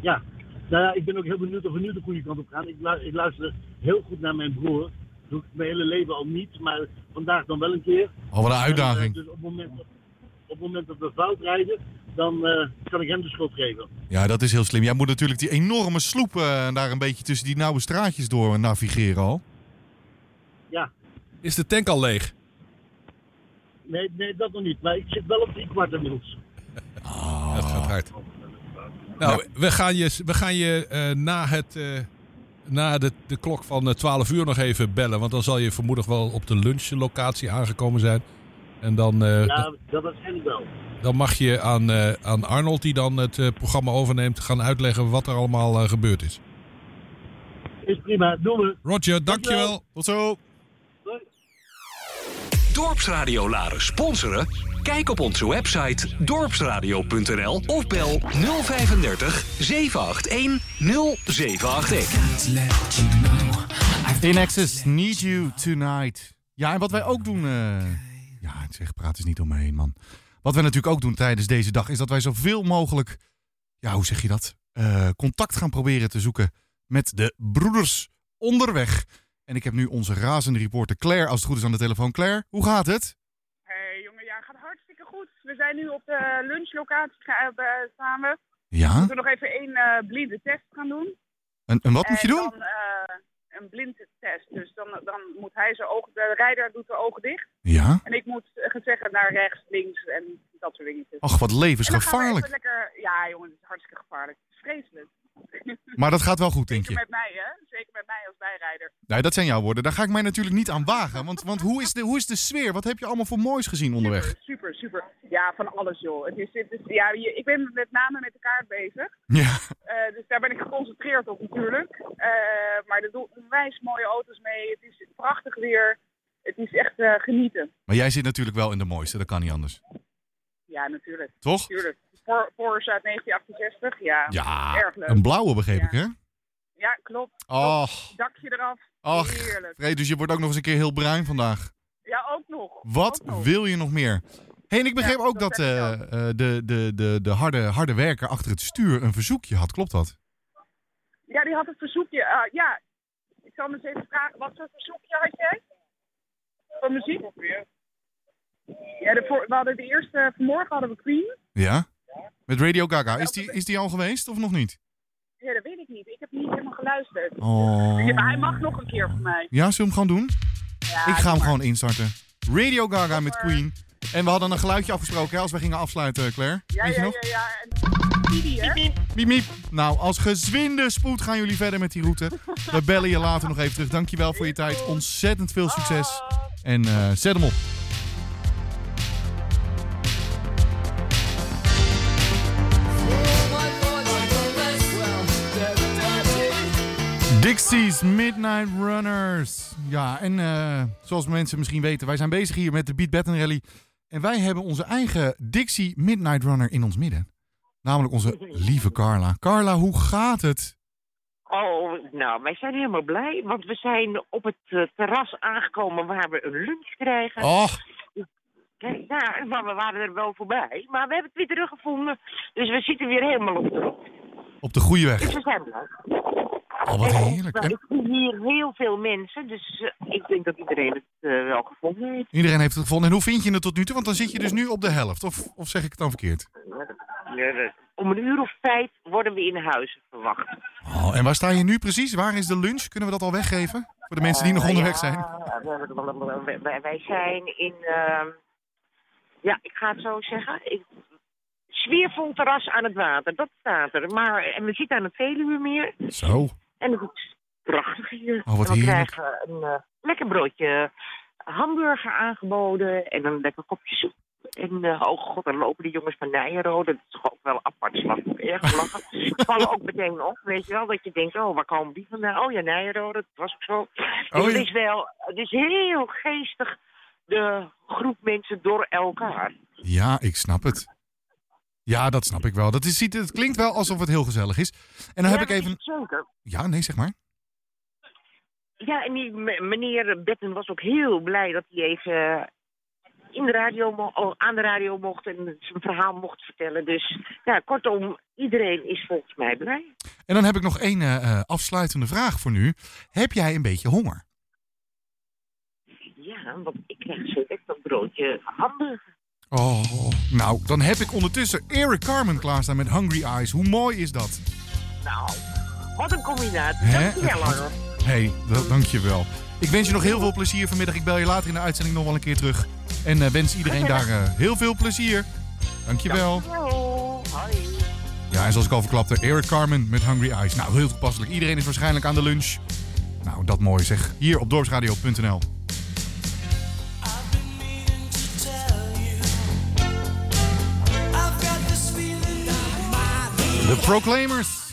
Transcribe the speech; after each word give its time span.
ja. 0.00 0.22
Nou 0.68 0.82
ja, 0.82 0.94
ik 0.94 1.04
ben 1.04 1.16
ook 1.16 1.24
heel 1.24 1.38
benieuwd 1.38 1.66
of 1.66 1.72
we 1.72 1.80
nu 1.80 1.92
de 1.92 2.00
goede 2.04 2.22
kant 2.22 2.38
op 2.38 2.46
gaan. 2.50 2.68
Ik, 2.68 2.76
lu- 2.80 3.06
ik 3.06 3.14
luister 3.14 3.54
heel 3.80 4.02
goed 4.06 4.20
naar 4.20 4.34
mijn 4.34 4.54
broer. 4.54 4.80
Dat 4.80 4.90
doe 5.28 5.38
ik 5.38 5.44
mijn 5.52 5.68
hele 5.70 5.84
leven 5.84 6.14
al 6.14 6.24
niet, 6.26 6.60
maar 6.60 6.86
vandaag 7.12 7.44
dan 7.44 7.58
wel 7.58 7.72
een 7.72 7.82
keer. 7.82 8.10
Oh, 8.30 8.36
wat 8.42 8.44
een 8.50 8.56
En, 8.56 8.62
uitdaging. 8.62 9.14
dus 9.14 9.24
op 9.26 9.32
het, 9.32 9.40
moment, 9.42 9.70
op 9.80 9.86
het 10.48 10.60
moment 10.60 10.86
dat 10.86 10.96
we 10.98 11.10
fout 11.14 11.40
rijden, 11.40 11.78
dan 12.14 12.40
kan 12.90 13.00
ik 13.00 13.08
hem 13.08 13.22
de 13.22 13.28
schuld 13.28 13.52
geven. 13.54 13.86
Ja, 14.08 14.26
dat 14.26 14.42
is 14.42 14.52
heel 14.52 14.64
slim. 14.64 14.82
Jij 14.82 14.92
moet 14.94 15.06
natuurlijk 15.06 15.40
die 15.40 15.50
enorme 15.50 16.00
sloep 16.00 16.36
eh, 16.36 16.72
daar 16.74 16.90
een 16.90 16.98
beetje 16.98 17.24
tussen 17.24 17.46
die 17.46 17.56
nauwe 17.56 17.80
straatjes 17.80 18.28
door 18.28 18.58
navigeren 18.58 19.22
al. 19.22 19.40
Ja, 20.68 20.90
Is 21.40 21.54
de 21.54 21.66
tank 21.66 21.88
al 21.88 22.00
leeg? 22.00 22.34
nee, 23.82 24.10
nee, 24.16 24.36
dat 24.36 24.52
nog 24.52 24.62
niet. 24.62 24.82
Maar 24.82 24.96
ik 24.96 25.04
zit 25.06 25.26
wel 25.26 25.38
op 25.40 25.52
drie 25.52 25.68
kwart 25.68 25.92
inmiddels. 25.92 26.36
Dat 27.54 27.64
gaat 27.64 27.86
hard. 27.86 28.10
Nou, 29.18 29.44
we 29.54 29.70
gaan 29.70 29.96
je, 29.96 30.20
we 30.24 30.34
gaan 30.34 30.54
je 30.54 30.86
eh, 30.86 31.10
na, 31.10 31.46
het, 31.46 31.76
eh, 31.76 31.84
na 32.64 32.98
de, 32.98 33.12
de 33.26 33.36
klok 33.36 33.64
van 33.64 33.88
eh, 33.88 33.94
12 33.94 34.30
uur 34.30 34.44
nog 34.44 34.56
even 34.58 34.92
bellen. 34.94 35.18
Want 35.20 35.30
dan 35.30 35.42
zal 35.42 35.58
je 35.58 35.72
vermoedelijk 35.72 36.12
wel 36.12 36.28
op 36.28 36.46
de 36.46 36.56
lunchlocatie 36.56 37.50
aangekomen 37.50 38.00
zijn. 38.00 38.20
En 38.80 38.94
dan, 38.94 39.24
eh, 39.24 39.46
Ja, 39.46 39.74
dat 39.90 40.02
waarschijnlijk 40.02 40.44
wel. 40.44 40.62
dan 41.02 41.16
mag 41.16 41.34
je 41.34 41.60
aan, 41.60 41.90
eh, 41.90 42.12
aan 42.22 42.44
Arnold, 42.44 42.82
die 42.82 42.94
dan 42.94 43.16
het 43.16 43.38
eh, 43.38 43.46
programma 43.54 43.90
overneemt, 43.90 44.40
gaan 44.40 44.62
uitleggen 44.62 45.10
wat 45.10 45.26
er 45.26 45.34
allemaal 45.34 45.82
eh, 45.82 45.88
gebeurd 45.88 46.22
is. 46.22 46.40
Is 47.84 47.98
prima, 48.02 48.36
doen 48.36 48.58
we. 48.60 48.76
Roger, 48.82 49.24
dankjewel. 49.24 49.82
Tot 49.94 50.04
zo. 50.04 50.36
Dorpsradio 52.78 53.48
Laren 53.48 53.82
sponsoren? 53.82 54.48
Kijk 54.82 55.08
op 55.08 55.20
onze 55.20 55.48
website 55.48 56.24
dorpsradio.nl 56.24 57.62
of 57.66 57.86
bel 57.86 58.20
035 58.62 59.44
781 59.58 61.24
0781. 61.24 64.22
In 64.22 64.38
Access, 64.38 64.84
Need 64.84 65.20
You 65.20 65.50
Tonight. 65.62 66.34
Ja, 66.54 66.72
en 66.72 66.78
wat 66.78 66.90
wij 66.90 67.04
ook 67.04 67.24
doen... 67.24 67.44
eh, 67.44 67.92
ja, 68.40 68.66
zeg, 68.70 68.94
praat 68.94 69.16
eens 69.16 69.26
niet 69.26 69.36
door 69.36 69.46
me 69.46 69.56
heen, 69.56 69.74
man. 69.74 69.94
Wat 70.42 70.54
wij 70.54 70.62
natuurlijk 70.62 70.92
ook 70.92 71.00
doen 71.00 71.14
tijdens 71.14 71.46
deze 71.46 71.70
dag... 71.70 71.88
is 71.88 71.98
dat 71.98 72.08
wij 72.08 72.20
zoveel 72.20 72.62
mogelijk... 72.62 73.16
Ja, 73.78 73.92
hoe 73.92 74.06
zeg 74.06 74.22
je 74.22 74.28
dat? 74.28 74.54
Eh, 74.72 75.08
contact 75.16 75.56
gaan 75.56 75.70
proberen 75.70 76.08
te 76.08 76.20
zoeken 76.20 76.50
met 76.86 77.12
de 77.14 77.34
broeders 77.36 78.08
onderweg. 78.36 79.04
En 79.48 79.56
ik 79.56 79.64
heb 79.64 79.72
nu 79.72 79.84
onze 79.84 80.14
razende 80.14 80.58
reporter 80.58 80.96
Claire, 80.96 81.26
als 81.26 81.40
het 81.40 81.48
goed 81.48 81.58
is, 81.58 81.64
aan 81.64 81.76
de 81.78 81.86
telefoon. 81.86 82.12
Claire, 82.12 82.44
hoe 82.48 82.64
gaat 82.64 82.86
het? 82.86 83.16
Hey 83.62 84.02
jongen, 84.02 84.24
ja, 84.24 84.40
gaat 84.40 84.56
hartstikke 84.56 85.04
goed. 85.04 85.28
We 85.42 85.54
zijn 85.54 85.76
nu 85.76 85.88
op 85.88 86.02
de 86.04 86.44
lunchlocatie 86.46 87.16
eh, 87.24 87.64
samen. 87.96 88.38
Ja? 88.68 88.92
We 88.92 88.98
moeten 88.98 89.16
nog 89.16 89.26
even 89.26 89.50
één 89.50 89.74
eh 89.76 90.06
blinde 90.06 90.40
test 90.42 90.64
gaan 90.70 90.88
doen. 90.88 91.16
En, 91.64 91.78
en 91.82 91.92
wat 91.92 92.08
moet 92.08 92.20
je 92.20 92.28
En 92.28 92.34
doen? 92.34 92.50
Dan, 92.50 92.62
eh, 92.62 93.14
een 93.48 93.68
blindtest. 93.68 94.46
Dus 94.48 94.72
dan, 94.74 95.00
dan 95.04 95.20
moet 95.38 95.54
hij 95.54 95.74
zijn 95.74 95.88
ogen, 95.88 96.10
de 96.14 96.34
rijder 96.36 96.72
doet 96.72 96.86
de 96.86 96.96
ogen 96.96 97.22
dicht. 97.22 97.48
Ja? 97.60 98.00
En 98.02 98.12
ik 98.12 98.26
moet 98.26 98.50
gaan 98.54 98.82
zeggen 98.84 99.12
naar 99.12 99.32
rechts, 99.32 99.64
links 99.68 100.04
en 100.04 100.24
dat 100.58 100.74
soort 100.74 100.88
dingetjes. 100.88 101.20
Ach, 101.20 101.38
wat 101.38 101.50
we 101.50 101.58
levensgevaarlijk. 101.58 102.48
lekker, 102.48 102.90
ja 103.00 103.28
jongen, 103.28 103.50
het 103.50 103.58
is 103.60 103.66
hartstikke 103.66 104.02
gevaarlijk. 104.02 104.38
Het 104.44 104.54
is 104.54 104.60
vreselijk. 104.60 105.08
Maar 105.94 106.10
dat 106.10 106.22
gaat 106.22 106.38
wel 106.38 106.50
goed, 106.50 106.68
denk 106.68 106.84
Zeker 106.84 106.92
je? 107.00 107.06
met 107.08 107.18
mij, 107.20 107.30
hè? 107.34 107.66
Zeker 107.76 107.92
met 107.92 108.06
mij 108.06 108.22
als 108.26 108.36
bijrijder. 108.38 108.92
Nee, 109.06 109.22
dat 109.22 109.34
zijn 109.34 109.46
jouw 109.46 109.60
woorden. 109.60 109.82
Daar 109.82 109.92
ga 109.92 110.02
ik 110.02 110.08
mij 110.08 110.22
natuurlijk 110.22 110.56
niet 110.56 110.70
aan 110.70 110.84
wagen. 110.84 111.24
Want, 111.24 111.42
want 111.42 111.60
hoe, 111.60 111.82
is 111.82 111.92
de, 111.92 112.00
hoe 112.00 112.16
is 112.16 112.26
de 112.26 112.36
sfeer? 112.36 112.72
Wat 112.72 112.84
heb 112.84 112.98
je 112.98 113.06
allemaal 113.06 113.24
voor 113.24 113.38
moois 113.38 113.66
gezien 113.66 113.94
onderweg? 113.94 114.34
Super, 114.40 114.74
super. 114.74 115.04
Ja, 115.28 115.52
van 115.56 115.68
alles 115.74 116.00
joh. 116.00 116.26
Het 116.26 116.38
is, 116.38 116.48
het 116.52 116.72
is, 116.72 116.80
ja, 116.84 117.10
je- 117.12 117.34
ik 117.34 117.44
ben 117.44 117.70
met 117.74 117.90
name 117.90 118.20
met 118.20 118.32
de 118.32 118.38
kaart 118.38 118.68
bezig. 118.68 119.08
Ja. 119.26 119.56
Eh, 119.84 120.14
dus 120.14 120.24
daar 120.28 120.40
ben 120.40 120.50
ik 120.50 120.58
geconcentreerd 120.60 121.28
op 121.28 121.40
natuurlijk. 121.40 121.90
Eh, 122.16 122.28
maar 122.86 123.00
er 123.02 123.10
doen 123.10 123.26
onwijs 123.36 123.80
mooie 123.80 124.04
auto's 124.04 124.38
mee. 124.42 124.70
Het 124.70 124.82
is 124.82 125.06
prachtig 125.16 125.54
weer. 125.54 125.98
Het 126.42 126.56
is 126.58 126.72
echt 126.72 126.98
eh, 126.98 127.14
genieten. 127.18 127.72
Maar 127.84 127.96
jij 127.96 128.10
zit 128.10 128.24
natuurlijk 128.24 128.56
wel 128.56 128.72
in 128.72 128.78
de 128.78 128.84
mooiste, 128.84 129.18
dat 129.18 129.26
kan 129.26 129.40
niet 129.40 129.50
anders. 129.50 129.80
Ja, 130.64 130.88
natuurlijk. 130.88 131.30
Toch? 131.38 131.66
Tuurlijk. 131.66 131.96
Por- 132.28 132.52
Porsche 132.56 132.92
uit 132.92 133.02
1968, 133.02 134.00
ja. 134.00 134.26
Ja, 134.28 134.76
Erg 134.76 134.96
leuk. 134.96 135.08
een 135.08 135.22
blauwe 135.22 135.54
begreep 135.54 135.82
ik, 135.82 135.90
hè? 135.90 136.06
Ja, 136.74 136.98
klopt. 137.02 137.44
Och. 137.46 138.12
Dakje 138.16 138.52
eraf. 138.52 138.80
Ach, 139.00 139.30
Heerlijk. 139.44 139.74
Fred, 139.76 139.96
dus 139.96 140.08
je 140.08 140.16
wordt 140.16 140.32
ook 140.32 140.38
nog 140.38 140.46
eens 140.46 140.56
een 140.56 140.62
keer 140.62 140.74
heel 140.76 140.92
bruin 140.92 141.24
vandaag. 141.24 141.70
Ja, 142.02 142.26
ook 142.30 142.48
nog. 142.48 142.72
Wat 142.82 143.22
wil 143.42 143.64
je 143.66 143.76
nog 143.76 143.90
meer? 143.92 144.20
hey, 144.68 144.78
en 144.80 144.86
ik 144.86 144.94
begreep 144.94 145.18
ook 145.18 145.38
dat 145.38 145.58
eh, 145.58 145.92
eh, 145.92 146.00
de, 146.36 146.62
de, 146.64 146.92
de, 146.94 147.18
de 147.22 147.30
harde, 147.30 147.62
harde 147.62 147.94
werker 147.94 148.28
achter 148.28 148.50
het 148.50 148.60
stuur 148.60 149.02
een 149.02 149.12
verzoekje 149.12 149.56
had. 149.56 149.72
Klopt 149.72 149.90
dat? 149.90 150.16
Ja, 151.26 151.44
die 151.44 151.54
had 151.54 151.66
een 151.68 151.74
verzoekje. 151.78 152.26
Ah, 152.26 152.52
ja, 152.52 152.80
ik 153.42 153.52
zal 153.54 153.64
hem 153.64 153.74
eens 153.74 153.84
even 153.84 154.06
vragen. 154.08 154.38
Wat 154.38 154.52
voor 154.56 154.68
verzoekje 154.72 155.16
had 155.20 155.30
jij? 155.36 155.62
Van 156.80 156.92
muziek? 156.92 157.20
Ja, 159.00 159.14
de 159.14 159.24
voor, 159.28 159.44
we 159.48 159.54
hadden 159.54 159.76
de 159.76 159.82
eerste... 159.82 160.32
Vanmorgen 160.36 160.68
hadden 160.68 160.90
we 160.90 160.96
Queen. 161.02 161.36
Ja? 161.52 161.86
Met 162.44 162.60
Radio 162.60 162.86
Gaga. 162.86 163.16
Is 163.16 163.30
die, 163.30 163.52
is 163.52 163.64
die 163.64 163.78
al 163.78 163.88
geweest 163.88 164.28
of 164.28 164.38
nog 164.38 164.50
niet? 164.50 164.78
Ja, 165.36 165.52
dat 165.54 165.62
weet 165.62 165.78
ik 165.78 165.88
niet. 165.88 166.06
Ik 166.06 166.16
heb 166.18 166.30
niet 166.30 166.48
helemaal 166.48 166.72
geluisterd. 166.72 167.32
Oh. 167.38 168.06
Ja, 168.06 168.14
maar 168.14 168.26
hij 168.26 168.36
mag 168.36 168.58
nog 168.60 168.78
een 168.78 168.86
keer 168.86 169.10
voor 169.10 169.20
mij. 169.20 169.46
Ja, 169.50 169.70
zullen 169.70 169.92
we 169.92 169.98
hem 169.98 170.08
gewoon 170.08 170.18
doen? 170.18 170.30
Ja, 170.78 171.06
ik 171.06 171.14
ga 171.14 171.30
hem 171.32 171.40
gewoon 171.40 171.62
instarten. 171.62 172.12
Radio 172.52 172.86
Gaga 172.88 173.20
met 173.20 173.36
Queen. 173.36 173.72
En 174.12 174.24
we 174.24 174.30
hadden 174.30 174.50
een 174.50 174.58
geluidje 174.58 174.92
afgesproken 174.92 175.36
hè, 175.36 175.42
als 175.42 175.52
we 175.52 175.58
gingen 175.58 175.78
afsluiten, 175.78 176.32
Claire. 176.32 176.62
Ja, 176.66 176.84
Weet 176.84 176.94
je 176.94 177.00
ja, 177.00 177.06
nog? 177.06 177.14
ja, 177.20 177.28
ja. 177.28 178.62
En 178.62 178.68
hè? 178.68 178.90
Miep, 179.14 179.26
miep. 179.26 179.44
Nou, 179.70 179.98
als 179.98 180.18
gezwinde 180.18 180.90
spoed 180.90 181.20
gaan 181.20 181.38
jullie 181.38 181.56
verder 181.56 181.78
met 181.78 181.92
die 181.92 182.02
route. 182.02 182.30
We 182.70 182.82
bellen 182.82 183.08
je 183.08 183.18
later 183.18 183.48
nog 183.48 183.58
even 183.58 183.74
terug. 183.74 183.88
Dankjewel 183.88 184.34
voor 184.34 184.46
je 184.46 184.52
tijd. 184.52 184.84
Ontzettend 184.86 185.52
veel 185.52 185.68
succes. 185.68 186.22
En 186.62 186.84
eh, 186.84 187.10
zet 187.14 187.34
hem 187.34 187.44
op. 187.44 187.52
Dixie's 197.28 198.02
Midnight 198.02 198.68
Runners. 198.78 199.76
Ja, 199.88 200.18
en 200.20 200.38
eh, 200.38 200.82
zoals 201.02 201.26
mensen 201.26 201.58
misschien 201.58 201.82
weten, 201.82 202.06
wij 202.06 202.16
zijn 202.16 202.30
bezig 202.30 202.56
hier 202.56 202.72
met 202.72 202.86
de 202.86 202.94
Beat 202.94 203.10
Batten 203.10 203.38
Rally. 203.38 203.62
En 204.08 204.20
wij 204.20 204.38
hebben 204.38 204.62
onze 204.62 204.84
eigen 204.84 205.34
Dixie 205.50 205.92
Midnight 205.96 206.44
Runner 206.44 206.72
in 206.72 206.82
ons 206.82 206.96
midden. 206.96 207.28
Namelijk 207.82 208.12
onze 208.12 208.36
lieve 208.38 208.92
Carla. 208.92 209.34
Carla, 209.38 209.74
hoe 209.74 209.98
gaat 209.98 210.40
het? 210.40 210.76
Oh, 211.44 211.92
nou, 212.12 212.42
wij 212.42 212.54
zijn 212.54 212.74
helemaal 212.74 213.02
blij, 213.02 213.42
want 213.44 213.64
we 213.64 213.74
zijn 213.74 214.24
op 214.30 214.44
het 214.44 214.56
eh, 214.66 214.82
terras 214.96 215.36
aangekomen 215.38 216.06
waar 216.06 216.28
we 216.30 216.46
een 216.46 216.64
lunch 216.64 216.94
krijgen. 216.96 217.42
Oh. 217.42 217.68
Kijk, 218.78 219.04
ja, 219.08 219.44
maar 219.48 219.64
we 219.64 219.72
waren 219.72 220.00
er 220.00 220.14
wel 220.14 220.34
voorbij, 220.34 220.86
maar 220.88 221.08
we 221.08 221.14
hebben 221.14 221.30
het 221.34 221.34
weer 221.34 221.46
teruggevonden. 221.46 222.18
Dus 222.54 222.70
we 222.70 222.80
zitten 222.80 223.06
weer 223.06 223.22
helemaal 223.22 223.56
op 223.56 223.70
de 223.70 223.92
Op 224.60 224.72
de 224.72 224.80
goede 224.80 225.06
weg. 225.06 225.20
Dus 225.20 225.34
we 225.34 225.40
zijn 225.40 225.62
blij. 225.62 226.27
Oh, 226.92 226.98
wat 227.00 227.16
heerlijk. 227.16 227.54
Nou, 227.54 227.66
En 227.66 227.72
ik 227.72 227.84
zie 227.88 228.12
hier 228.16 228.40
heel 228.40 228.72
veel 228.74 228.96
mensen, 228.96 229.46
dus 229.48 229.80
eh, 229.98 230.14
ik 230.14 230.26
denk 230.26 230.44
dat 230.44 230.58
iedereen 230.58 230.92
het 230.92 231.04
eh, 231.20 231.30
wel 231.44 231.62
gevonden 231.62 232.12
heeft. 232.14 232.32
iedereen 232.32 232.60
heeft 232.60 232.74
het 232.74 232.82
gevonden. 232.82 233.06
En 233.08 233.14
hoe 233.14 233.22
vind 233.24 233.44
je 233.44 233.52
het 233.52 233.62
tot 233.62 233.76
nu 233.76 233.84
toe? 233.84 233.94
Want 233.94 234.06
dan 234.06 234.14
zit 234.14 234.32
je 234.32 234.38
dus 234.38 234.52
nu 234.52 234.66
op 234.66 234.80
de 234.80 234.90
helft. 234.90 235.24
Of, 235.24 235.46
of 235.56 235.68
zeg 235.68 235.82
ik 235.84 235.90
het 235.90 235.98
dan 235.98 236.08
verkeerd? 236.10 236.48
Eh, 237.36 237.70
Om 237.94 238.10
een 238.10 238.18
uur 238.18 238.40
of 238.40 238.52
vijf 238.60 238.90
worden 239.02 239.34
we 239.34 239.46
in 239.46 239.56
huizen 239.56 240.00
verwacht. 240.10 240.48
Oh, 240.86 241.16
en 241.16 241.24
waar 241.24 241.34
sta 241.34 241.48
je 241.50 241.64
nu 241.64 241.78
precies? 241.78 242.14
Waar 242.14 242.36
is 242.36 242.46
de 242.46 242.58
lunch? 242.58 242.88
Kunnen 242.88 243.08
we 243.08 243.18
dat 243.18 243.26
al 243.28 243.32
weggeven? 243.32 243.86
Voor 243.98 244.16
de 244.16 244.22
mensen 244.22 244.44
die 244.44 244.52
nog 244.52 244.62
Eh, 244.62 244.68
onderweg 244.68 244.96
zijn. 244.96 245.24
wij 246.82 246.98
zijn 247.06 247.58
in, 247.58 247.74
ehm, 247.80 248.26
ja, 249.40 249.58
ik 249.62 249.72
ga 249.72 249.88
het 249.92 250.00
zo 250.00 250.20
zeggen, 250.20 250.60
ik, 250.64 250.82
sfeervol 251.68 252.32
terras 252.32 252.68
aan 252.68 252.84
het 252.84 252.94
water, 252.94 253.34
dat 253.34 253.48
staat 253.60 253.94
er. 253.94 254.08
Maar, 254.08 254.44
en 254.44 254.64
we 254.64 254.72
zitten 254.72 254.96
aan 254.96 255.04
het 255.04 255.14
Veluwemeer. 255.14 255.94
Zo. 256.08 256.48
En 256.78 256.92
is 256.92 257.36
prachtig 257.62 258.08
hier. 258.10 258.42
Oh, 258.44 258.56
wat 258.56 258.68
En 258.68 258.72
we 258.72 258.78
heerlijk. 258.78 259.10
krijgen 259.10 259.48
een 259.48 259.62
eh, 259.62 259.80
lekker 260.00 260.26
broodje 260.26 260.90
hamburger 261.36 262.12
aangeboden 262.12 263.06
en 263.06 263.24
een 263.24 263.40
lekker 263.40 263.62
kopje 263.62 263.96
soep. 263.96 264.12
En 264.50 264.84
uh, 264.84 265.00
oh 265.00 265.20
god, 265.20 265.44
dan 265.44 265.56
lopen 265.56 265.82
die 265.82 265.92
jongens 265.92 266.16
van 266.18 266.30
Nijenrode. 266.30 266.92
Dat 266.92 267.02
is 267.06 267.20
toch 267.20 267.32
ook 267.32 267.38
wel 267.42 267.60
apart 267.62 267.96
slag. 267.96 268.18
Erg 268.18 268.76
lachen. 268.76 269.02
Vallen 269.46 269.70
ook 269.70 269.82
meteen 269.82 270.22
op, 270.22 270.40
weet 270.44 270.66
je 270.66 270.72
wel. 270.72 270.86
Dat 270.86 271.04
je 271.04 271.10
denkt, 271.12 271.36
oh, 271.36 271.54
waar 271.54 271.64
komen 271.64 271.94
die 271.94 272.06
vandaan? 272.10 272.38
Oh 272.44 272.52
ja, 272.52 272.60
Nijenrode, 272.60 273.12
dat 273.12 273.24
was 273.34 273.54
ook 273.54 273.62
zo. 273.62 273.86
Oh, 274.38 274.46
het 274.46 274.54
is 274.54 274.70
wel, 274.70 275.08
het 275.16 275.36
is 275.36 275.50
heel 275.50 276.06
geestig, 276.06 276.78
de 277.24 277.68
groep 277.86 278.16
mensen 278.20 278.58
door 278.62 278.86
elkaar. 278.88 279.52
Ja, 279.70 280.18
ik 280.20 280.36
snap 280.36 280.62
het. 280.62 280.96
Ja, 281.94 282.10
dat 282.10 282.24
snap 282.24 282.44
ik 282.44 282.54
wel. 282.54 282.70
Dat 282.70 282.84
is, 282.84 282.98
ziet- 282.98 283.12
het 283.12 283.32
klinkt 283.32 283.56
wel 283.56 283.72
alsof 283.74 284.00
het 284.00 284.08
heel 284.08 284.24
gezellig 284.24 284.58
is. 284.58 284.72
En 285.14 285.22
dan 285.22 285.32
Ja, 285.32 285.38
heb 285.38 285.40
ik 285.40 285.48
dat 285.48 285.56
even... 285.56 285.74
Zeker. 285.78 286.26
Ja, 286.42 286.66
nee, 286.66 286.82
zeg 286.82 286.96
maar. 286.96 287.12
Ja, 288.76 289.04
en 289.04 289.12
die 289.12 289.30
meneer 289.62 290.22
Betten 290.22 290.52
was 290.52 290.68
ook 290.68 290.80
heel 290.80 291.20
blij 291.20 291.52
dat 291.52 291.64
hij 291.68 291.82
even 291.84 292.12
eh, 292.12 292.46
in 293.30 293.44
de 293.44 293.52
radio 293.52 294.10
aan 294.36 294.54
de 294.54 294.60
radio 294.60 294.98
mocht 294.98 295.26
en 295.26 295.56
zijn 295.60 295.80
verhaal 295.80 296.12
mocht 296.12 296.42
vertellen. 296.42 296.84
Dus 296.84 297.18
ja, 297.44 297.58
kortom, 297.58 298.18
iedereen 298.34 298.88
is 298.88 299.04
volgens 299.06 299.34
mij 299.34 299.56
blij. 299.56 299.94
En 300.26 300.34
dan 300.34 300.44
heb 300.44 300.56
ik 300.56 300.62
nog 300.62 300.78
één 300.78 301.00
eh, 301.00 301.16
eh, 301.16 301.40
afsluitende 301.46 302.06
vraag 302.06 302.40
voor 302.40 302.50
nu. 302.50 302.72
Heb 303.10 303.32
jij 303.32 303.54
een 303.54 303.62
beetje 303.62 303.88
honger? 303.88 304.24
Ja, 306.14 306.58
want 306.62 306.76
ik 306.86 306.98
krijg 306.98 307.26
zo 307.28 307.34
direct 307.34 307.62
een 307.66 307.82
broodje 307.82 308.40
hamburger. 308.44 309.16
Oh, 309.50 309.80
nou, 310.30 310.60
dan 310.66 310.80
heb 310.80 310.96
ik 310.96 311.12
ondertussen 311.12 311.60
Eric 311.68 312.00
Carmen 312.00 312.38
klaarstaan 312.38 312.76
met 312.76 312.88
Hungry 312.90 313.22
Eyes. 313.22 313.50
Hoe 313.50 313.68
mooi 313.68 313.96
is 313.96 314.12
dat? 314.12 314.28
Nou, 315.04 315.30
wat 315.96 316.12
een 316.12 316.22
combinatie. 316.22 316.90
Dankjewel 316.90 317.44
Het- 317.44 317.56
hoor. 317.56 317.70
hey, 318.04 318.30
dankjewel. 318.68 319.26
Ik 319.58 319.68
wens 319.68 319.86
je 319.86 319.92
nog 319.92 320.02
heel 320.02 320.18
veel 320.18 320.32
plezier 320.32 320.68
vanmiddag. 320.68 320.94
Ik 320.94 321.04
bel 321.04 321.18
je 321.18 321.26
later 321.26 321.48
in 321.48 321.54
de 321.54 321.60
uitzending 321.60 321.96
nog 321.96 322.04
wel 322.04 322.14
een 322.14 322.20
keer 322.20 322.36
terug. 322.36 322.66
En 323.04 323.22
eh, 323.22 323.30
wens 323.30 323.56
iedereen 323.56 323.86
daar 323.86 324.08
eh, 324.08 324.16
heel 324.36 324.56
veel 324.56 324.74
plezier. 324.74 325.24
Dankjewel. 325.86 326.42
Hoi. 327.32 327.52
Ja, 328.30 328.44
en 328.46 328.52
zoals 328.52 328.66
ik 328.66 328.72
al 328.72 328.80
verklapte, 328.80 329.16
Eric 329.20 329.46
Carmen 329.46 329.86
met 329.88 330.04
Hungry 330.04 330.30
Eyes. 330.30 330.54
Nou, 330.54 330.72
heel 330.72 330.88
toepasselijk. 330.88 331.30
Iedereen 331.32 331.56
is 331.56 331.64
waarschijnlijk 331.64 332.04
aan 332.04 332.14
de 332.14 332.22
lunch. 332.22 332.56
Nou, 333.24 333.44
dat 333.44 333.60
mooi 333.60 333.84
zeg. 333.84 334.10
Hier 334.18 334.38
op 334.38 334.50
dorpsradio.nl. 334.50 335.40
The 343.68 343.76
Proclaimers. 343.86 344.72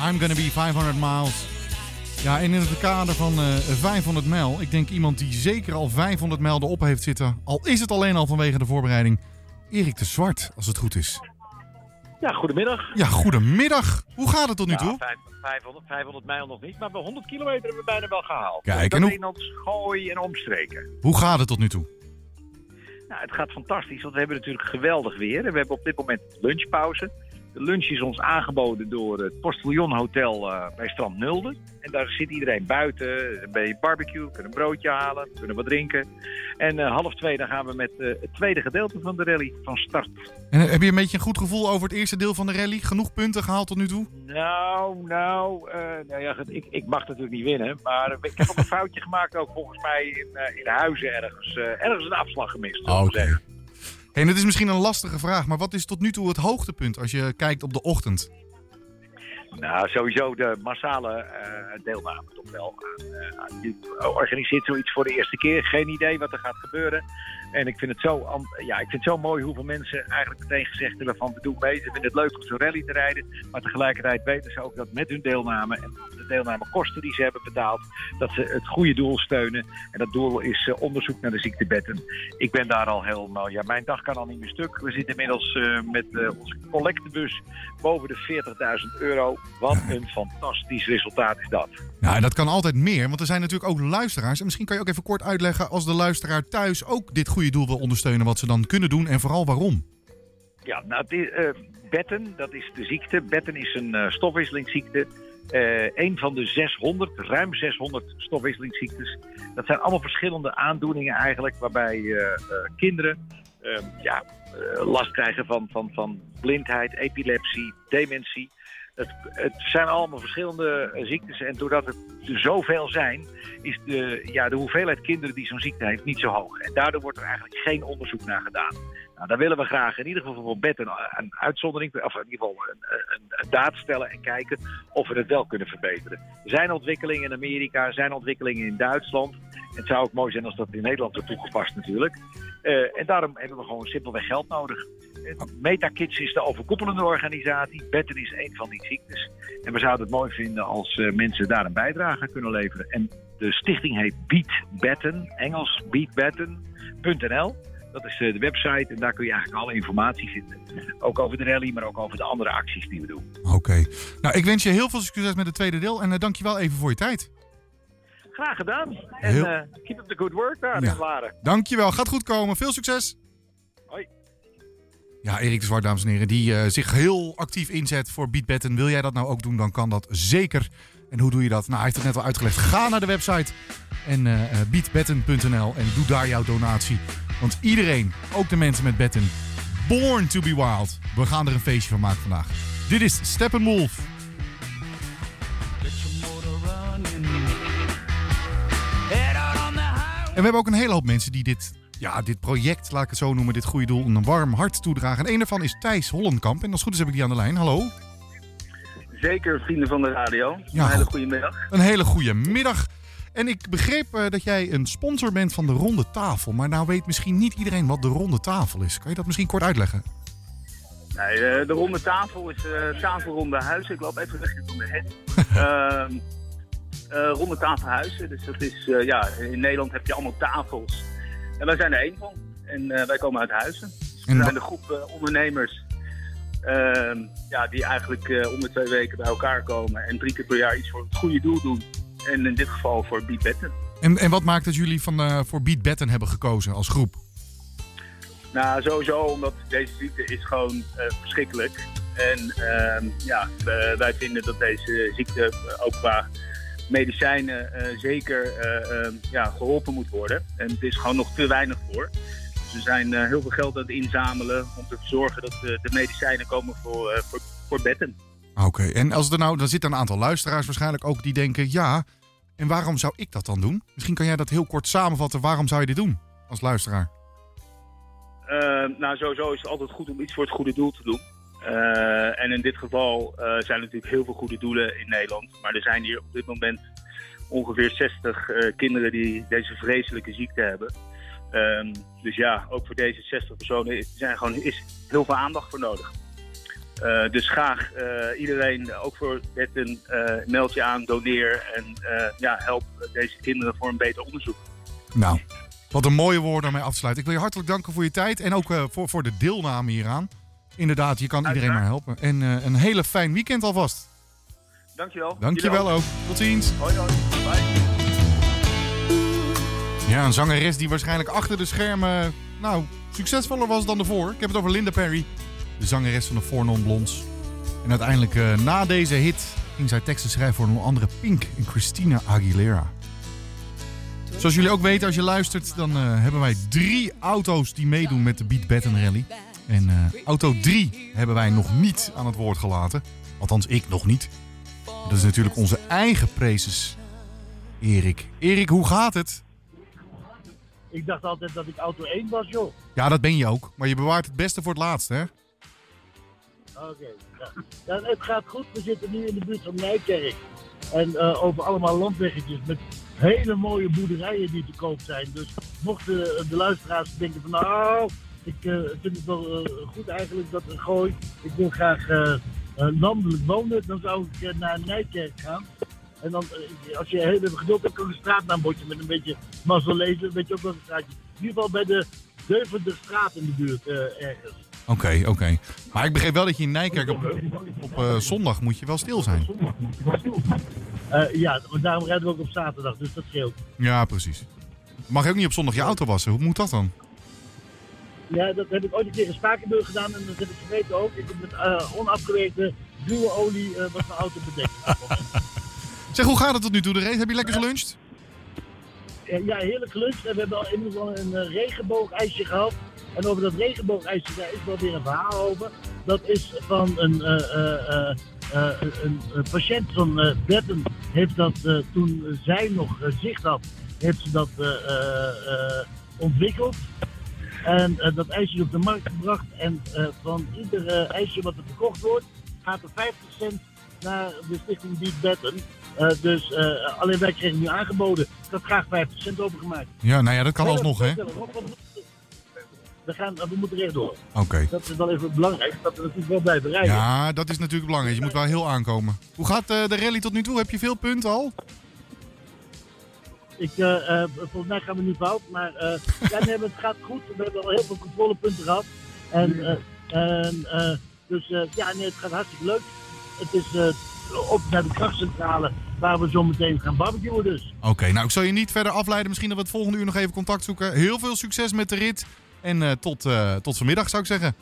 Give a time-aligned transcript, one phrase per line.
[0.00, 1.46] I'm gonna be 500 miles.
[2.22, 4.56] Ja, en in het kader van eh 500 mijl.
[4.60, 7.40] Ik denk iemand die zeker al 500 mijl erop heeft zitten.
[7.44, 9.20] Al is het alleen al vanwege de voorbereiding.
[9.70, 11.20] Erik de Zwart, als het goed is.
[12.20, 12.80] Ja, goedemiddag.
[12.94, 14.02] Ja, goedemiddag.
[14.14, 14.96] Hoe gaat het tot nu Ja, toe?
[14.98, 18.62] vijf- 500, 500 mijl nog niet, maar bij 100 kilometer hebben we bijna wel gehaald.
[18.62, 20.90] Kijk, en hoe- in ons gooi en omstreken.
[21.00, 21.86] Hoe gaat het tot nu toe?
[23.08, 25.44] Nou, het gaat fantastisch, want we hebben natuurlijk geweldig weer.
[25.46, 27.10] En we hebben op dit moment lunchpauze.
[27.52, 31.56] De lunch is ons aangeboden door het Postillon Hotel eh, bij Strand Nulde.
[31.80, 36.06] En daar zit iedereen buiten, een beetje barbecue, kunnen een broodje halen, kunnen wat drinken.
[36.56, 39.52] En eh, half twee dan gaan we met eh, het tweede gedeelte van de rally
[39.62, 40.08] van start.
[40.50, 42.78] En heb je een beetje een goed gevoel over het eerste deel van de rally?
[42.78, 44.06] Genoeg punten gehaald tot nu toe?
[44.26, 45.78] Nou, nou, eh,
[46.08, 47.78] nou ja, ik, ik mag natuurlijk niet winnen.
[47.82, 51.56] Maar ik heb ook een foutje gemaakt, ook volgens mij in, in Huizen ergens.
[51.56, 52.88] ergens een afslag gemist.
[52.88, 53.18] Oké.
[53.18, 53.51] zeggen.
[54.12, 56.98] Hey, het is misschien een lastige vraag, maar wat is tot nu toe het hoogtepunt
[56.98, 58.30] als je kijkt op de ochtend?
[59.50, 62.74] Nou, sowieso de massale eh, deelname toch wel.
[62.76, 63.74] Aan, eh, aan, je
[64.14, 65.64] organiseert zoiets voor de eerste keer.
[65.64, 67.04] Geen idee wat er gaat gebeuren.
[67.52, 68.26] En ik vind het zo,
[68.66, 71.56] ja, ik vind het zo mooi hoeveel mensen eigenlijk meteen gezegd hebben van we doen
[71.58, 71.76] mee.
[71.76, 73.26] Ze vinden het leuk om zo'n rally te rijden.
[73.50, 75.92] Maar tegelijkertijd weten ze ook dat met hun deelname en
[76.32, 77.80] de deelnamekosten die ze hebben betaald,
[78.18, 79.66] dat ze het goede doel steunen.
[79.90, 82.02] En dat doel is eh, onderzoek naar de ziektebetten.
[82.36, 84.78] Ik ben daar al helemaal, ja, mijn dag kan al niet meer stuk.
[84.80, 87.42] We zitten inmiddels eh, met eh, onze collectebus
[87.80, 88.42] boven de
[88.96, 89.36] 40.000 euro.
[89.60, 91.68] Wat een fantastisch resultaat is dat.
[92.00, 94.38] Nou, en dat kan altijd meer, want er zijn natuurlijk ook luisteraars.
[94.38, 97.50] En misschien kan je ook even kort uitleggen als de luisteraar thuis ook dit goede
[97.50, 99.90] doel wil ondersteunen, wat ze dan kunnen doen en vooral waarom.
[100.64, 101.04] Ja, nou,
[101.92, 103.20] betten, dat is de ziekte.
[103.20, 105.06] Betten is een eh, stofwisselingsziekte.
[105.50, 109.18] Eh een van de 600, ruim 600 stofwisselingsziektes.
[109.54, 112.38] Dat zijn allemaal verschillende aandoeningen eigenlijk, waarbij eh, eh,
[112.76, 113.28] kinderen
[113.60, 114.24] eh, ja,
[114.84, 118.50] last krijgen van, van, van blindheid, epilepsie, dementie.
[118.94, 123.26] Het, het zijn allemaal verschillende ziektes en doordat het er zoveel zijn,
[123.62, 126.58] is de, ja, de hoeveelheid kinderen die zo'n ziekte heeft niet zo hoog.
[126.58, 128.74] En daardoor wordt er eigenlijk geen onderzoek naar gedaan.
[129.22, 130.90] Nou, daar willen we graag in ieder geval voor Bed een,
[131.30, 132.78] uitzondering, of in ieder geval een,
[133.36, 134.58] een, daad stellen en kijken
[134.92, 136.18] of we het wel kunnen verbeteren.
[136.18, 139.34] Er zijn ontwikkelingen in Amerika, er zijn ontwikkelingen in Duitsland.
[139.74, 142.16] Het zou ook mooi zijn als dat in Nederland wordt toegepast natuurlijk.
[142.62, 144.86] Eh, en daarom hebben we gewoon simpelweg geld nodig.
[145.24, 147.88] Eh, MetaKids is de overkoepelende organisatie.
[147.90, 149.30] Betten is een van die ziektes.
[149.62, 152.86] En we zouden het mooi vinden als eh, mensen daar een bijdrage kunnen leveren.
[152.88, 157.54] En de stichting heet Beat Betten, Engels beatbetten.nl.
[157.92, 160.58] Dat is eh, de website en daar kun je eigenlijk alle informatie vinden.
[160.98, 163.36] Ook over de rally, maar ook over de andere acties die we doen.
[163.42, 163.84] Oké.
[164.20, 166.76] Nou, ik wens je heel veel succes met het tweede deel en uh, dankjewel even
[166.78, 167.30] voor je tijd.
[168.32, 168.96] Graag gedaan.
[169.20, 170.96] En Heel- eh, keep up the good work daar Ja.
[170.98, 171.34] Laren.
[171.42, 172.56] Dankjewel, gaat goed komen.
[172.56, 173.16] Veel succes.
[173.86, 174.06] Hoi.
[175.22, 178.76] Ja, Erik de Zwart, dames en heren, die eh, zich heel actief inzet voor Beatbetten.
[178.76, 180.68] Wil jij dat nou ook doen, dan kan dat zeker.
[181.12, 181.66] En hoe doe je dat?
[181.68, 182.56] Nou, hij heeft het net al uitgelegd.
[182.56, 183.52] Ga naar de website
[184.06, 186.98] en eh eh, beatbetten.nl en doe daar jouw donatie.
[187.40, 189.30] Want iedereen, ook de mensen met betten,
[189.88, 190.98] born to be wild.
[191.16, 192.46] We gaan er een feestje van maken vandaag.
[192.88, 193.98] Dit is Steppenwolf.
[200.26, 203.10] En we hebben ook een hele hoop mensen die dit, ja, dit project, laat ik
[203.10, 205.24] het zo noemen, dit goede doel, een warm hart toedragen.
[205.24, 206.62] En een daarvan is Thijs Hollenkamp.
[206.62, 207.56] En als het goed is heb ik die aan de lijn.
[207.56, 207.82] Hallo.
[209.22, 210.58] Zeker, vrienden van de radio.
[210.64, 211.10] Ja, een hele goed.
[211.10, 211.56] goede middag.
[211.70, 212.86] Een hele goede middag.
[213.32, 216.52] En ik begreep eh, dat jij een sponsor bent van de Ronde Tafel.
[216.52, 218.98] Maar nou weet misschien niet iedereen wat de Ronde Tafel is.
[218.98, 220.02] Kan je dat misschien kort uitleggen?
[221.16, 223.94] Nee, eh, de ronde tafel is eh tafelronde huizen.
[223.94, 225.14] Ik loop even weg van de het.
[225.56, 226.12] Ehm,
[227.08, 228.28] eh, ronde tafelhuizen.
[228.28, 231.04] Dus dat is, ja, in Nederland heb je allemaal tafels.
[231.58, 232.32] En wij zijn er één van.
[232.64, 233.90] En wij komen uit Huizen.
[233.98, 235.84] Dus we En zijn een groep ondernemers
[237.48, 240.08] ja, die eigenlijk eh, om de twee weken bij elkaar komen.
[240.08, 241.82] En drie keer per jaar iets voor het goede doel doen.
[242.30, 243.72] En in dit geval voor Beatbetten.
[244.00, 247.14] En, en wat maakt dat jullie van, eh, voor Beatbetten hebben gekozen als groep?
[248.52, 251.86] Nou, sowieso omdat deze ziekte is gewoon eh, verschrikkelijk.
[252.14, 253.48] En ehm, ja,
[253.98, 255.52] wij vinden dat deze ziekte
[255.84, 256.28] ook qua
[256.88, 260.44] medicijnen zeker eh, ehm, ja, geholpen moet worden.
[260.56, 262.10] En het is gewoon nog te weinig voor.
[262.72, 265.90] We zijn eh, heel veel geld aan het inzamelen om te zorgen dat eh, de
[265.92, 268.16] medicijnen komen voor, eh, voor, voor betten.
[268.54, 272.04] Oké, en als er nou, dan zitten een aantal luisteraars waarschijnlijk ook die denken, ja,
[272.56, 273.82] en waarom zou ik dat dan doen?
[273.94, 275.40] Misschien kan jij dat heel kort samenvatten.
[275.40, 276.18] Waarom zou je dit doen
[276.48, 277.10] als luisteraar?
[278.98, 281.20] Nou, sowieso is het altijd goed om iets voor het goede doel te doen.
[282.34, 285.48] En in dit geval zijn er natuurlijk heel veel goede doelen in Nederland.
[285.62, 286.80] Maar er zijn hier op dit moment
[287.52, 290.94] ongeveer 60 eh, kinderen die deze vreselijke ziekte hebben.
[291.52, 295.70] Ehm, dus ja, ook voor deze 60 personen is, zijn gewoon, is heel veel aandacht
[295.70, 296.12] voor nodig.
[297.02, 301.84] Eh, dus graag eh, iedereen, ook voor wetten, eh meld je aan, doneer en
[302.36, 304.56] ja, help deze kinderen voor een beter onderzoek.
[305.14, 305.40] Nou,
[305.90, 307.22] wat een mooie woorden om mee af te sluiten.
[307.22, 310.28] Ik wil je hartelijk danken voor je tijd en ook voor, voor de deelname hieraan.
[310.76, 312.16] inderdaad, je kan iedereen maar helpen.
[312.20, 314.08] En een hele fijn weekend alvast.
[314.96, 315.36] Dankjewel.
[315.40, 316.02] Dankjewel ook.
[316.26, 316.72] Tot ziens.
[316.78, 317.12] Hoi, hoi.
[317.30, 317.91] Bye.
[320.12, 324.32] Ja, een zangeres die waarschijnlijk achter de schermen, nou, succesvoller was dan ervoor.
[324.32, 325.24] Ik heb het over Linda Perry,
[325.78, 327.22] de zangeres van de Four Non Blondes.
[327.84, 329.44] En uiteindelijk, eh, na deze hit,
[329.76, 332.90] ging zij teksten schrijven voor onder andere Pink en Christina Aguilera.
[334.36, 338.22] Zoals jullie ook weten, als je luistert, dan eh, hebben wij drie auto's die meedoen
[338.22, 339.24] met de Beat Batten Rally.
[339.66, 343.02] En eh, auto 3 hebben wij nog niet aan het woord gelaten.
[343.38, 344.28] Althans, ik nog niet.
[344.84, 346.96] Dat is natuurlijk onze eigen prezes,
[347.80, 348.26] Erik.
[348.38, 349.42] Erik, hoe gaat het?
[350.92, 352.72] Ik dacht altijd dat ik auto 1 was, joh.
[352.94, 353.70] Ja, dat ben je ook.
[353.74, 355.22] Maar je bewaart het beste voor het laatst, hè?
[356.76, 357.06] Oké.
[357.86, 358.66] Ja, het gaat goed.
[358.72, 360.34] We zitten nu in de buurt van Nijkerk.
[360.92, 362.78] En eh, over allemaal landweggetjes met
[363.14, 365.28] hele mooie boerderijen die te koop zijn.
[365.34, 368.10] Dus mochten de luisteraars denken van nou,
[368.42, 371.14] ik eh, vind het wel eh, goed eigenlijk dat er gooi.
[371.42, 372.06] Ik wil graag
[372.76, 373.82] landelijk wonen.
[373.86, 375.66] Dan zou ik naar Nijkerk gaan.
[376.22, 376.44] En dan,
[376.90, 380.32] eh, als je heel even geduld hebt, kan een straatnaambordje met een beetje mazzel lezen.
[380.32, 381.06] Weet je ook wel een straatje.
[381.38, 382.04] In ieder geval bij de
[382.46, 384.54] Deventer-straat in de buurt eh, ergens.
[384.86, 385.58] Oké, oké.
[385.92, 387.34] Maar ik begreep wel dat je in Nijkerk op,
[387.80, 389.46] op eh, zondag moet je wel stil zijn.
[391.08, 393.54] Eh, ja, maar daarom rijden we ook op zaterdag, dus dat scheelt.
[393.76, 394.44] Ja, precies.
[395.06, 396.32] Mag je ook niet op zondag je auto wassen?
[396.32, 396.90] Hoe moet dat dan?
[398.28, 400.96] Ja, dat heb ik ooit een keer in Spakenburg gedaan en dat heb ik vergeten
[400.96, 401.10] ook.
[401.14, 402.72] Ik heb met eh, onafgewerkte
[403.06, 404.72] ruwe olie eh was mijn auto bedekt.
[406.12, 407.18] Zeg, hoe gaat het tot nu toe, de race?
[407.18, 407.96] Heb je lekker geluncht?
[409.24, 410.22] Eh, ja, heerlijk geluncht.
[410.22, 412.72] We hebben al inmiddels al een uh, regenboogijsje gehad.
[413.14, 415.70] En over dat regenboogijsje, daar is wel weer een verhaal over.
[416.04, 418.16] Dat is van een, eh, eh,
[418.52, 420.82] eh, eh, patiënt van eh Betten.
[421.12, 423.66] Heeft dat eh, toen zij nog eh, zicht had,
[423.98, 425.86] heeft ze dat eh, eh, eh,
[426.16, 426.76] ontwikkeld.
[427.64, 429.44] En eh, dat ijsje is op de markt gebracht.
[429.58, 432.24] En eh, van ieder eh, ijsje wat er verkocht wordt,
[432.62, 433.60] gaat er 50 cent
[434.00, 435.54] naar de stichting Beat Betten.
[435.94, 438.24] Eh, dus eh, alleen wij kregen nu aangeboden.
[438.24, 439.86] Ik had graag 50 cent overgemaakt.
[440.00, 441.14] Ja, nou ja, dat kan alsnog, hè?
[443.04, 444.14] We, gaan, we moeten rechtdoor.
[444.32, 444.66] Oké.
[444.70, 446.94] Dat is wel even belangrijk, dat we natuurlijk wel blijven rijden.
[446.94, 448.16] Ja, dat is natuurlijk belangrijk.
[448.16, 449.16] Je moet wel heel aankomen.
[449.34, 450.58] Hoe gaat eh, de rally tot nu toe?
[450.58, 451.52] Heb je veel punten al?
[453.56, 453.70] Ik,
[454.36, 455.72] volgens mij gaan we nu fout, maar
[456.30, 457.22] ja, nee, het gaat goed.
[457.36, 458.84] We hebben al heel veel controlepunten gehad.
[459.30, 462.80] En, en, dus ja, nee, het gaat hartstikke leuk.
[463.38, 463.94] Het is
[464.40, 467.74] op naar de krachtcentrale waar we zo meteen gaan barbecuen dus.
[467.80, 469.28] Oké, nou ik zal je niet verder afleiden.
[469.28, 470.92] Misschien dat we het volgende uur nog even contact zoeken.
[470.92, 472.26] Heel veel succes met de rit.
[472.60, 474.54] En eh, tot, eh, tot vanmiddag zou ik zeggen.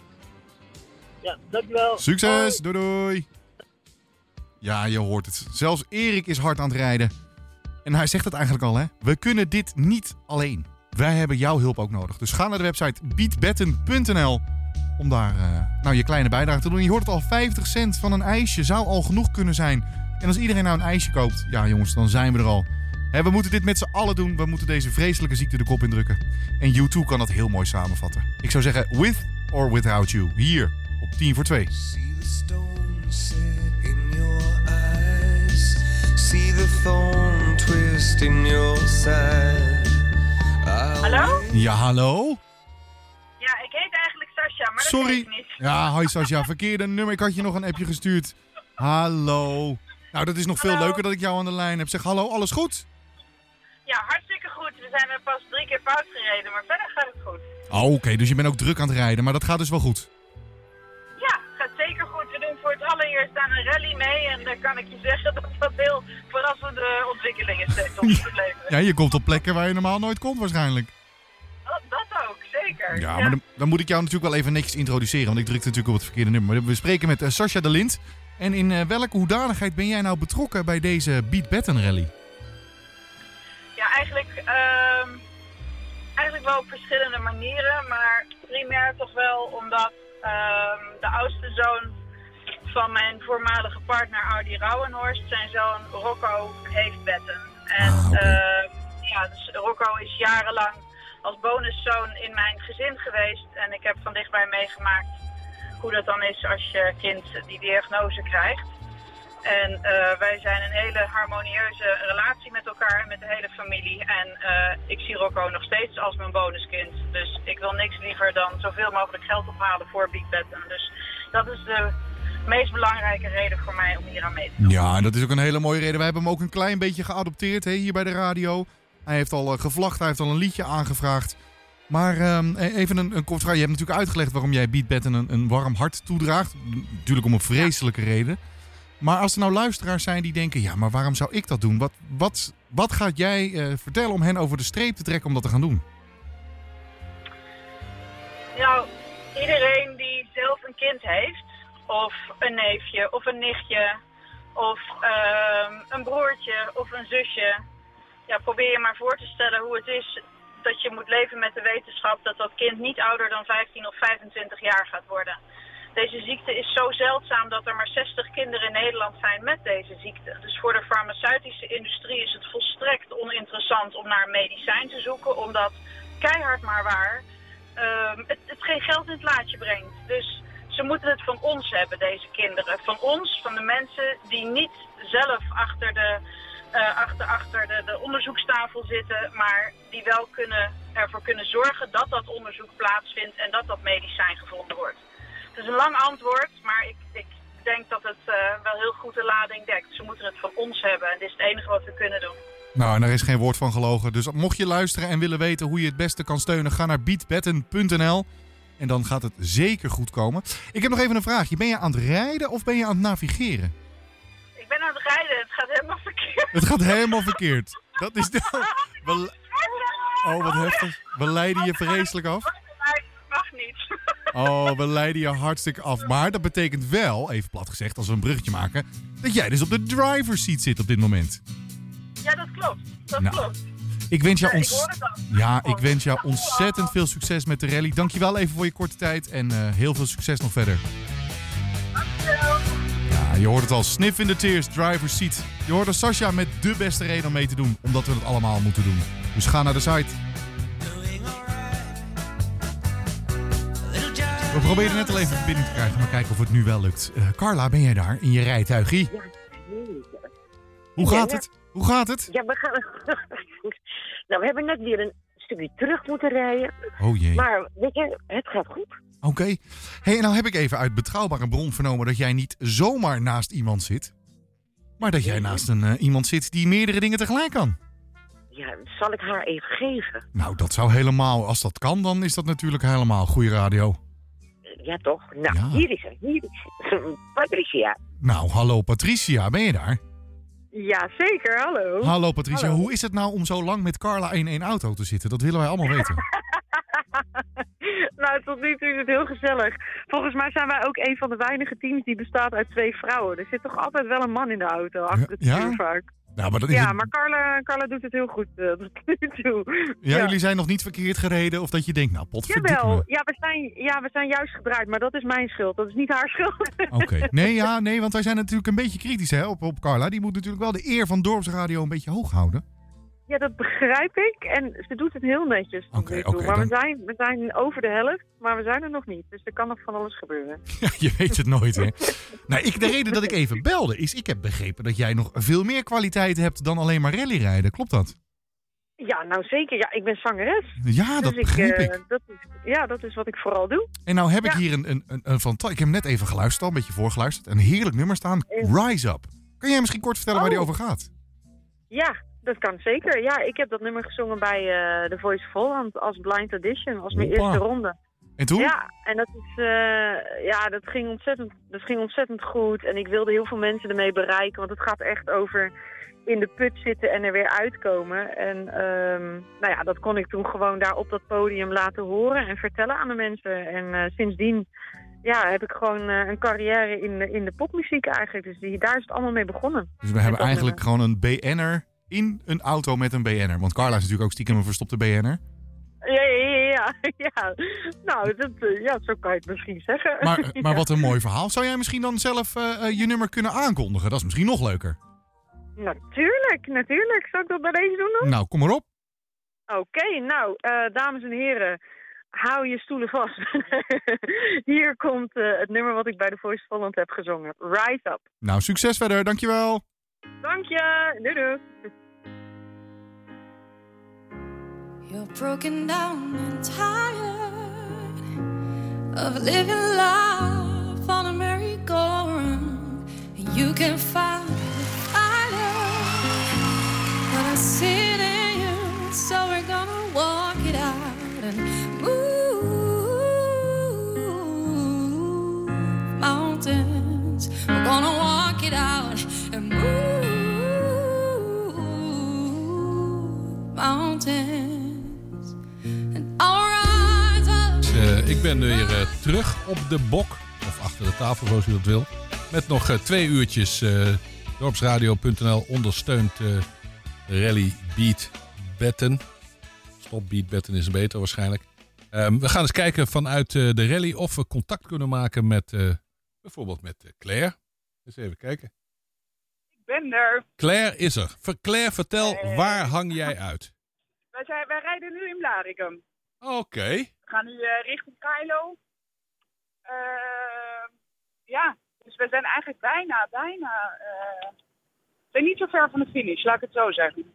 [1.22, 1.98] Ja, dankjewel.
[1.98, 3.26] Succes, doei doei.
[4.58, 5.46] Ja, je hoort het.
[5.52, 7.10] Zelfs Erik is hard aan het rijden.
[7.84, 8.84] En hij zegt het eigenlijk al, hè.
[9.00, 10.66] We kunnen dit niet alleen.
[10.90, 12.18] Wij hebben jouw hulp ook nodig.
[12.18, 14.40] Dus ga naar de website beatbetten.nl
[15.00, 16.82] om daar eh, nou, je kleine bijdrage te doen.
[16.82, 19.84] Je hoort het al, 50 cent van een ijsje zou al genoeg kunnen zijn.
[20.18, 22.64] En als iedereen nou een ijsje koopt, ja jongens, dan zijn we er al.
[23.10, 24.36] Hè, we moeten dit met z'n allen doen.
[24.36, 26.18] We moeten deze vreselijke ziekte de kop indrukken.
[26.58, 28.22] En U2 kan dat heel mooi samenvatten.
[28.40, 30.30] Ik zou zeggen, with or without you.
[30.36, 31.68] Hier, op 10 voor 2.
[33.82, 35.76] in your eyes.
[36.14, 39.88] See the thorn twist in your side.
[41.00, 41.42] Hallo?
[41.52, 42.36] Ja, hallo?
[44.60, 45.26] Sascha, maar dat Sorry.
[45.36, 45.46] niet.
[45.56, 47.12] Ja, hoi Sascha, verkeerde nummer.
[47.12, 48.34] Ik had je nog een appje gestuurd.
[48.74, 49.76] Hallo.
[50.12, 51.88] Nou, dat is nog veel leuker dat ik jou aan de lijn heb.
[51.88, 52.86] Zeg hallo, alles goed?
[53.84, 54.72] Ja, hartstikke goed.
[54.76, 57.40] We zijn er pas drie keer fout gereden, maar verder gaat het goed.
[57.70, 59.78] Oh, oké, dus je bent ook druk aan het rijden, maar dat gaat dus wel
[59.80, 60.08] goed.
[61.18, 62.30] Ja, gaat zeker goed.
[62.32, 65.34] We doen voor het allereerst aan een rally mee en dan kan ik je zeggen
[65.34, 67.94] dat dat heel verrassende ontwikkelingen steeds.
[68.68, 70.88] Ja, je komt op plekken waar je normaal nooit komt waarschijnlijk.
[71.64, 72.39] Dat, dat ook,
[72.70, 73.00] zeker.
[73.00, 75.66] Ja, maar dan, dan moet ik jou natuurlijk wel even niks introduceren, want ik drukte
[75.68, 76.64] natuurlijk op het verkeerde nummer.
[76.64, 78.00] We spreken met uh, Sascha de Lind.
[78.38, 82.08] En in uh, welke hoedanigheid ben jij nou betrokken bij deze Beat Batten Rally?
[83.76, 85.08] Ja, eigenlijk, uh,
[86.14, 89.92] eigenlijk wel op verschillende manieren, maar primair toch wel omdat
[90.22, 90.30] uh,
[91.00, 91.98] de oudste zoon
[92.64, 97.40] van mijn voormalige partner Audi Rauwenhorst, zijn zoon Rocco, heeft betten.
[97.66, 98.70] En ah, okay.
[99.00, 100.74] ja, dus Rocco is jarenlang
[101.22, 105.08] als bonuszoon in mijn gezin geweest en ik heb van dichtbij meegemaakt
[105.80, 108.68] hoe dat dan is als je kind die diagnose krijgt.
[109.42, 109.80] En uh,
[110.18, 114.04] wij zijn een hele harmonieuze relatie met elkaar en met de hele familie.
[114.04, 116.92] En uh, ik zie Rocco nog steeds als mijn bonuskind.
[117.12, 120.62] Dus ik wil niks liever dan zoveel mogelijk geld ophalen voor Big Betten.
[120.68, 120.92] Dus
[121.30, 121.92] dat is de
[122.46, 124.70] meest belangrijke reden voor mij om hier aan mee te doen.
[124.70, 125.96] Ja, dat is ook een hele mooie reden.
[125.96, 128.64] Wij hebben hem ook een klein beetje geadopteerd hè, hier bij de radio.
[129.10, 131.36] Hij heeft al uh, gevlacht, hij heeft al een liedje aangevraagd.
[131.86, 133.54] Maar ehm, e- even een, een kort vraag.
[133.54, 136.54] Je hebt natuurlijk uitgelegd waarom jij Beat Batten een, een warm hart toedraagt.
[136.98, 138.38] Natuurlijk om een vreselijke reden.
[138.98, 140.60] Maar als er nou luisteraars zijn die denken...
[140.60, 141.78] ja, maar waarom zou ik dat doen?
[141.78, 145.34] Wat, wat, wat gaat jij eh, vertellen om hen over de streep te trekken om
[145.34, 145.82] dat te gaan doen?
[148.58, 148.86] Nou,
[149.40, 151.44] iedereen die zelf een kind heeft,
[151.86, 153.96] of een neefje, of een nichtje,
[154.54, 157.68] of ehm, een broertje, of een zusje.
[158.30, 160.20] Ja, probeer je maar voor te stellen hoe het is
[160.62, 163.94] dat je moet leven met de wetenschap dat dat kind niet ouder dan 15 of
[163.98, 165.38] 25 jaar gaat worden.
[165.94, 169.94] Deze ziekte is zo zeldzaam dat er maar 60 kinderen in Nederland zijn met deze
[170.02, 170.36] ziekte.
[170.40, 175.36] Dus voor de farmaceutische industrie is het volstrekt oninteressant om naar een medicijn te zoeken,
[175.36, 175.72] omdat
[176.18, 177.22] keihard maar waar
[177.74, 179.94] ehm, het, het geen geld in het laadje brengt.
[180.06, 182.78] Dus ze moeten het van ons hebben, deze kinderen.
[182.78, 186.18] Van ons, van de mensen die niet zelf achter de,
[186.70, 192.06] eh, achter, achter de, de onderzoekstafel zitten, maar die wel kunnen, ervoor kunnen zorgen dat
[192.08, 194.98] dat onderzoek plaatsvindt en dat dat medicijn gevonden wordt.
[195.50, 197.26] Het is een lang antwoord, maar ik, ik
[197.62, 199.86] denk dat het eh, wel heel goed de lading dekt.
[199.90, 202.36] Ze moeten het van ons hebben en dit is het enige wat we kunnen doen.
[202.72, 204.12] Nou, en daar is geen woord van gelogen.
[204.12, 206.72] Dus mocht je luisteren en willen weten hoe je het beste kan steunen...
[206.72, 208.24] ga naar beatbetten.nl
[208.78, 210.42] en dan gaat het zeker goed komen.
[210.72, 211.56] Ik heb nog even een vraagje.
[211.56, 213.74] Ben je aan het rijden of ben je aan het navigeren?
[214.54, 216.48] Ik ben aan het rijden, het gaat helemaal verkeerd.
[216.52, 217.82] Het gaat helemaal verkeerd.
[217.92, 218.40] Dat is de...
[219.04, 219.38] We-
[220.26, 220.98] Oh, wat heftig.
[221.18, 222.44] We leiden je vreselijk af.
[223.28, 223.98] Mag niet.
[224.32, 226.06] Oh, we leiden je hartstikke af.
[226.06, 228.86] Maar dat betekent wel, even plat gezegd, als we een bruggetje maken...
[229.20, 231.42] dat jij dus op de driver's seat zit op dit moment.
[232.22, 232.80] Ja, dat klopt.
[233.04, 233.58] Dat Nou, klopt.
[234.08, 234.86] Ik wens jou, ons...
[235.32, 237.90] ja, ik wens jou ontzettend veel succes met de rally.
[237.90, 240.78] Dankjewel even voor je korte tijd en eh, heel veel succes nog verder.
[243.40, 243.82] Ja, je hoort het al.
[243.82, 245.44] Sniff in the tears, driver's seat.
[245.66, 247.76] Je hoort Sascha met de beste reden om mee te doen.
[247.82, 248.98] Omdat we het allemaal moeten doen.
[249.34, 250.14] Dus ga naar de site.
[254.52, 257.12] We proberen net al even verbinding te krijgen, maar kijken of het nu wel lukt.
[257.14, 259.10] Eh, Carla, ben jij daar in je rijtuigie?
[260.94, 261.48] Hoe gaat Ja, het?
[261.72, 262.28] Hoe gaat het?
[262.32, 262.72] Ja, we gaan.
[264.28, 265.12] nou, we hebben net weer een
[265.50, 266.72] stukje terug moeten rijden.
[267.00, 267.34] Oh jee.
[267.34, 268.86] Maar weet je, het gaat goed.
[269.20, 269.56] Oké.
[270.02, 273.52] Hey, en nou heb ik even uit betrouwbare bron vernomen dat jij niet zomaar naast
[273.52, 274.14] iemand zit.
[274.98, 277.76] Maar dat jij naast een, eh, iemand zit die meerdere dingen tegelijk kan.
[278.50, 280.24] Ja, zal ik haar even geven?
[280.32, 283.94] Nou, dat zou helemaal, als dat kan, dan is dat natuurlijk helemaal goede radio.
[284.82, 285.22] Ja, toch?
[285.34, 286.16] Nou, hier is ze.
[286.20, 286.98] Hier is.
[287.34, 287.98] Patricia.
[288.20, 289.98] Nou, hallo Patricia, ben je daar?
[290.70, 291.58] Ja, zeker.
[291.60, 292.02] Hallo.
[292.02, 292.80] Hallo Patricia, Hallo.
[292.80, 295.30] hoe is het nou om zo lang met Carla in één auto te zitten?
[295.30, 296.14] Dat willen wij allemaal weten.
[298.24, 299.74] nou, tot nu toe is het heel gezellig.
[300.06, 303.38] Volgens mij zijn wij ook een van de weinige teams die bestaat uit twee vrouwen.
[303.38, 305.56] Er zit toch altijd wel een man in de auto, achter het Ja?
[305.56, 306.02] stuur vaak.
[306.40, 308.90] Nou, maar dat is ja, het- maar Carla, Carla doet het heel goed eh, tot
[309.20, 309.94] nu toe.
[310.00, 313.22] Ja, jullie zijn nog niet verkeerd gereden of dat je denkt, nou potverdikke Jawel, ja
[313.24, 315.76] we, zijn, ja, we zijn juist gedraaid, maar dat is mijn schuld.
[315.76, 316.70] Dat is niet haar schuld.
[317.02, 317.26] Oké.
[317.30, 320.08] Nee, ja, nee, want wij zijn natuurlijk een beetje kritisch hè, op, op Carla.
[320.08, 322.64] Die moet natuurlijk wel de eer van Dorpsradio een beetje hoog houden.
[323.30, 324.44] Ja, dat begrijp ik.
[324.44, 326.34] En ze doet het heel netjes tot nu toe.
[326.34, 329.24] oké, maar we, zijn, we zijn over de helft, maar we zijn er nog niet.
[329.28, 330.60] Dus er kan nog van alles gebeuren.
[330.80, 331.88] Ja, je weet het nooit, hè?
[332.46, 335.30] nou, ik, de reden dat ik even belde is, ik heb begrepen dat jij nog
[335.32, 337.70] veel meer kwaliteit hebt dan alleen maar rallyrijden.
[337.70, 338.16] Klopt dat?
[338.96, 339.78] Ja, nou zeker.
[339.78, 340.64] Ja, ik ben zangeres.
[340.84, 342.04] Ja, dat dus begreep eh, ik.
[342.08, 343.88] Dat is, ja, dat is wat ik vooral doe.
[344.04, 346.62] En nou heb ik hier een, een, een, een Ik heb hem net even geluisterd,
[346.62, 347.46] al een beetje voorgeluisterd.
[347.46, 348.40] Een heerlijk nummer staan.
[348.48, 349.24] Rise Up.
[349.58, 350.68] Kan jij misschien kort vertellen waar die Oh.
[350.68, 351.10] over gaat?
[351.88, 353.22] Ja, dat kan zeker.
[353.22, 357.00] Ja, ik heb dat nummer gezongen bij eh The Voice of Holland als blind audition,
[357.00, 357.96] als mijn eerste ronde.
[358.40, 358.60] En toen?
[358.60, 362.84] Ja, en dat, is, eh, ja, dat, ging ontzettend, dat ging ontzettend goed.
[362.84, 365.72] En ik wilde heel veel mensen ermee bereiken, want het gaat echt over
[366.24, 368.36] in de put zitten en er weer uitkomen.
[368.36, 369.30] En ehm,
[369.60, 372.96] nou ja, dat kon ik toen gewoon daar op dat podium laten horen en vertellen
[372.96, 373.66] aan de mensen.
[373.66, 374.66] En eh, sindsdien
[375.22, 378.46] ja, heb ik gewoon een carrière in de, in de popmuziek eigenlijk.
[378.46, 379.90] Dus die, daar is het allemaal mee begonnen.
[379.98, 383.58] Dus we hebben eigenlijk gewoon een BN'er in een auto met een BN'er.
[383.58, 385.38] Want Carla is natuurlijk ook stiekem een verstopte BN'er.
[386.04, 387.54] Ja, ja, ja.
[388.04, 390.16] Nou, dat, eh, ja, zo kan je het misschien zeggen.
[390.20, 391.50] Maar, maar wat een mooi verhaal.
[391.50, 394.10] Zou jij misschien dan zelf eh, eh, je nummer kunnen aankondigen?
[394.10, 394.98] Dat is misschien nog leuker.
[395.76, 397.28] Natuurlijk, natuurlijk.
[397.30, 398.28] Zal ik dat bij deze doen dan?
[398.28, 398.84] Nou, kom maar op.
[399.66, 400.56] Oké, nou,
[400.92, 401.80] dames en heren,
[402.30, 403.38] hou je stoelen vast.
[404.70, 407.54] Hier komt het nummer wat ik bij de Voice of Holland heb gezongen.
[407.58, 408.20] Rise Up.
[408.38, 409.24] Nou, succes verder.
[409.24, 409.84] Dankjewel.
[410.20, 411.18] Dank je.
[411.22, 411.58] Doei, doei.
[415.10, 418.18] You're broken down and tired
[419.16, 423.08] of living life on a merry-go-round.
[423.38, 424.54] And you can find the
[425.12, 425.50] fire,
[427.32, 431.56] but I see it in you, so we're gonna walk it out and
[432.00, 432.50] move
[436.20, 437.50] mountains.
[437.66, 439.19] We're gonna walk it out.
[447.80, 450.36] Dus, eh, ik ben weer eh, terug op de bok.
[450.66, 452.04] Of achter de tafel, zoals u dat wil.
[452.52, 453.84] Met nog eh, twee uurtjes.
[454.58, 456.32] Dorpsradio.nl ondersteunt
[457.26, 458.30] Rally Beat
[458.78, 459.18] Betten.
[459.98, 461.62] Stop Beat Betten is beter waarschijnlijk.
[462.10, 465.72] Ehm, we gaan eens kijken vanuit de rally of we contact kunnen maken met
[466.40, 467.56] bijvoorbeeld met Claire.
[468.04, 468.72] Eens even kijken.
[469.90, 470.44] Ik ben er.
[470.56, 471.28] Claire is er.
[471.40, 473.72] Ver- Claire, vertel, waar hang jij uit?
[474.30, 476.02] Wij, zijn, wij rijden nu in Blaricum.
[476.38, 476.88] Oké.
[476.88, 478.76] We gaan nu eh, richting Kailo.
[479.82, 480.84] Eh,
[481.44, 483.96] ja, dus we zijn eigenlijk bijna, bijna...
[483.98, 484.48] eh,
[485.00, 487.34] we zijn niet zo ver van de finish, laat ik het zo zeggen.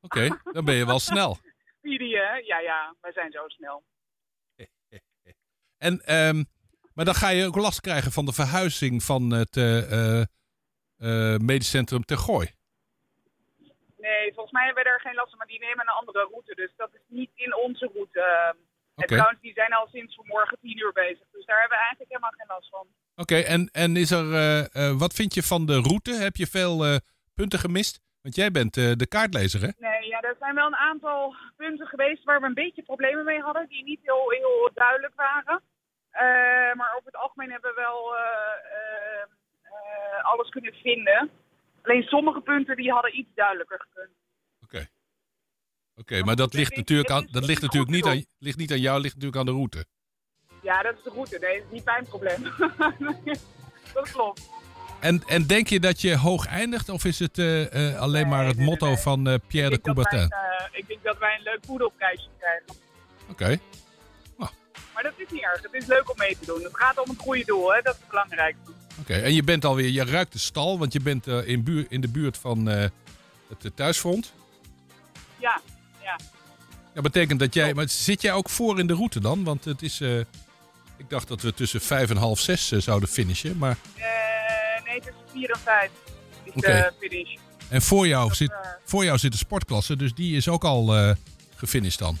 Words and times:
Oké, 0.00 0.28
dan 0.52 0.64
ben 0.64 0.74
je 0.74 0.86
wel 0.86 0.98
snel. 0.98 1.36
Speedy, 1.78 2.10
hè? 2.10 2.34
Ja, 2.34 2.58
ja, 2.58 2.94
wij 3.00 3.12
zijn 3.12 3.32
zo 3.32 3.48
snel. 3.48 3.82
En, 5.78 6.00
ehm, 6.04 6.44
maar 6.94 7.04
dan 7.04 7.14
ga 7.14 7.28
je 7.28 7.46
ook 7.46 7.56
last 7.56 7.80
krijgen 7.80 8.12
van 8.12 8.24
de 8.24 8.32
verhuizing 8.32 9.02
van 9.02 9.30
het 9.30 9.56
eh, 9.56 10.20
eh, 10.20 10.26
medisch 11.38 11.70
centrum 11.70 12.04
ter 12.04 12.18
Gooi. 12.18 12.48
Nee, 13.96 14.32
volgens 14.34 14.52
mij 14.52 14.64
hebben 14.64 14.84
we 14.84 14.90
er 14.90 15.00
geen 15.00 15.14
last 15.14 15.28
van, 15.28 15.38
maar 15.38 15.46
die 15.46 15.58
nemen 15.58 15.80
een 15.80 16.00
andere 16.00 16.28
route. 16.30 16.54
Dus 16.54 16.72
dat 16.76 16.90
is 16.92 17.00
niet 17.08 17.30
in 17.34 17.56
onze 17.56 17.90
route. 17.94 18.20
En 18.20 19.04
Oké. 19.04 19.14
trouwens, 19.14 19.40
die 19.40 19.52
zijn 19.52 19.72
al 19.72 19.88
sinds 19.92 20.14
vanmorgen 20.14 20.58
tien 20.60 20.78
uur 20.78 20.92
bezig. 20.92 21.26
Dus 21.32 21.44
daar 21.44 21.60
hebben 21.60 21.78
we 21.78 21.84
eigenlijk 21.84 22.10
helemaal 22.10 22.36
geen 22.36 22.46
last 22.48 22.68
van. 22.68 22.86
Oké, 23.16 23.36
en, 23.36 23.68
en 23.72 23.96
is 23.96 24.10
er, 24.10 24.98
wat 24.98 25.14
vind 25.14 25.34
je 25.34 25.42
van 25.42 25.66
de 25.66 25.80
route? 25.80 26.12
Heb 26.12 26.36
je 26.36 26.46
veel 26.46 27.00
punten 27.34 27.58
gemist? 27.58 28.00
Want 28.22 28.34
jij 28.34 28.50
bent 28.50 28.74
de 28.74 29.06
kaartlezer, 29.08 29.60
hè? 29.60 29.70
Nee, 29.78 30.06
ja, 30.06 30.20
er 30.20 30.36
zijn 30.38 30.54
wel 30.54 30.66
een 30.66 30.76
aantal 30.90 31.34
punten 31.56 31.86
geweest 31.86 32.24
waar 32.24 32.40
we 32.40 32.46
een 32.46 32.54
beetje 32.54 32.82
problemen 32.82 33.24
mee 33.24 33.40
hadden. 33.40 33.68
Die 33.68 33.84
niet 33.84 34.00
heel, 34.02 34.30
heel 34.30 34.70
duidelijk 34.74 35.14
waren. 35.14 35.62
Eh, 36.14 36.74
maar 36.74 36.92
over 36.96 37.06
het 37.06 37.16
algemeen 37.16 37.50
hebben 37.50 37.74
we 37.74 37.80
wel 37.80 38.16
eh, 38.16 39.22
eh, 39.62 40.24
alles 40.24 40.48
kunnen 40.48 40.72
vinden. 40.72 41.30
Alleen 41.82 42.02
sommige 42.02 42.40
punten 42.40 42.76
die 42.76 42.92
hadden 42.92 43.18
iets 43.18 43.34
duidelijker 43.34 43.80
gekund. 43.88 44.12
Oké, 45.96 46.22
maar 46.24 46.36
dat 46.36 46.54
ligt 46.54 46.76
natuurlijk, 46.76 47.10
aan, 47.10 47.28
dat 47.30 47.46
ligt 47.46 47.62
natuurlijk 47.62 47.92
niet, 47.92 48.06
aan, 48.06 48.24
ligt 48.38 48.58
niet 48.58 48.72
aan 48.72 48.80
jou, 48.80 49.00
ligt 49.00 49.14
natuurlijk 49.14 49.40
aan 49.40 49.46
de 49.46 49.52
route. 49.52 49.84
Ja, 50.62 50.82
dat 50.82 50.96
is 50.96 51.02
de 51.02 51.10
route. 51.10 51.38
Nee, 51.38 51.58
dat 51.58 51.66
is 51.66 51.72
niet 51.72 51.84
mijn 51.84 52.06
probleem. 52.06 52.42
dat 53.94 54.10
klopt. 54.12 54.50
En, 55.00 55.22
en 55.26 55.46
denk 55.46 55.68
je 55.68 55.80
dat 55.80 56.00
je 56.00 56.16
hoog 56.16 56.46
eindigt? 56.46 56.88
Of 56.88 57.04
is 57.04 57.18
het 57.18 57.38
alleen 57.98 58.28
maar 58.28 58.46
het 58.46 58.58
motto 58.58 58.96
van 58.96 59.40
Pierre 59.48 59.70
de 59.70 59.80
wij 59.82 59.94
Coubertin? 59.94 60.32
ik 60.72 60.86
denk 60.86 61.02
dat 61.02 61.18
wij 61.18 61.34
een 61.36 61.42
leuk 61.42 61.60
poedelprijsje 61.66 62.28
krijgen. 62.38 62.66
Oké. 63.30 63.58
Maar 64.94 65.02
dat 65.02 65.12
is 65.16 65.26
niet 65.30 65.42
erg. 65.42 65.62
Het 65.62 65.82
is 65.82 65.86
leuk 65.86 66.10
om 66.10 66.16
mee 66.18 66.36
te 66.40 66.46
doen. 66.46 66.62
Het 66.62 66.76
gaat 66.76 66.98
om 66.98 67.08
het 67.08 67.18
goede 67.18 67.44
doel, 67.44 67.74
hè? 67.74 67.82
dat 67.82 67.94
is 67.94 68.06
belangrijk. 68.08 68.56
Oké, 69.00 69.14
en 69.14 69.34
je 69.34 69.42
bent 69.42 69.64
alweer, 69.64 69.88
je 69.88 70.04
ruikt 70.04 70.32
de 70.32 70.38
stal, 70.38 70.78
want 70.78 70.92
je 70.92 71.00
bent 71.00 71.26
eh, 71.26 71.48
in, 71.48 71.62
buur, 71.62 71.86
in 71.88 72.00
de 72.00 72.08
buurt 72.08 72.38
van 72.38 72.68
eh, 72.68 72.88
het 73.48 73.76
thuisfront. 73.76 74.32
Ja, 75.36 75.60
ja. 76.02 76.18
Dat 76.94 77.02
betekent 77.02 77.40
dat 77.40 77.54
jij, 77.54 77.74
maar 77.74 77.88
zit 77.88 78.22
jij 78.22 78.32
ook 78.32 78.48
voor 78.48 78.78
in 78.78 78.86
de 78.86 78.94
route 78.94 79.20
dan? 79.20 79.44
Want 79.44 79.64
het 79.64 79.82
is, 79.82 80.00
eh, 80.00 80.18
ik 80.96 81.08
dacht 81.08 81.28
dat 81.28 81.42
we 81.42 81.54
tussen 81.54 81.80
vijf 81.80 82.10
en 82.10 82.16
half 82.16 82.40
zes 82.40 82.68
zouden 82.68 83.08
finishen, 83.08 83.58
maar 83.58 83.76
nee, 84.84 85.00
tussen 85.00 85.22
4 85.32 85.50
en 85.50 85.60
5 85.60 85.90
is 86.44 86.52
de 86.62 86.92
finish. 87.00 87.36
en 87.68 87.82
voor 87.82 88.06
jou, 88.06 88.28
Dat, 88.28 88.36
zit, 88.36 88.52
voor 88.84 89.04
jou 89.04 89.18
zit 89.18 89.32
de 89.32 89.38
sportklasse, 89.38 89.96
dus 89.96 90.14
die 90.14 90.36
is 90.36 90.48
ook 90.48 90.64
al 90.64 91.14
gefinished 91.56 91.98
dan. 91.98 92.18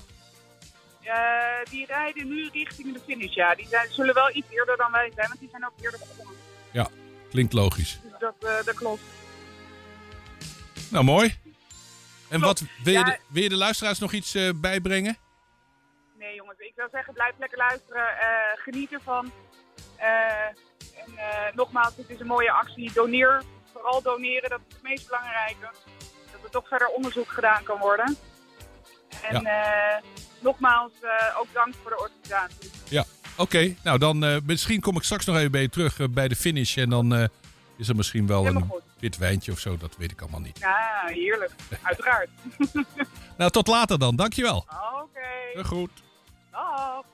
Eh, 1.04 1.70
die 1.70 1.86
rijden 1.86 2.28
nu 2.28 2.48
richting 2.52 2.92
de 2.92 3.00
finish, 3.06 3.34
ja. 3.34 3.54
Die 3.54 3.66
zijn, 3.66 3.92
zullen 3.92 4.14
wel 4.14 4.30
iets 4.34 4.50
eerder 4.50 4.76
dan 4.76 4.92
wij 4.92 5.12
zijn, 5.14 5.28
want 5.28 5.40
die 5.40 5.48
zijn 5.50 5.66
ook 5.66 5.72
eerder 5.80 5.98
begonnen. 5.98 6.34
Ja, 6.72 6.88
klinkt 7.30 7.52
logisch. 7.52 7.98
Dus 8.02 8.12
dat, 8.18 8.64
dat 8.64 8.74
klopt. 8.74 9.02
Nou, 10.90 11.04
mooi. 11.04 11.38
En 12.28 12.40
wat, 12.40 12.60
wil, 12.82 12.92
je 12.92 12.98
Ja. 12.98 13.04
de, 13.04 13.18
wil 13.28 13.42
je 13.42 13.48
de 13.48 13.56
luisteraars 13.56 13.98
nog 13.98 14.12
iets 14.12 14.34
eh, 14.34 14.50
bijbrengen? 14.54 15.16
Nee 16.18 16.34
jongens, 16.34 16.58
ik 16.58 16.72
zou 16.76 16.88
zeggen, 16.92 17.14
blijf 17.14 17.32
lekker 17.38 17.58
luisteren. 17.58 18.06
geniet 18.56 18.92
ervan. 18.92 19.32
En 19.96 21.54
nogmaals, 21.54 21.96
het 21.96 22.10
is 22.10 22.20
een 22.20 22.26
mooie 22.26 22.50
actie. 22.52 22.92
Doneer. 22.92 23.42
Vooral 23.72 24.02
doneren, 24.02 24.50
dat 24.50 24.60
is 24.68 24.74
het 24.74 24.82
meest 24.82 25.06
belangrijke. 25.06 25.70
Dat 26.32 26.44
er 26.44 26.50
toch 26.50 26.68
verder 26.68 26.88
onderzoek 26.88 27.28
gedaan 27.28 27.62
kan 27.62 27.78
worden. 27.78 28.16
En 29.22 29.46
eh, 29.46 30.02
nogmaals, 30.44 30.92
eh, 31.00 31.38
ook 31.40 31.46
dank 31.52 31.74
voor 31.82 31.90
de 31.90 31.98
organisatie. 31.98 32.70
Ja, 32.88 33.04
oké. 33.36 33.74
Nou, 33.82 33.98
dan 33.98 34.24
eh, 34.24 34.36
misschien 34.46 34.80
kom 34.80 34.96
ik 34.96 35.02
straks 35.02 35.24
nog 35.24 35.36
even 35.36 35.50
bij 35.50 35.60
je 35.62 35.68
terug 35.68 36.00
eh, 36.00 36.06
bij 36.10 36.28
de 36.28 36.36
finish. 36.36 36.76
En 36.76 36.90
dan 36.90 37.28
is 37.76 37.88
er 37.88 37.96
misschien 37.96 38.26
wel 38.26 38.40
Helemaal 38.42 38.62
een 38.62 38.68
goed. 38.68 38.82
wit 38.98 39.16
wijntje 39.16 39.52
of 39.52 39.58
zo. 39.58 39.76
Dat 39.76 39.96
weet 39.98 40.10
ik 40.10 40.20
allemaal 40.20 40.40
niet. 40.40 40.58
Ja, 40.58 41.02
heerlijk. 41.06 41.50
Uiteraard. 41.82 42.28
Nou, 43.36 43.50
tot 43.50 43.66
later 43.66 43.98
dan. 43.98 44.16
Dankjewel. 44.16 44.66
Oké. 45.02 45.20
Heel 45.52 45.64
goed. 45.64 45.90
Dag. 46.50 47.04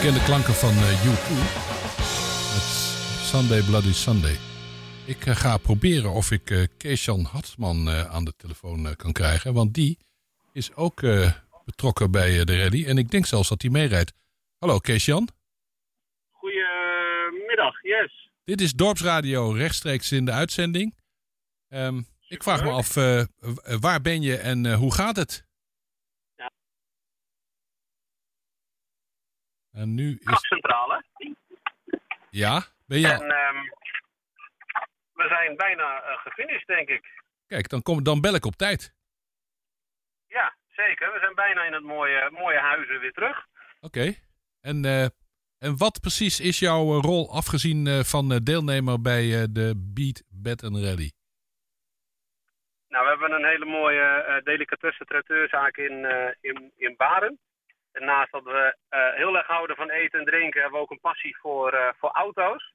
Bekende 0.00 0.24
klanken 0.24 0.54
van 0.54 0.70
eh, 0.70 1.04
U2. 1.04 1.28
Met 2.54 2.66
Sunday 3.30 3.62
Bloody 3.62 3.92
Sunday. 3.92 4.36
Ik 5.06 5.26
eh, 5.26 5.36
ga 5.36 5.56
proberen 5.56 6.10
of 6.10 6.30
ik 6.30 6.68
Keesjan 6.76 7.28
eh, 7.34 8.04
aan 8.04 8.24
de 8.24 8.32
telefoon 8.36 8.96
kan 8.96 9.12
krijgen. 9.12 9.54
Want 9.54 9.74
die 9.74 9.98
is 10.52 10.74
ook 10.74 11.00
betrokken 11.64 12.10
bij 12.10 12.44
de 12.44 12.62
rally. 12.62 12.86
En 12.86 12.98
ik 12.98 13.10
denk 13.10 13.26
zelfs 13.26 13.48
dat 13.48 13.62
hij 13.62 13.70
meerijdt. 13.70 14.12
Hallo 14.58 14.78
Keesjan. 14.78 15.28
Goedemiddag, 16.30 17.82
yes. 17.82 18.30
Dit 18.44 18.60
is 18.60 18.72
Dorpsradio 18.72 19.50
rechtstreeks 19.50 20.12
in 20.12 20.24
de 20.24 20.32
uitzending. 20.32 20.94
Ehm, 21.68 22.02
ik 22.28 22.42
vraag 22.42 22.62
me 22.62 22.70
af, 22.70 22.94
waar 23.80 24.00
ben 24.00 24.22
je 24.22 24.36
en 24.36 24.74
hoe 24.74 24.94
gaat 24.94 25.16
het? 25.16 25.44
Ja. 26.36 26.50
En 29.72 29.94
nu 29.94 30.10
is... 30.10 30.24
Krachtcentrale. 30.24 31.04
Ja, 32.30 32.62
ben 32.86 32.98
je... 32.98 33.08
En 33.08 33.30
ehm, 33.30 33.62
we 35.12 35.28
zijn 35.28 35.56
bijna 35.56 36.02
eh, 36.02 36.18
gefinished, 36.18 36.66
denk 36.66 36.88
ik. 36.88 37.22
Kijk, 37.46 37.68
dan, 37.68 37.82
kom, 37.82 38.02
dan 38.02 38.20
bel 38.20 38.34
ik 38.34 38.44
op 38.44 38.56
tijd. 38.56 38.94
Ja, 40.26 40.54
zeker. 40.68 41.12
We 41.12 41.18
zijn 41.18 41.34
bijna 41.34 41.64
in 41.64 41.72
het 41.72 41.82
mooie, 41.82 42.30
mooie 42.30 42.58
huizen 42.58 43.00
weer 43.00 43.12
terug. 43.12 43.46
Oké. 43.80 44.14
En, 44.60 44.84
eh, 44.84 45.04
en 45.58 45.76
wat 45.76 46.00
precies 46.00 46.40
is 46.40 46.58
jouw 46.58 46.96
eh, 46.96 47.02
rol 47.02 47.32
afgezien 47.32 48.04
van 48.04 48.28
deelnemer 48.28 49.00
bij 49.00 49.46
de 49.52 49.90
Beat 49.94 50.22
Baton 50.28 50.84
Rally? 50.84 51.12
Nou, 52.88 53.04
we 53.04 53.10
hebben 53.10 53.32
een 53.32 53.50
hele 53.50 53.64
mooie 53.64 54.40
delicatessen 54.44 55.06
traiteurzaak 55.06 55.76
in, 55.76 56.04
in, 56.40 56.72
in 56.76 56.94
Baren. 56.96 57.38
En 57.92 58.04
naast 58.04 58.32
dat 58.32 58.44
we 58.44 58.76
eh, 58.88 59.14
heel 59.14 59.36
erg 59.36 59.46
houden 59.46 59.76
van 59.76 59.90
eten 59.90 60.18
en 60.18 60.24
drinken, 60.24 60.60
hebben 60.60 60.78
we 60.78 60.84
ook 60.84 60.90
een 60.90 61.00
passie 61.00 61.36
voor, 61.36 61.72
eh, 61.72 61.88
voor 61.98 62.10
auto's. 62.10 62.72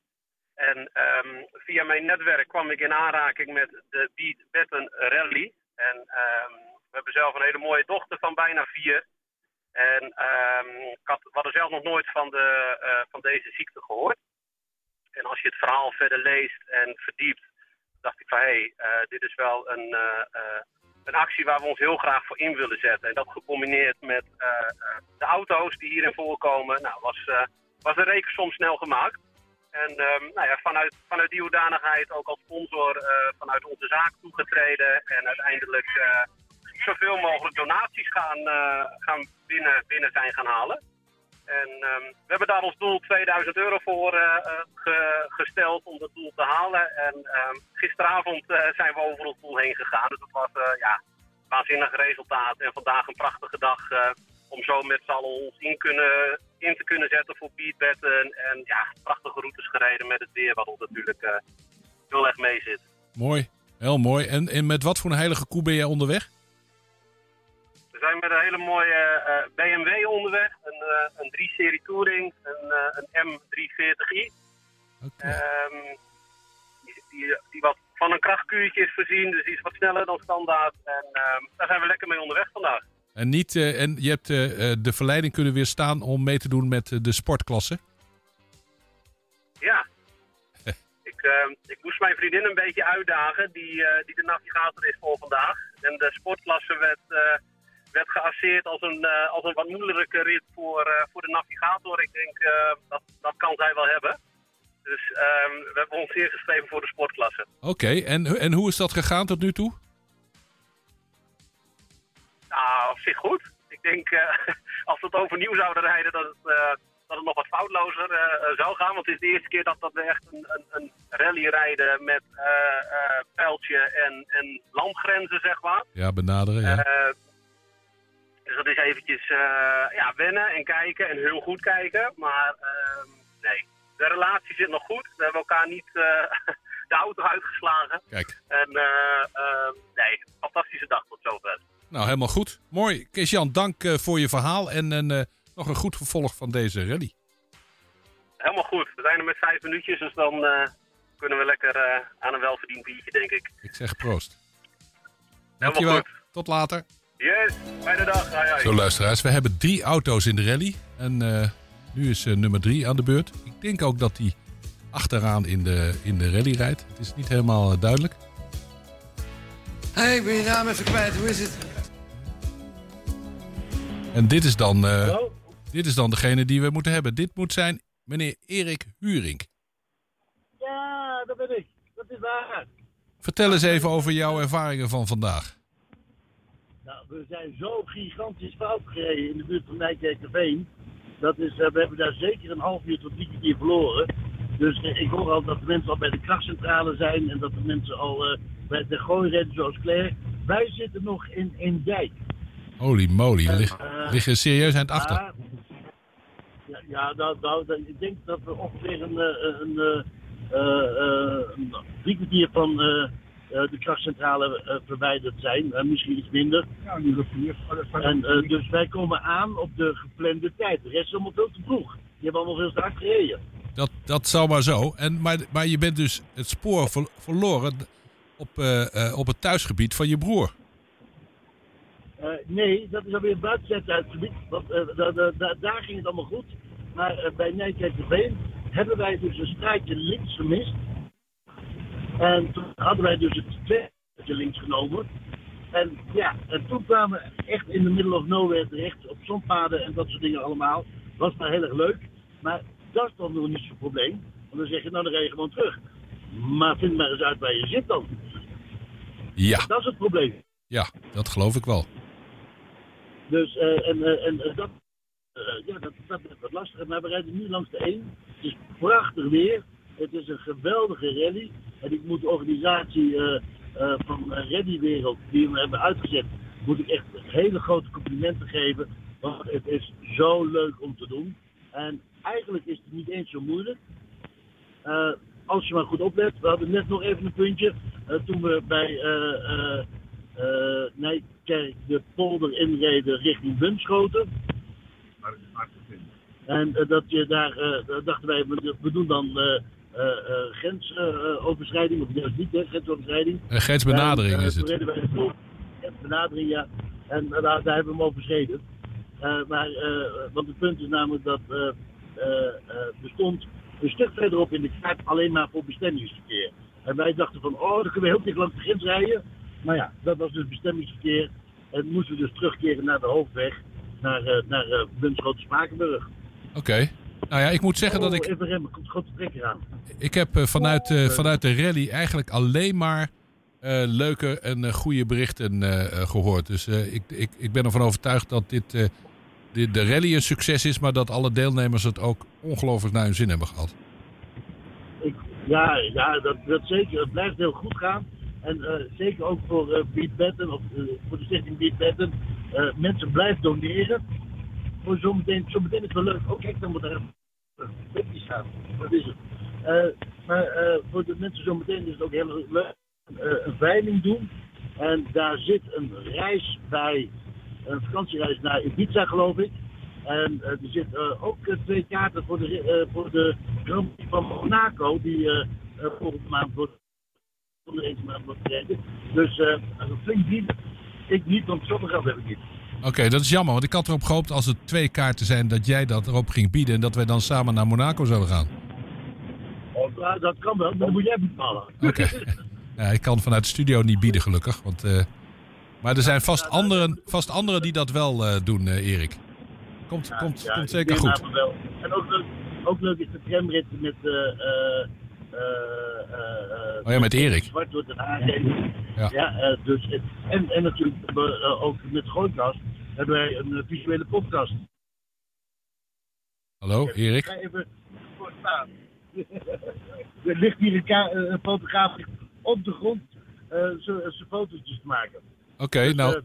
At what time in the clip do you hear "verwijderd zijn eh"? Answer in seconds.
214.86-215.84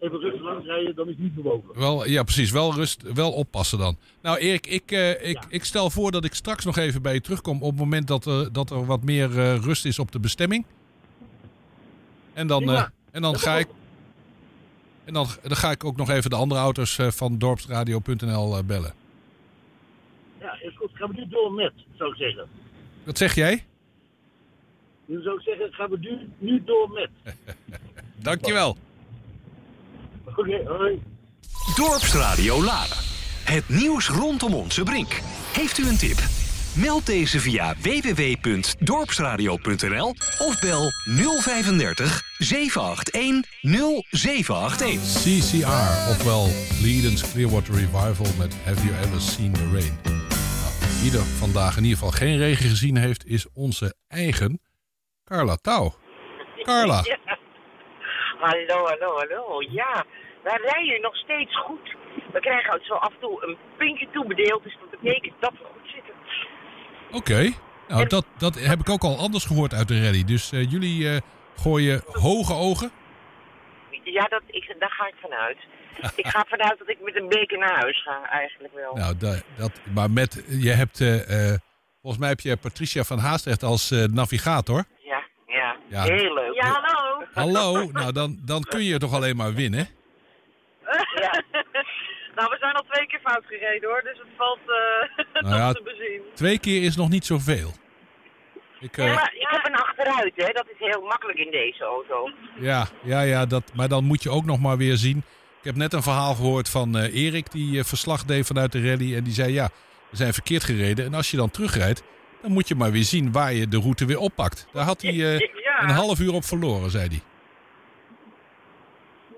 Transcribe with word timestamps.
even 0.00 0.20
rustig 0.20 0.42
langs 0.42 0.66
rijden, 0.66 0.94
dan 0.94 1.08
is 1.08 1.14
het 1.14 1.22
niet 1.22 1.34
bewogen. 1.34 1.78
wel, 1.78 2.06
ja, 2.06 2.22
precies. 2.22 2.50
Wel, 2.50 2.74
rust, 2.74 3.12
wel 3.12 3.32
oppassen 3.32 3.78
dan. 3.78 3.96
Nou, 4.22 4.38
Erik, 4.38 4.66
ik, 4.66 4.90
eh, 4.90 5.28
ik, 5.28 5.44
ik 5.48 5.64
stel 5.64 5.90
voor 5.90 6.10
dat 6.10 6.24
ik 6.24 6.34
straks 6.34 6.64
nog 6.64 6.76
even 6.76 7.02
bij 7.02 7.14
je 7.14 7.20
terugkom 7.20 7.62
op 7.62 7.70
het 7.70 7.78
moment 7.78 8.08
dat, 8.08 8.26
er 8.26 8.52
dat 8.52 8.70
er 8.70 8.86
wat 8.86 9.02
meer 9.02 9.38
eh, 9.38 9.56
rust 9.56 9.84
is 9.84 9.98
op 9.98 10.12
de 10.12 10.20
bestemming. 10.20 10.64
En 12.32 12.46
dan, 12.46 12.68
en 13.10 13.22
dan 13.22 13.38
ga 13.38 13.58
ik. 13.58 13.68
En 15.04 15.12
dan, 15.12 15.26
dan 15.42 15.56
ga 15.56 15.70
ik 15.70 15.84
ook 15.84 15.96
nog 15.96 16.10
even 16.10 16.30
de 16.30 16.36
andere 16.36 16.60
auto's 16.60 16.98
van 17.00 17.38
dorpsradio.nl 17.38 18.64
bellen. 18.64 18.94
Ja, 20.40 20.60
is 20.60 20.76
goed. 20.76 20.90
Gaan 20.92 21.10
we 21.10 21.14
nu 21.20 21.28
door 21.28 21.52
met, 21.52 21.72
zou 21.96 22.10
ik 22.10 22.16
zeggen. 22.16 22.46
Wat 23.04 23.18
zeg 23.18 23.34
jij? 23.34 23.64
Dan 25.06 25.22
zou 25.22 25.36
ik 25.36 25.42
zeggen, 25.42 25.72
gaan 25.72 25.90
we 25.90 25.98
nu, 25.98 26.28
nu 26.38 26.62
door 26.64 26.90
met. 26.90 27.10
Dankjewel. 28.28 28.76
Oké, 30.36 30.62
hoi. 30.66 31.02
Dorpsradio 31.74 32.62
Laren. 32.62 32.96
Het 33.44 33.68
nieuws 33.68 34.08
rondom 34.08 34.54
onze 34.54 34.82
brink. 34.82 35.20
Heeft 35.52 35.78
u 35.78 35.88
een 35.88 35.98
tip? 35.98 36.18
Meld 36.76 37.06
deze 37.06 37.40
via 37.40 37.74
www.dorpsradio.nl 37.82 40.14
of 40.38 40.60
bel 40.60 40.90
035 41.40 42.22
781 42.38 43.46
0781. 44.10 44.90
CCR, 44.90 46.10
ofwel 46.10 46.46
Leedens 46.82 47.32
Clearwater 47.32 47.74
Revival 47.74 48.26
met 48.38 48.56
Have 48.64 48.86
You 48.86 48.98
Ever 48.98 49.20
Seen 49.20 49.52
the 49.52 49.68
Rain? 49.72 49.98
Nou, 50.04 50.16
wie 51.02 51.12
er 51.12 51.24
vandaag 51.24 51.76
in 51.76 51.82
ieder 51.82 51.98
geval 51.98 52.12
geen 52.12 52.36
regen 52.36 52.68
gezien 52.68 52.96
heeft, 52.96 53.26
is 53.26 53.46
onze 53.52 53.94
eigen 54.08 54.60
Carla 55.24 55.56
Touw. 55.56 55.94
Carla. 56.62 57.02
Hallo, 58.40 58.86
hallo, 58.86 59.16
hallo. 59.16 59.62
Ja, 59.70 60.04
wij 60.42 60.58
rijden 60.62 61.00
nog 61.00 61.16
steeds 61.16 61.56
goed. 61.56 61.96
We 62.32 62.40
krijgen 62.40 62.80
zo 62.84 62.94
af 62.94 63.12
en 63.12 63.20
toe 63.20 63.46
een 63.46 63.56
puntje 63.76 64.08
toebedeeld, 64.12 64.62
dus 64.62 64.76
dat 64.80 65.00
betekent 65.00 65.34
dat 65.40 65.52
we 65.52 65.64
goed 65.72 65.90
zitten. 65.94 66.14
Oké. 67.10 67.52
Nou, 67.88 68.06
dat, 68.06 68.26
dat 68.38 68.54
heb 68.54 68.80
ik 68.80 68.88
ook 68.88 69.02
al 69.02 69.18
anders 69.18 69.44
gehoord 69.44 69.74
uit 69.74 69.88
de 69.88 70.04
rally. 70.04 70.24
Dus 70.24 70.52
eh, 70.52 70.70
jullie 70.70 71.08
eh, 71.08 71.16
gooien 71.56 72.02
hoge 72.06 72.54
ogen. 72.54 72.90
Ja, 74.04 74.24
dat, 74.24 74.42
ik, 74.46 74.74
daar 74.78 74.90
ga 74.90 75.06
ik 75.06 75.14
vanuit. 75.20 75.58
ik 76.22 76.26
ga 76.26 76.44
vanuit 76.48 76.78
dat 76.78 76.88
ik 76.88 77.00
met 77.00 77.16
een 77.16 77.28
beker 77.28 77.58
naar 77.58 77.80
huis 77.80 78.02
ga, 78.02 78.30
eigenlijk 78.30 78.74
wel. 78.74 78.94
Nou, 78.94 79.16
dat, 79.16 79.44
dat, 79.56 79.80
maar 79.94 80.10
met, 80.10 80.44
je 80.48 80.70
hebt, 80.70 81.00
eh, 81.00 81.54
volgens 82.00 82.20
mij 82.20 82.28
heb 82.28 82.40
je 82.40 82.56
Patricia 82.56 83.04
van 83.04 83.18
Haastrecht 83.18 83.62
als 83.62 83.90
navigator. 83.90 84.84
Ja, 85.90 86.02
heel 86.02 86.34
leuk. 86.34 86.54
Ja, 86.54 86.80
hallo. 86.82 87.24
Hallo, 87.32 87.90
nou 87.92 88.12
dan, 88.12 88.38
dan 88.44 88.62
kun 88.62 88.82
je 88.84 88.98
toch 88.98 89.14
alleen 89.14 89.36
maar 89.36 89.54
winnen. 89.54 89.88
Ja. 91.14 91.42
nou, 92.36 92.50
we 92.50 92.56
zijn 92.60 92.74
al 92.74 92.84
twee 92.90 93.06
keer 93.06 93.20
fout 93.22 93.44
gereden 93.46 93.88
hoor, 93.88 94.02
dus 94.02 94.18
het 94.18 94.26
valt 94.36 94.58
eh 94.66 95.42
Nou 95.50 95.56
ja, 95.56 95.72
te 95.72 95.82
bezien. 95.82 96.20
Twee 96.34 96.58
keer 96.58 96.82
is 96.82 96.96
nog 96.96 97.08
niet 97.08 97.26
zoveel. 97.26 97.72
Ik, 98.80 98.96
eh, 98.96 99.06
Ja, 99.06 99.14
maar 99.14 99.32
ik 99.34 99.46
heb 99.50 99.64
een 99.66 99.74
achteruit, 99.74 100.32
hè. 100.36 100.52
Dat 100.52 100.66
is 100.68 100.78
heel 100.78 101.02
makkelijk 101.02 101.38
in 101.38 101.50
deze 101.50 101.84
auto. 101.84 102.30
Ja, 102.60 102.86
ja, 103.02 103.20
ja 103.20 103.46
dat, 103.46 103.62
maar 103.74 103.88
dan 103.88 104.04
moet 104.04 104.22
je 104.22 104.30
ook 104.30 104.44
nog 104.44 104.60
maar 104.60 104.76
weer 104.76 104.96
zien. 104.96 105.16
Ik 105.58 105.64
heb 105.66 105.74
net 105.74 105.92
een 105.92 106.02
verhaal 106.02 106.34
gehoord 106.34 106.68
van 106.68 106.98
eh, 106.98 107.24
Erik, 107.24 107.50
die 107.52 107.84
verslag 107.84 108.24
deed 108.24 108.46
vanuit 108.46 108.72
de 108.72 108.90
rally. 108.90 109.16
En 109.16 109.24
die 109.24 109.32
zei, 109.32 109.52
ja, 109.52 109.68
we 110.10 110.16
zijn 110.16 110.32
verkeerd 110.32 110.64
gereden. 110.64 111.04
En 111.04 111.14
als 111.14 111.30
je 111.30 111.36
dan 111.36 111.50
terugrijdt, 111.50 112.02
dan 112.42 112.52
moet 112.52 112.68
je 112.68 112.74
maar 112.74 112.90
weer 112.90 113.02
zien 113.04 113.32
waar 113.32 113.52
je 113.52 113.68
de 113.68 113.78
route 113.80 114.04
weer 114.04 114.18
oppakt. 114.18 114.66
Daar 114.72 114.84
had 114.84 115.02
hij 115.02 115.34
eh, 115.34 115.48
Ja. 115.78 115.82
een 115.82 115.90
half 115.90 116.18
uur 116.20 116.32
op 116.32 116.44
verloren, 116.44 116.90
zei 116.90 117.08
hij. 117.08 117.22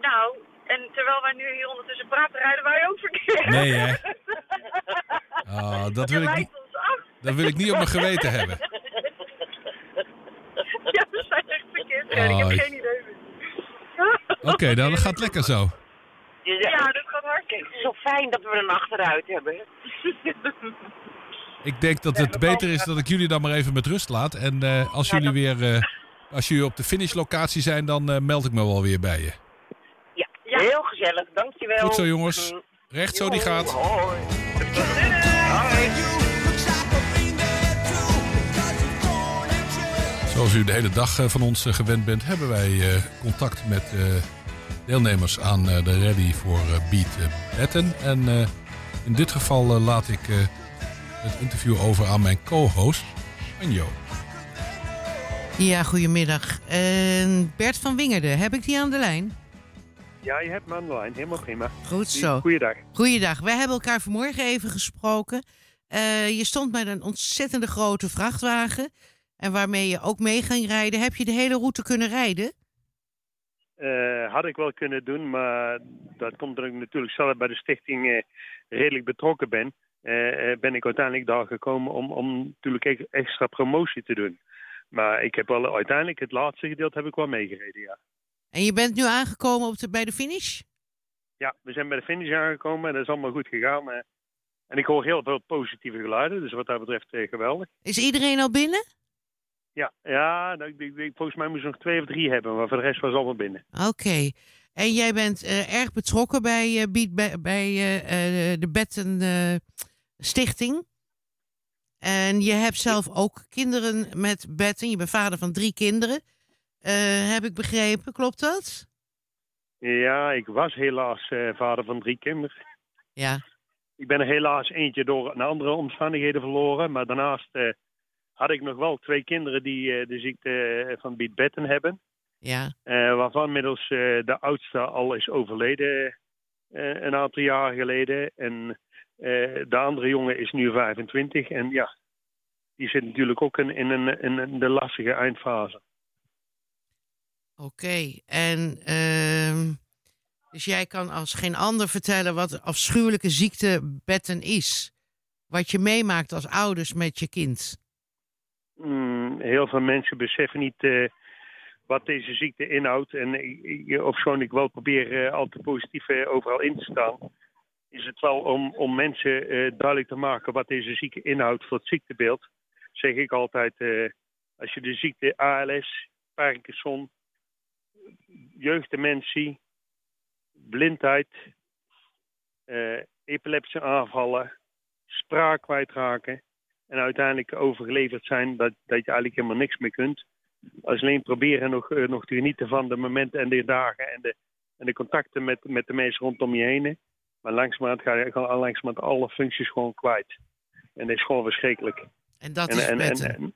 Nou, 0.01 0.37
en 0.67 0.81
terwijl 0.95 1.23
wij 1.23 1.33
nu 1.33 1.55
hier 1.55 1.69
ondertussen 1.69 2.09
praten, 2.09 2.39
rijden 2.41 2.65
wij 2.65 2.89
ook 2.89 2.99
verkeerd. 2.99 3.47
Nee, 3.47 3.73
hè? 3.73 3.95
Ah, 5.57 5.87
dat, 5.95 6.11
wil 6.11 6.23
ik 6.23 6.49
dat 7.21 7.35
wil 7.35 7.47
ik 7.47 7.57
niet 7.57 7.71
op 7.71 7.77
mijn 7.77 7.89
geweten 7.89 8.31
hebben. 8.31 8.59
Ja, 10.85 11.07
we 11.11 11.25
zijn 11.29 11.49
echt 11.49 11.65
verkeerd. 11.73 12.11
Ik 12.11 12.39
heb 12.39 12.51
ik- 12.51 12.61
geen 12.61 12.73
idee. 12.79 13.01
Oké, 14.53 14.75
nou, 14.75 14.91
dat 14.91 14.99
gaat 14.99 15.19
lekker 15.19 15.43
zo. 15.43 15.69
Ja, 16.43 16.77
dat 16.77 17.03
gaat 17.07 17.23
hartstikke 17.25 17.69
Kijk, 17.69 17.83
zo 17.83 17.93
fijn 17.93 18.31
dat 18.31 18.43
we 18.43 18.59
een 18.59 18.69
achteruit 18.69 19.27
hebben. 19.27 19.55
Ik 21.63 21.81
denk 21.81 22.03
dat 22.03 22.17
het 22.17 22.39
beter 22.39 22.69
is 22.69 22.85
dat 22.85 22.99
ik 22.99 23.09
jullie 23.09 23.29
dan 23.29 23.41
maar 23.41 23.53
even 23.53 23.73
met 23.73 23.87
rust 23.87 24.09
laat. 24.09 24.35
En 24.35 24.63
eh, 24.63 24.95
als 24.95 25.11
jullie 25.11 25.31
weer 25.31 25.75
eh, 25.75 25.83
als 26.33 26.49
jullie 26.49 26.65
op 26.65 26.77
de 26.77 26.85
finishlocatie 26.85 27.63
zijn, 27.63 27.85
dan 27.85 28.11
eh, 28.11 28.19
meld 28.21 28.45
ik 28.45 28.53
me 28.53 28.65
wel 28.67 28.83
weer 28.83 29.01
bij 29.01 29.21
je. 29.21 29.33
Ja, 30.45 30.59
heel 30.59 30.83
gezellig. 30.83 31.29
Dankjewel. 31.35 31.79
Goed 31.79 31.95
zo, 31.95 32.07
jongens. 32.07 32.53
Recht 32.89 33.17
zo 33.17 33.29
die 33.31 33.41
gaat. 33.41 33.71
Hoi. 33.71 34.19
Zoals 40.35 40.55
u 40.55 40.65
de 40.65 40.73
hele 40.73 40.89
dag 40.91 41.19
eh, 41.19 41.29
van 41.29 41.43
ons 41.43 41.67
eh, 41.67 41.73
gewend 41.73 42.05
bent, 42.05 42.25
hebben 42.25 42.49
wij 42.49 42.71
eh, 42.95 43.03
contact 43.21 43.63
met 43.69 43.83
eh, 43.95 44.05
deelnemers 44.87 45.41
aan 45.41 45.69
eh, 45.69 45.85
de 45.85 46.05
rally 46.07 46.33
voor 46.33 46.59
eh, 46.59 46.91
Beat 46.91 47.31
Betten. 47.57 47.93
En 48.05 48.29
in 49.05 49.13
dit 49.13 49.31
geval 49.31 49.65
laat 49.65 50.09
ik 50.09 50.29
eh, 50.29 50.37
het 51.15 51.41
interview 51.41 51.83
over 51.85 52.07
aan 52.07 52.23
mijn 52.23 52.39
co-host, 52.45 53.05
Anjo. 53.63 53.87
Ja, 55.59 55.83
goedemiddag. 55.83 56.61
Bert 57.57 57.79
van 57.79 57.97
Wingerden, 57.97 58.39
heb 58.39 58.53
ik 58.53 58.63
die 58.63 58.79
aan 58.79 58.91
de 58.91 58.99
lijn? 58.99 59.33
Ja, 60.23 60.41
je 60.41 60.51
hebt 60.51 60.67
me 60.67 60.75
aan 60.75 60.87
de 60.87 60.95
lijn. 60.95 61.13
Helemaal 61.13 61.41
prima. 61.41 61.69
Goed 61.69 62.09
zo. 62.09 62.41
Goeiedag. 62.41 62.77
Goeiedag. 62.93 63.41
Wij 63.41 63.57
hebben 63.57 63.75
elkaar 63.75 64.01
vanmorgen 64.01 64.45
even 64.45 64.69
gesproken. 64.69 65.43
Eh, 65.89 66.39
je 66.39 66.45
stond 66.45 66.73
met 66.73 66.87
een 66.87 67.03
ontzettende 67.03 67.67
grote 67.67 68.09
vrachtwagen. 68.09 68.91
En 69.37 69.53
waarmee 69.53 69.89
je 69.89 70.01
ook 70.01 70.19
mee 70.19 70.43
ging 70.43 70.67
rijden. 70.67 71.01
Heb 71.01 71.15
je 71.15 71.25
de 71.25 71.41
hele 71.43 71.55
route 71.55 71.83
kunnen 71.83 72.09
rijden? 72.09 72.53
Eh, 73.77 74.33
had 74.33 74.45
ik 74.45 74.57
wel 74.57 74.73
kunnen 74.73 75.05
doen, 75.05 75.31
maar 75.31 75.79
dat 76.17 76.37
komt 76.37 76.59
omdat 76.59 76.65
ik 76.65 76.73
natuurlijk 76.73 77.13
zelf 77.13 77.37
bij 77.37 77.49
de 77.49 77.55
stichting 77.55 78.11
eh, 78.11 78.23
redelijk 78.69 79.05
betrokken 79.05 79.49
ben. 79.49 79.75
Ben 80.61 80.75
ik 80.75 80.85
uiteindelijk 80.85 81.27
daar 81.27 81.47
gekomen 81.47 81.93
om, 81.93 82.13
om 82.13 82.39
natuurlijk 82.45 82.85
e- 82.85 83.07
extra 83.11 83.47
promotie 83.47 84.03
te 84.03 84.15
doen. 84.15 84.39
Maar 84.93 85.23
ik 85.25 85.35
heb 85.35 85.49
wel 85.49 85.75
uiteindelijk 85.75 86.19
het 86.21 86.33
laatste 86.33 86.69
gedeelte 86.69 86.99
heb 86.99 87.07
ik 87.07 87.15
wel 87.15 87.27
meegereden, 87.27 87.81
ja. 87.81 87.99
En 88.51 88.65
je 88.65 88.73
bent 88.73 88.95
nu 88.95 89.03
aangekomen 89.03 89.69
op 89.69 89.77
de, 89.79 89.91
bij 89.91 90.05
de 90.05 90.13
finish? 90.13 90.61
Ja, 91.37 91.55
we 91.63 91.73
zijn 91.73 91.89
bij 91.89 91.99
de 91.99 92.05
finish 92.05 92.33
aangekomen 92.33 92.89
en 92.89 92.93
dat 92.95 93.03
is 93.03 93.09
allemaal 93.09 93.31
goed 93.33 93.49
gegaan. 93.49 93.91
En 94.67 94.79
ik 94.79 94.87
hoor 94.87 95.05
heel 95.05 95.23
veel 95.23 95.39
positieve 95.39 95.99
geluiden, 95.99 96.41
dus 96.41 96.53
wat 96.53 96.67
dat 96.67 96.79
betreft 96.79 97.13
eh, 97.13 97.29
geweldig. 97.29 97.69
Is 97.83 97.99
iedereen 97.99 98.39
al 98.41 98.51
binnen? 98.51 98.85
Ja, 99.73 99.93
ja 100.03 100.55
nou, 100.55 100.71
ik, 100.71 100.81
ik- 100.81 100.97
ik- 100.97 101.17
volgens 101.17 101.39
mij 101.39 101.49
moesten 101.49 101.65
we 101.67 101.73
nog 101.73 101.81
twee 101.83 102.01
of 102.01 102.07
drie 102.07 102.31
hebben, 102.31 102.57
maar 102.57 102.69
voor 102.69 102.77
de 102.77 102.83
rest 102.83 103.01
was 103.01 103.15
allemaal 103.15 103.35
binnen. 103.37 103.65
Oké. 103.89 104.31
En 104.73 104.93
jij 104.93 105.13
bent 105.13 105.43
eh, 105.43 105.81
erg 105.81 105.93
betrokken 105.93 106.43
bij, 106.43 106.87
Beat- 106.91 107.15
bij, 107.15 107.41
bij 107.41 107.69
de 108.59 108.69
Betten 108.73 109.21
Stichting. 110.19 110.87
En 112.03 112.41
je 112.41 112.53
hebt 112.53 112.77
zelf 112.77 113.09
ook 113.17 113.45
kinderen 113.49 114.21
met 114.21 114.47
Betten. 114.57 114.91
Je 114.91 114.97
bent 114.97 115.11
vader 115.11 115.39
van 115.39 115.53
drie 115.53 115.73
kinderen. 115.75 116.21
Eh, 116.81 117.33
heb 117.33 117.45
ik 117.45 117.55
begrepen, 117.55 118.13
klopt 118.13 118.41
dat? 118.41 118.87
Ja, 119.79 120.33
ik 120.33 120.47
was 120.47 120.75
helaas 120.75 121.29
eh, 121.29 121.49
vader 121.55 121.85
van 121.85 122.01
drie 122.01 122.19
kinderen. 122.19 122.57
Ja. 123.13 123.39
Ik 123.97 124.07
ben 124.07 124.21
er 124.21 124.27
helaas 124.27 124.71
eentje 124.71 125.05
door 125.05 125.35
een 125.35 125.41
andere 125.41 125.71
omstandigheden 125.71 126.41
verloren. 126.41 126.93
Maar 126.93 127.07
daarnaast 127.07 127.49
eh, 127.53 127.73
had 128.33 128.51
ik 128.51 128.61
nog 128.61 128.77
wel 128.77 128.97
twee 128.97 129.25
kinderen 129.25 129.63
die 129.63 130.07
de 130.07 130.19
ziekte 130.19 130.97
van 131.01 131.17
Beat 131.17 131.35
Betten 131.35 131.65
hebben. 131.65 132.01
Ja. 132.39 132.73
Waarvan 133.17 133.47
inmiddels 133.47 133.81
eh, 133.81 133.99
de 133.99 134.37
oudste 134.41 134.79
al 134.79 135.15
is 135.15 135.29
overleden 135.29 136.17
een 136.73 137.15
aantal 137.15 137.43
jaar 137.43 137.73
geleden. 137.73 138.31
En 138.37 138.79
eh, 139.23 139.65
de 139.69 139.77
andere 139.77 140.09
jongen 140.09 140.39
is 140.39 140.51
nu 140.51 140.71
25. 140.73 141.49
En 141.49 141.71
ja, 141.71 141.97
die 142.77 142.89
zit 142.89 143.05
natuurlijk 143.05 143.43
ook 143.43 143.59
in, 143.59 143.71
in, 143.71 143.91
een, 143.91 144.21
in 144.21 144.59
de 144.59 144.69
lastige 144.69 145.13
eindfase. 145.13 145.81
Oké. 147.57 148.19
En 148.27 148.79
ehm, 148.85 149.73
dus 150.51 150.65
jij 150.65 150.87
kan 150.87 151.11
als 151.11 151.35
geen 151.35 151.55
ander 151.55 151.89
vertellen 151.89 152.35
wat 152.35 152.63
afschuwelijke 152.63 153.31
ziekte 153.31 153.99
Betten 154.05 154.41
is. 154.41 154.93
Wat 155.47 155.71
je 155.71 155.79
meemaakt 155.79 156.33
als 156.33 156.49
ouders 156.49 156.93
met 156.93 157.19
je 157.19 157.29
kind. 157.29 157.81
Mm, 158.75 159.41
heel 159.41 159.67
veel 159.67 159.81
mensen 159.81 160.17
beseffen 160.19 160.61
niet 160.61 160.75
eh, 160.79 161.09
wat 161.87 162.07
deze 162.07 162.35
ziekte 162.35 162.69
inhoudt. 162.69 163.15
En 163.15 163.35
ik- 163.35 164.03
ofschoon 164.03 164.41
ik 164.43 164.51
wel 164.51 164.69
probeer 164.69 165.27
eh, 165.27 165.33
altijd 165.33 165.65
positief 165.65 166.09
overal 166.11 166.61
in 166.61 166.77
te 166.77 166.85
staan, 166.85 167.17
is 167.93 168.05
het 168.05 168.21
wel 168.21 168.41
om, 168.41 168.75
om 168.75 168.95
mensen 168.95 169.43
eh, 169.43 169.49
duidelijk 169.49 170.09
te 170.09 170.17
maken 170.17 170.53
wat 170.53 170.69
deze 170.69 170.95
ziekte 170.95 171.23
inhoudt 171.23 171.65
voor 171.65 171.79
het 171.79 171.87
ziektebeeld. 171.87 172.49
Zeg 172.93 173.15
ik 173.15 173.33
altijd, 173.33 173.75
eh, 173.77 174.11
als 174.57 174.75
je 174.75 174.81
de 174.81 174.95
ziekte 174.95 175.37
ALS, 175.37 176.09
Parkinson, 176.35 177.11
jeugddementie, 178.59 179.61
blindheid, 180.53 181.29
eh, 182.65 182.99
epileptische 183.25 183.81
aanvallen, 183.81 184.59
spraak 185.07 185.63
kwijtraken 185.63 186.43
en 186.89 186.99
uiteindelijk 186.99 187.55
overgeleverd 187.55 188.25
zijn 188.25 188.57
dat, 188.57 188.73
dat 188.87 189.05
je 189.05 189.11
eigenlijk 189.11 189.35
helemaal 189.35 189.57
niks 189.57 189.77
meer 189.77 189.91
kunt. 189.91 190.25
Als 190.83 191.03
alleen 191.03 191.23
proberen 191.23 191.71
nog, 191.71 191.89
nog 191.89 192.25
te 192.25 192.35
genieten 192.35 192.69
van 192.69 192.89
de 192.89 192.97
momenten 192.97 193.41
en 193.41 193.49
de 193.49 193.65
dagen 193.65 194.13
en 194.13 194.21
de, 194.21 194.35
en 194.77 194.87
de 194.87 194.93
contacten 194.93 195.45
met, 195.45 195.65
met 195.65 195.87
de 195.87 195.93
mensen 195.93 196.27
rondom 196.27 196.55
je 196.55 196.65
heen. 196.65 196.99
Maar 197.43 197.53
langzamerhand 197.53 198.03
ga 198.03 198.15
je 198.15 198.33
gewoon 198.33 198.59
langzamerhand 198.59 199.07
alle 199.07 199.29
functies 199.29 199.71
gewoon 199.71 199.95
kwijt. 199.95 200.39
En 200.95 201.07
dat 201.07 201.17
is 201.17 201.25
gewoon 201.25 201.43
verschrikkelijk. 201.45 202.07
En 202.39 202.53
dat 202.53 202.69
en, 202.69 202.77
is 202.77 202.87
en, 202.87 202.91
en, 202.91 203.09
Betten. 203.09 203.35
en, 203.35 203.55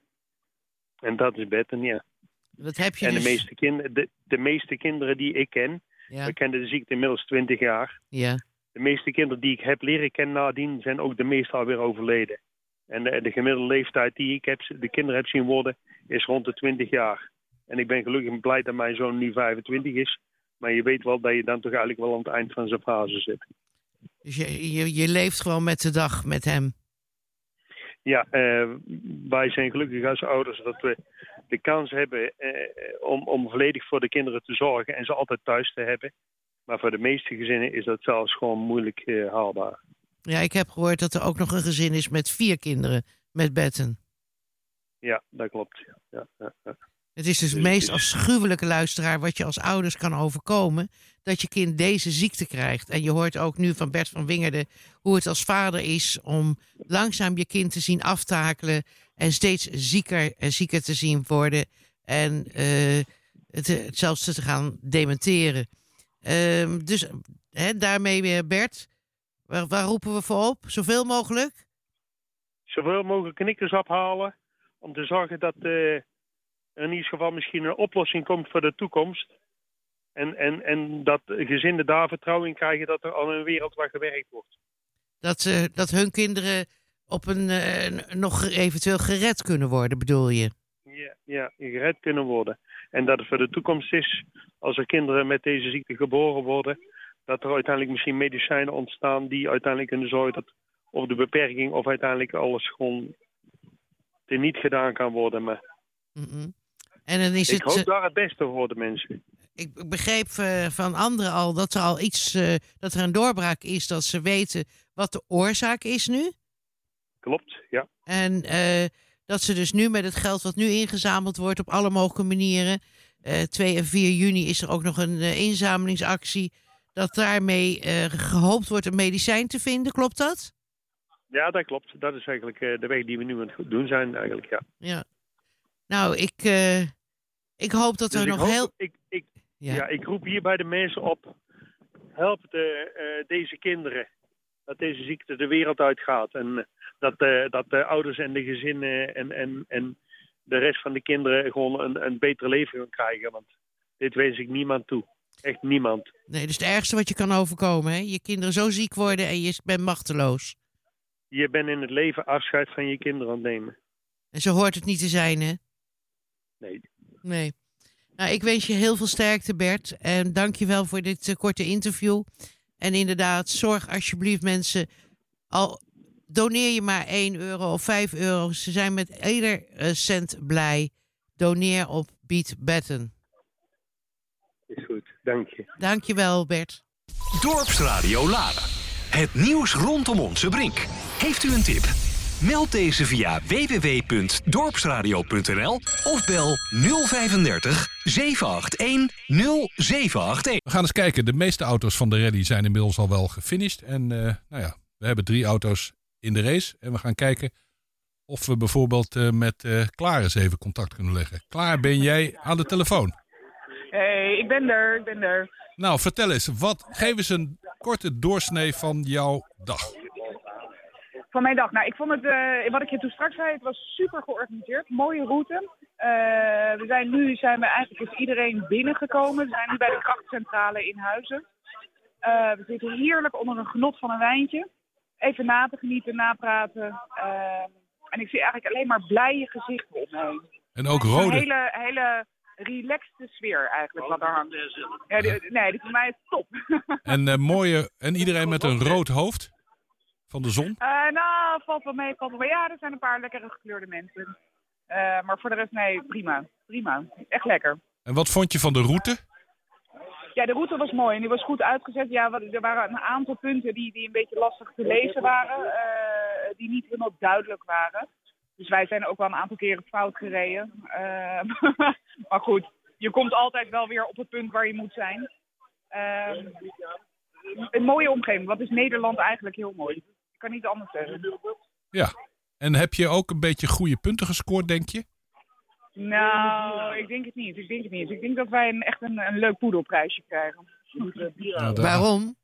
en 1.00 1.16
dat 1.16 1.38
is 1.38 1.48
Betten, 1.48 1.82
ja. 1.82 2.04
Dat 2.50 2.76
heb 2.76 2.96
je 2.96 3.06
En 3.06 3.14
dus... 3.14 3.22
de, 3.22 3.28
meeste 3.28 3.54
kind, 3.54 3.94
de, 3.94 4.08
de 4.24 4.38
meeste 4.38 4.76
kinderen 4.76 5.16
die 5.16 5.32
ik 5.32 5.50
ken, 5.50 5.82
Ja. 6.08 6.26
we 6.26 6.32
kennen 6.32 6.60
de 6.60 6.66
ziekte 6.66 6.92
inmiddels 6.92 7.24
20 7.24 7.60
jaar. 7.60 8.00
Ja. 8.08 8.34
De 8.72 8.80
meeste 8.80 9.10
kinderen 9.10 9.40
die 9.40 9.52
ik 9.52 9.60
heb 9.60 9.82
leren 9.82 10.10
kennen 10.10 10.34
nadien 10.34 10.80
zijn 10.80 11.00
ook 11.00 11.16
de 11.16 11.24
meeste 11.24 11.56
alweer 11.56 11.78
overleden. 11.78 12.40
En 12.86 13.02
de, 13.04 13.20
de 13.22 13.30
gemiddelde 13.32 13.74
leeftijd 13.74 14.14
die 14.14 14.34
ik 14.34 14.44
heb, 14.44 14.60
de 14.80 14.90
kinderen 14.90 15.20
heb 15.20 15.26
zien 15.26 15.44
worden, 15.44 15.76
is 16.06 16.24
rond 16.24 16.44
de 16.44 16.52
20 16.52 16.90
jaar. 16.90 17.30
En 17.66 17.78
ik 17.78 17.86
ben 17.86 18.02
gelukkig 18.02 18.32
en 18.32 18.40
blij 18.40 18.62
dat 18.62 18.74
mijn 18.74 18.96
zoon 18.96 19.18
nu 19.18 19.32
25 19.32 19.94
is. 19.94 20.18
Maar 20.56 20.72
je 20.72 20.82
weet 20.82 21.02
wel 21.02 21.20
dat 21.20 21.34
je 21.34 21.44
dan 21.44 21.60
toch 21.60 21.72
eigenlijk 21.72 22.00
wel 22.00 22.12
aan 22.12 22.18
het 22.18 22.26
eind 22.26 22.52
van 22.52 22.68
zijn 22.68 22.80
fase 22.80 23.20
zit. 23.20 23.46
Dus 24.26 24.36
je, 24.36 24.72
je, 24.72 24.94
je 24.94 25.08
leeft 25.08 25.40
gewoon 25.40 25.64
met 25.64 25.80
de 25.80 25.90
dag 25.90 26.24
met 26.24 26.44
hem. 26.44 26.74
Ja, 28.02 28.26
eh, 28.30 28.68
wij 29.28 29.50
zijn 29.50 29.70
gelukkig 29.70 30.04
als 30.04 30.22
ouders 30.22 30.62
dat 30.62 30.80
we 30.80 30.96
de 31.48 31.58
kans 31.58 31.90
hebben 31.90 32.32
eh, 32.36 32.50
om, 33.00 33.28
om 33.28 33.50
volledig 33.50 33.86
voor 33.88 34.00
de 34.00 34.08
kinderen 34.08 34.42
te 34.42 34.54
zorgen 34.54 34.96
en 34.96 35.04
ze 35.04 35.14
altijd 35.14 35.40
thuis 35.42 35.72
te 35.72 35.80
hebben. 35.80 36.12
Maar 36.64 36.78
voor 36.78 36.90
de 36.90 36.98
meeste 36.98 37.36
gezinnen 37.36 37.72
is 37.72 37.84
dat 37.84 38.02
zelfs 38.02 38.36
gewoon 38.36 38.58
moeilijk 38.58 39.00
eh, 39.00 39.32
haalbaar. 39.32 39.80
Ja, 40.22 40.38
ik 40.38 40.52
heb 40.52 40.68
gehoord 40.68 40.98
dat 40.98 41.14
er 41.14 41.24
ook 41.24 41.38
nog 41.38 41.52
een 41.52 41.62
gezin 41.62 41.92
is 41.92 42.08
met 42.08 42.30
vier 42.30 42.58
kinderen 42.58 43.02
met 43.32 43.52
Betten. 43.52 43.98
Ja, 44.98 45.22
dat 45.30 45.50
klopt. 45.50 45.84
Ja, 46.10 46.26
ja, 46.38 46.54
ja. 46.64 46.76
Het 47.16 47.26
is 47.26 47.38
dus 47.38 47.52
het 47.52 47.62
meest 47.62 47.90
afschuwelijke 47.90 48.66
luisteraar 48.66 49.20
wat 49.20 49.36
je 49.36 49.44
als 49.44 49.60
ouders 49.60 49.96
kan 49.96 50.14
overkomen. 50.14 50.88
Dat 51.22 51.40
je 51.40 51.48
kind 51.48 51.78
deze 51.78 52.10
ziekte 52.10 52.46
krijgt. 52.46 52.88
En 52.88 53.02
je 53.02 53.10
hoort 53.10 53.36
ook 53.36 53.56
nu 53.56 53.74
van 53.74 53.90
Bert 53.90 54.08
van 54.08 54.26
Wingerden 54.26 54.66
hoe 54.92 55.14
het 55.14 55.26
als 55.26 55.42
vader 55.42 55.80
is 55.80 56.20
om 56.22 56.58
langzaam 56.76 57.36
je 57.36 57.46
kind 57.46 57.72
te 57.72 57.80
zien 57.80 58.02
aftakelen. 58.02 58.82
En 59.14 59.32
steeds 59.32 59.68
zieker 59.70 60.34
en 60.38 60.52
zieker 60.52 60.82
te 60.82 60.94
zien 60.94 61.24
worden. 61.26 61.64
En 62.04 62.44
eh, 62.52 63.04
het, 63.50 63.66
het 63.66 63.98
zelfs 63.98 64.24
te 64.24 64.42
gaan 64.42 64.78
dementeren. 64.80 65.68
Ehm, 66.22 66.78
dus 66.84 67.08
hè, 67.50 67.76
daarmee 67.76 68.22
weer 68.22 68.46
Bert, 68.46 68.88
waar, 69.46 69.66
waar 69.66 69.84
roepen 69.84 70.14
we 70.14 70.22
voor 70.22 70.44
op? 70.44 70.58
Zoveel 70.66 71.04
mogelijk? 71.04 71.66
Zoveel 72.64 73.02
mogelijk 73.02 73.36
knikkers 73.36 73.72
ophalen 73.72 74.36
om 74.78 74.92
te 74.92 75.04
zorgen 75.04 75.38
dat 75.38 75.54
er 75.60 76.06
in 76.84 76.90
ieder 76.90 77.08
geval 77.08 77.30
misschien 77.30 77.64
een 77.64 77.76
oplossing 77.76 78.24
komt 78.24 78.48
voor 78.48 78.60
de 78.60 78.74
toekomst. 78.76 79.32
En, 80.12 80.36
en, 80.36 80.62
en 80.64 81.04
dat 81.04 81.20
gezinnen 81.26 81.86
daar 81.86 82.08
vertrouwen 82.08 82.48
in 82.48 82.54
krijgen 82.54 82.86
dat 82.86 83.04
er 83.04 83.12
al 83.12 83.32
een 83.32 83.44
wereld 83.44 83.74
waar 83.74 83.90
gewerkt 83.90 84.30
wordt. 84.30 84.58
Dat, 85.20 85.40
ze 85.40 85.70
dat 85.74 85.90
hun 85.90 86.10
kinderen 86.10 86.66
op 87.08 87.26
een, 87.26 87.50
eh, 87.50 88.14
nog 88.14 88.44
eventueel 88.44 88.98
gered 88.98 89.42
kunnen 89.42 89.68
worden, 89.68 89.98
bedoel 89.98 90.28
je? 90.28 90.50
Ja, 90.82 91.14
ja, 91.24 91.52
gered 91.58 91.96
kunnen 92.00 92.24
worden. 92.24 92.58
En 92.90 93.04
dat 93.04 93.18
het 93.18 93.28
voor 93.28 93.38
de 93.38 93.48
toekomst 93.48 93.92
is, 93.92 94.24
als 94.58 94.76
er 94.76 94.86
kinderen 94.86 95.26
met 95.26 95.42
deze 95.42 95.70
ziekte 95.70 95.96
geboren 95.96 96.42
worden, 96.42 96.78
dat 97.24 97.44
er 97.44 97.52
uiteindelijk 97.52 97.90
misschien 97.92 98.16
medicijnen 98.16 98.74
ontstaan 98.74 99.28
die 99.28 99.48
uiteindelijk 99.48 99.90
kunnen 99.90 100.08
zorgen 100.08 100.32
dat 100.32 100.54
of 100.90 101.06
de 101.06 101.14
beperking 101.14 101.72
of 101.72 101.86
uiteindelijk 101.86 102.34
alles 102.34 102.70
gewoon 102.70 103.14
teniet 104.26 104.56
gedaan 104.56 104.92
kan 104.92 105.12
worden. 105.12 105.42
Maar. 105.42 105.74
En 107.06 107.20
dan 107.20 107.32
is 107.32 107.48
ik 107.48 107.54
het. 107.54 107.62
hoop 107.62 107.76
eh, 107.78 107.84
daar 107.84 108.02
het 108.02 108.12
beste 108.12 108.44
voor 108.44 108.68
de 108.68 108.74
mensen. 108.74 109.22
ik 109.54 109.88
begreep 109.88 110.26
eh, 110.26 110.66
van 110.66 110.94
anderen 110.94 111.32
al 111.32 111.52
dat 111.52 111.74
er 111.74 111.80
al 111.80 112.00
iets, 112.00 112.34
eh, 112.34 112.54
dat 112.78 112.94
er 112.94 113.02
een 113.02 113.12
doorbraak 113.12 113.62
is, 113.62 113.86
dat 113.86 114.04
ze 114.04 114.20
weten 114.20 114.64
wat 114.94 115.12
de 115.12 115.22
oorzaak 115.28 115.84
is 115.84 116.06
nu. 116.06 116.32
Klopt, 117.20 117.60
ja. 117.70 117.86
En 118.04 118.42
dat 119.26 119.40
ze 119.42 119.54
dus 119.54 119.72
nu 119.72 119.88
met 119.88 120.04
het 120.04 120.16
geld 120.16 120.42
wat 120.42 120.56
nu 120.56 120.64
ingezameld 120.64 121.36
wordt 121.36 121.60
op 121.60 121.68
alle 121.68 121.90
mogelijke 121.90 122.22
manieren. 122.22 122.80
eh 123.22 123.42
2 123.42 123.76
en 123.76 123.84
4 123.84 124.10
juni 124.10 124.48
is 124.48 124.62
er 124.62 124.70
ook 124.70 124.82
nog 124.82 124.96
een 124.96 125.20
inzamelingsactie. 125.20 126.52
Dat 126.92 127.14
daarmee 127.14 127.80
eh, 127.80 128.04
gehoopt 128.04 128.68
wordt 128.68 128.86
een 128.86 128.94
medicijn 128.94 129.46
te 129.46 129.58
vinden, 129.60 129.92
klopt 129.92 130.16
dat? 130.18 130.52
Ja, 131.26 131.50
dat 131.50 131.64
klopt. 131.64 132.00
Dat 132.00 132.14
is 132.14 132.26
eigenlijk 132.26 132.58
de 132.58 132.86
weg 132.86 133.04
die 133.04 133.18
we 133.18 133.24
nu 133.24 133.40
aan 133.40 133.52
het 133.56 133.70
doen 133.70 133.86
zijn, 133.86 134.14
eigenlijk, 134.14 134.50
ja. 134.50 134.60
Ja. 134.78 135.04
Nou, 135.86 136.16
ik, 136.16 136.42
ik 137.56 137.72
hoop 137.72 137.96
dat 137.96 138.10
Dus 138.10 138.20
er 138.20 138.26
nog 138.26 138.38
hoop- 138.38 138.48
heel. 138.48 138.70
Ik, 138.76 138.94
ik, 139.08 139.24
Ja. 139.58 139.74
ja. 139.74 139.86
ik 139.88 140.04
roep 140.04 140.24
hier 140.24 140.42
bij 140.42 140.56
de 140.56 140.64
mensen 140.64 141.02
op. 141.02 141.34
Help 142.12 142.50
de, 142.50 142.90
eh, 142.94 143.26
deze 143.26 143.58
kinderen. 143.58 144.08
Dat 144.64 144.78
deze 144.78 145.02
ziekte 145.04 145.36
de 145.36 145.46
wereld 145.46 145.78
uitgaat. 145.78 146.34
En 146.34 146.58
eh, 146.58 146.64
dat, 146.98 147.14
eh, 147.20 147.48
dat 147.50 147.64
de 147.70 147.84
ouders 147.84 148.18
en 148.18 148.32
de 148.32 148.42
gezinnen 148.42 149.14
en, 149.14 149.32
en, 149.32 149.64
en 149.68 149.98
de 150.42 150.58
rest 150.58 150.80
van 150.80 150.92
de 150.92 151.02
kinderen 151.02 151.52
gewoon 151.52 151.80
een, 151.80 152.06
een 152.06 152.18
beter 152.18 152.48
leven 152.48 152.78
gaan 152.78 152.90
krijgen. 152.90 153.30
Want 153.30 153.46
dit 153.96 154.14
wens 154.14 154.38
ik 154.38 154.48
niemand 154.48 154.86
toe. 154.86 155.04
Echt 155.40 155.62
niemand. 155.62 156.10
Nee, 156.26 156.46
dus 156.46 156.58
het 156.58 156.66
ergste 156.66 156.96
wat 156.96 157.08
je 157.08 157.14
kan 157.14 157.32
overkomen, 157.32 157.92
hè? 157.92 157.98
Je 157.98 158.20
kinderen 158.20 158.52
zo 158.52 158.70
ziek 158.70 158.94
worden 158.94 159.26
en 159.26 159.40
je 159.40 159.60
bent 159.64 159.80
machteloos. 159.80 160.56
Je 161.28 161.48
bent 161.50 161.68
in 161.68 161.80
het 161.80 161.90
leven 161.90 162.24
afscheid 162.24 162.68
van 162.74 162.86
je 162.88 162.98
kinderen 162.98 163.28
aan 163.32 163.38
het 163.38 163.46
nemen. 163.52 163.76
En 164.30 164.40
zo 164.40 164.50
hoort 164.52 164.74
het 164.74 164.84
niet 164.84 164.98
te 164.98 165.08
zijn, 165.08 165.40
hè? 165.40 165.52
Nee. 166.58 166.80
Nee. 167.26 167.52
Nou, 168.16 168.30
ik 168.30 168.42
wens 168.42 168.66
je 168.66 168.72
heel 168.72 168.96
veel 168.96 169.06
sterkte, 169.06 169.54
Bert. 169.56 169.96
En 169.98 170.32
dank 170.32 170.56
je 170.56 170.66
wel 170.66 170.84
voor 170.84 171.02
dit 171.02 171.28
eh, 171.28 171.34
korte 171.34 171.64
interview. 171.64 172.22
En 172.78 172.94
inderdaad, 172.94 173.48
zorg 173.48 173.88
alsjeblieft 173.88 174.42
mensen. 174.42 174.88
Al 175.48 175.80
doneer 176.26 176.74
je 176.74 176.82
maar 176.82 177.06
1 177.06 177.34
euro 177.34 177.72
of 177.72 177.82
5 177.82 178.12
euro. 178.12 178.52
Ze 178.52 178.70
zijn 178.70 178.94
met 178.94 179.26
ieder 179.26 179.66
eh, 179.66 179.92
cent 179.92 180.46
blij. 180.46 180.90
doneer 181.36 181.88
op 181.88 182.10
Beat 182.20 182.54
Betten. 182.58 183.12
Is 184.66 184.84
goed, 184.84 185.14
dank 185.22 185.48
je. 185.48 185.74
Dankjewel, 185.78 186.46
Bert. 186.46 186.84
Dorpsradio 187.40 188.28
Laren. 188.28 188.68
Het 189.10 189.34
nieuws 189.34 189.74
rondom 189.74 190.20
onze 190.20 190.48
brink. 190.48 190.86
Heeft 191.18 191.42
u 191.42 191.54
een 191.54 191.62
tip? 191.62 192.05
Meld 192.40 192.72
deze 192.72 193.06
via 193.06 193.40
www.dorpsradio.nl 193.46 195.80
of 196.04 196.26
bel 196.26 196.56
035 196.70 197.88
781 198.04 199.12
0781. 199.26 200.60
We 200.64 200.70
gaan 200.70 200.80
eens 200.80 200.92
kijken. 200.92 201.24
De 201.24 201.32
meeste 201.32 201.64
auto's 201.64 201.96
van 201.96 202.08
de 202.08 202.22
rally 202.22 202.44
zijn 202.44 202.64
inmiddels 202.64 202.98
al 202.98 203.08
wel 203.08 203.28
gefinished. 203.28 203.82
En 203.82 204.12
eh, 204.12 204.18
nou 204.48 204.62
ja, 204.62 204.76
we 204.98 205.06
hebben 205.06 205.24
drie 205.24 205.44
auto's 205.44 205.92
in 206.20 206.32
de 206.32 206.42
race. 206.42 206.76
En 206.80 206.92
we 206.92 206.98
gaan 206.98 207.14
kijken 207.14 207.50
of 208.24 208.46
we 208.46 208.56
bijvoorbeeld 208.56 209.16
eh, 209.16 209.30
met 209.30 209.64
eh 209.64 209.82
Klaar 209.94 210.22
eens 210.22 210.34
even 210.34 210.58
contact 210.58 210.94
kunnen 210.94 211.12
leggen. 211.12 211.42
Klaar, 211.48 211.80
ben 211.80 211.98
jij 211.98 212.38
aan 212.42 212.56
de 212.56 212.64
telefoon? 212.64 213.12
Hey, 213.90 214.38
ik 214.38 214.48
ben 214.48 214.68
er, 214.68 214.98
ik 214.98 215.04
ben 215.04 215.22
er. 215.22 215.48
Nou, 215.76 216.00
vertel 216.00 216.30
eens. 216.30 216.48
Wat, 216.58 216.86
geef 216.90 217.16
eens 217.16 217.28
een 217.28 217.58
korte 217.78 218.18
doorsnee 218.18 218.74
van 218.74 219.02
jouw 219.02 219.46
dag. 219.64 219.80
Van 221.36 221.44
mijn 221.44 221.56
dag. 221.56 221.70
Nou, 221.70 221.86
ik 221.86 221.94
vond 221.94 222.10
het, 222.10 222.24
eh, 222.24 222.70
wat 222.70 222.82
ik 222.82 222.90
je 222.90 222.98
toen 222.98 223.10
straks 223.10 223.34
zei, 223.34 223.52
het 223.52 223.62
was 223.62 223.78
super 223.94 224.22
georganiseerd. 224.22 224.88
Mooie 224.90 225.24
route. 225.24 225.70
Eh, 225.96 226.08
we 226.80 226.84
zijn 226.86 227.10
nu 227.10 227.34
zijn 227.34 227.60
we 227.60 227.66
eigenlijk 227.66 228.12
is 228.12 228.18
iedereen 228.18 228.64
binnengekomen. 228.68 229.44
We 229.44 229.50
zijn 229.50 229.70
nu 229.70 229.76
bij 229.76 229.90
de 229.90 229.98
krachtcentrale 229.98 230.88
in 230.88 230.98
Huizen. 230.98 231.46
Eh, 232.18 232.52
we 232.52 232.64
zitten 232.66 232.92
heerlijk 232.92 233.40
onder 233.40 233.58
een 233.58 233.66
genot 233.66 233.98
van 233.98 234.10
een 234.10 234.18
wijntje. 234.18 234.68
Even 235.18 235.46
na 235.46 235.66
te 235.68 235.76
genieten, 235.76 236.14
napraten. 236.16 237.00
Eh, 237.14 237.64
en 238.08 238.20
ik 238.20 238.28
zie 238.28 238.40
eigenlijk 238.40 238.74
alleen 238.74 238.86
maar 238.86 239.02
blije 239.08 239.50
gezichten 239.50 239.94
om 239.96 240.06
me 240.10 240.26
heen. 240.26 240.42
En 240.72 240.86
ook 240.86 241.02
Een 241.02 241.10
rode. 241.10 241.36
hele, 241.36 241.68
hele 241.72 242.24
relaxte 242.56 243.26
sfeer 243.26 243.68
eigenlijk 243.70 244.08
wat 244.08 244.20
er 244.20 244.34
hangt. 244.34 244.54
Ja, 245.08 245.20
die- 245.20 245.50
nee, 245.50 245.70
die 245.70 245.80
voor 245.80 245.90
mij 245.90 246.08
is 246.08 246.28
top. 246.28 246.46
En, 247.02 247.28
eh, 247.28 247.36
mooie, 247.36 247.90
en 247.98 248.14
iedereen 248.14 248.48
met 248.48 248.62
een 248.62 248.78
rood 248.80 249.08
hoofd 249.08 249.54
van 250.36 250.44
de 250.44 250.50
zon. 250.50 250.74
Eh, 250.78 251.10
nou, 251.20 251.62
valt 251.64 251.84
wel 251.84 251.92
mee, 251.92 252.14
valt 252.14 252.30
wel 252.30 252.40
mee. 252.40 252.48
Ja, 252.48 252.68
er 252.70 252.78
zijn 252.78 252.92
een 252.92 252.98
paar 252.98 253.20
lekkere 253.20 253.48
gekleurde 253.48 253.86
mensen. 253.86 254.36
Eh, 254.86 255.22
maar 255.22 255.38
voor 255.38 255.50
de 255.50 255.56
rest, 255.56 255.72
nee, 255.72 256.02
prima. 256.02 256.44
Prima. 256.66 257.04
Echt 257.28 257.44
lekker. 257.44 257.78
En 258.02 258.14
wat 258.14 258.28
vond 258.28 258.52
je 258.52 258.58
van 258.58 258.72
de 258.72 258.82
route? 258.82 259.16
Ja, 260.34 260.46
de 260.46 260.52
route 260.52 260.76
was 260.76 260.90
mooi 260.92 261.14
en 261.14 261.20
die 261.20 261.30
was 261.30 261.44
goed 261.44 261.62
uitgezet. 261.62 262.10
Ja, 262.10 262.30
er 262.32 262.60
waren 262.60 262.90
een 262.90 262.98
aantal 262.98 263.36
punten 263.36 263.74
die, 263.74 263.92
die 263.92 264.06
een 264.06 264.12
beetje 264.12 264.38
lastig 264.38 264.72
te 264.76 264.82
lezen 264.86 265.22
waren. 265.22 265.64
eh, 265.72 266.56
die 266.56 266.68
niet 266.68 266.84
helemaal 266.84 267.16
duidelijk 267.18 267.64
waren. 267.64 268.08
Dus 268.56 268.68
wij 268.68 268.86
zijn 268.86 269.06
ook 269.06 269.18
wel 269.18 269.26
een 269.26 269.34
aantal 269.34 269.56
keren 269.56 269.84
fout 269.86 270.16
gereden. 270.16 270.72
Maar 272.28 272.40
goed, 272.40 272.70
je 272.96 273.10
komt 273.10 273.32
altijd 273.32 273.68
wel 273.68 273.88
weer 273.88 274.04
op 274.04 274.16
het 274.16 274.28
punt 274.28 274.52
waar 274.52 274.66
je 274.66 274.74
moet 274.74 274.92
zijn. 274.92 275.30
Eh, 275.88 276.36
een 277.70 277.84
mooie 277.84 278.10
omgeving. 278.10 278.46
Wat 278.46 278.60
is 278.60 278.68
Nederland 278.68 279.18
eigenlijk 279.18 279.56
heel 279.56 279.72
mooi? 279.76 280.02
Ik 280.36 280.42
kan 280.42 280.50
niet 280.50 280.66
anders 280.66 280.90
zeggen. 280.90 281.38
Ja. 281.90 282.08
En 282.58 282.74
heb 282.74 282.94
je 282.94 283.08
ook 283.08 283.30
een 283.30 283.40
beetje 283.40 283.66
goede 283.66 283.96
punten 283.96 284.26
gescoord, 284.26 284.68
denk 284.68 284.88
je? 284.88 285.04
Nou, 285.92 286.96
ik 286.96 287.08
denk 287.08 287.24
het 287.24 287.34
niet. 287.34 287.56
Ik 287.56 287.68
denk 287.68 287.82
het 287.82 287.92
niet. 287.92 288.10
Ik 288.10 288.20
denk 288.20 288.36
dat 288.36 288.48
wij 288.48 288.68
een, 288.68 288.82
echt 288.82 289.02
een, 289.02 289.18
een 289.18 289.38
leuk 289.38 289.58
poedelprijsje 289.58 290.22
krijgen. 290.26 290.68
Nou, 291.34 291.72
Waarom? 291.74 292.36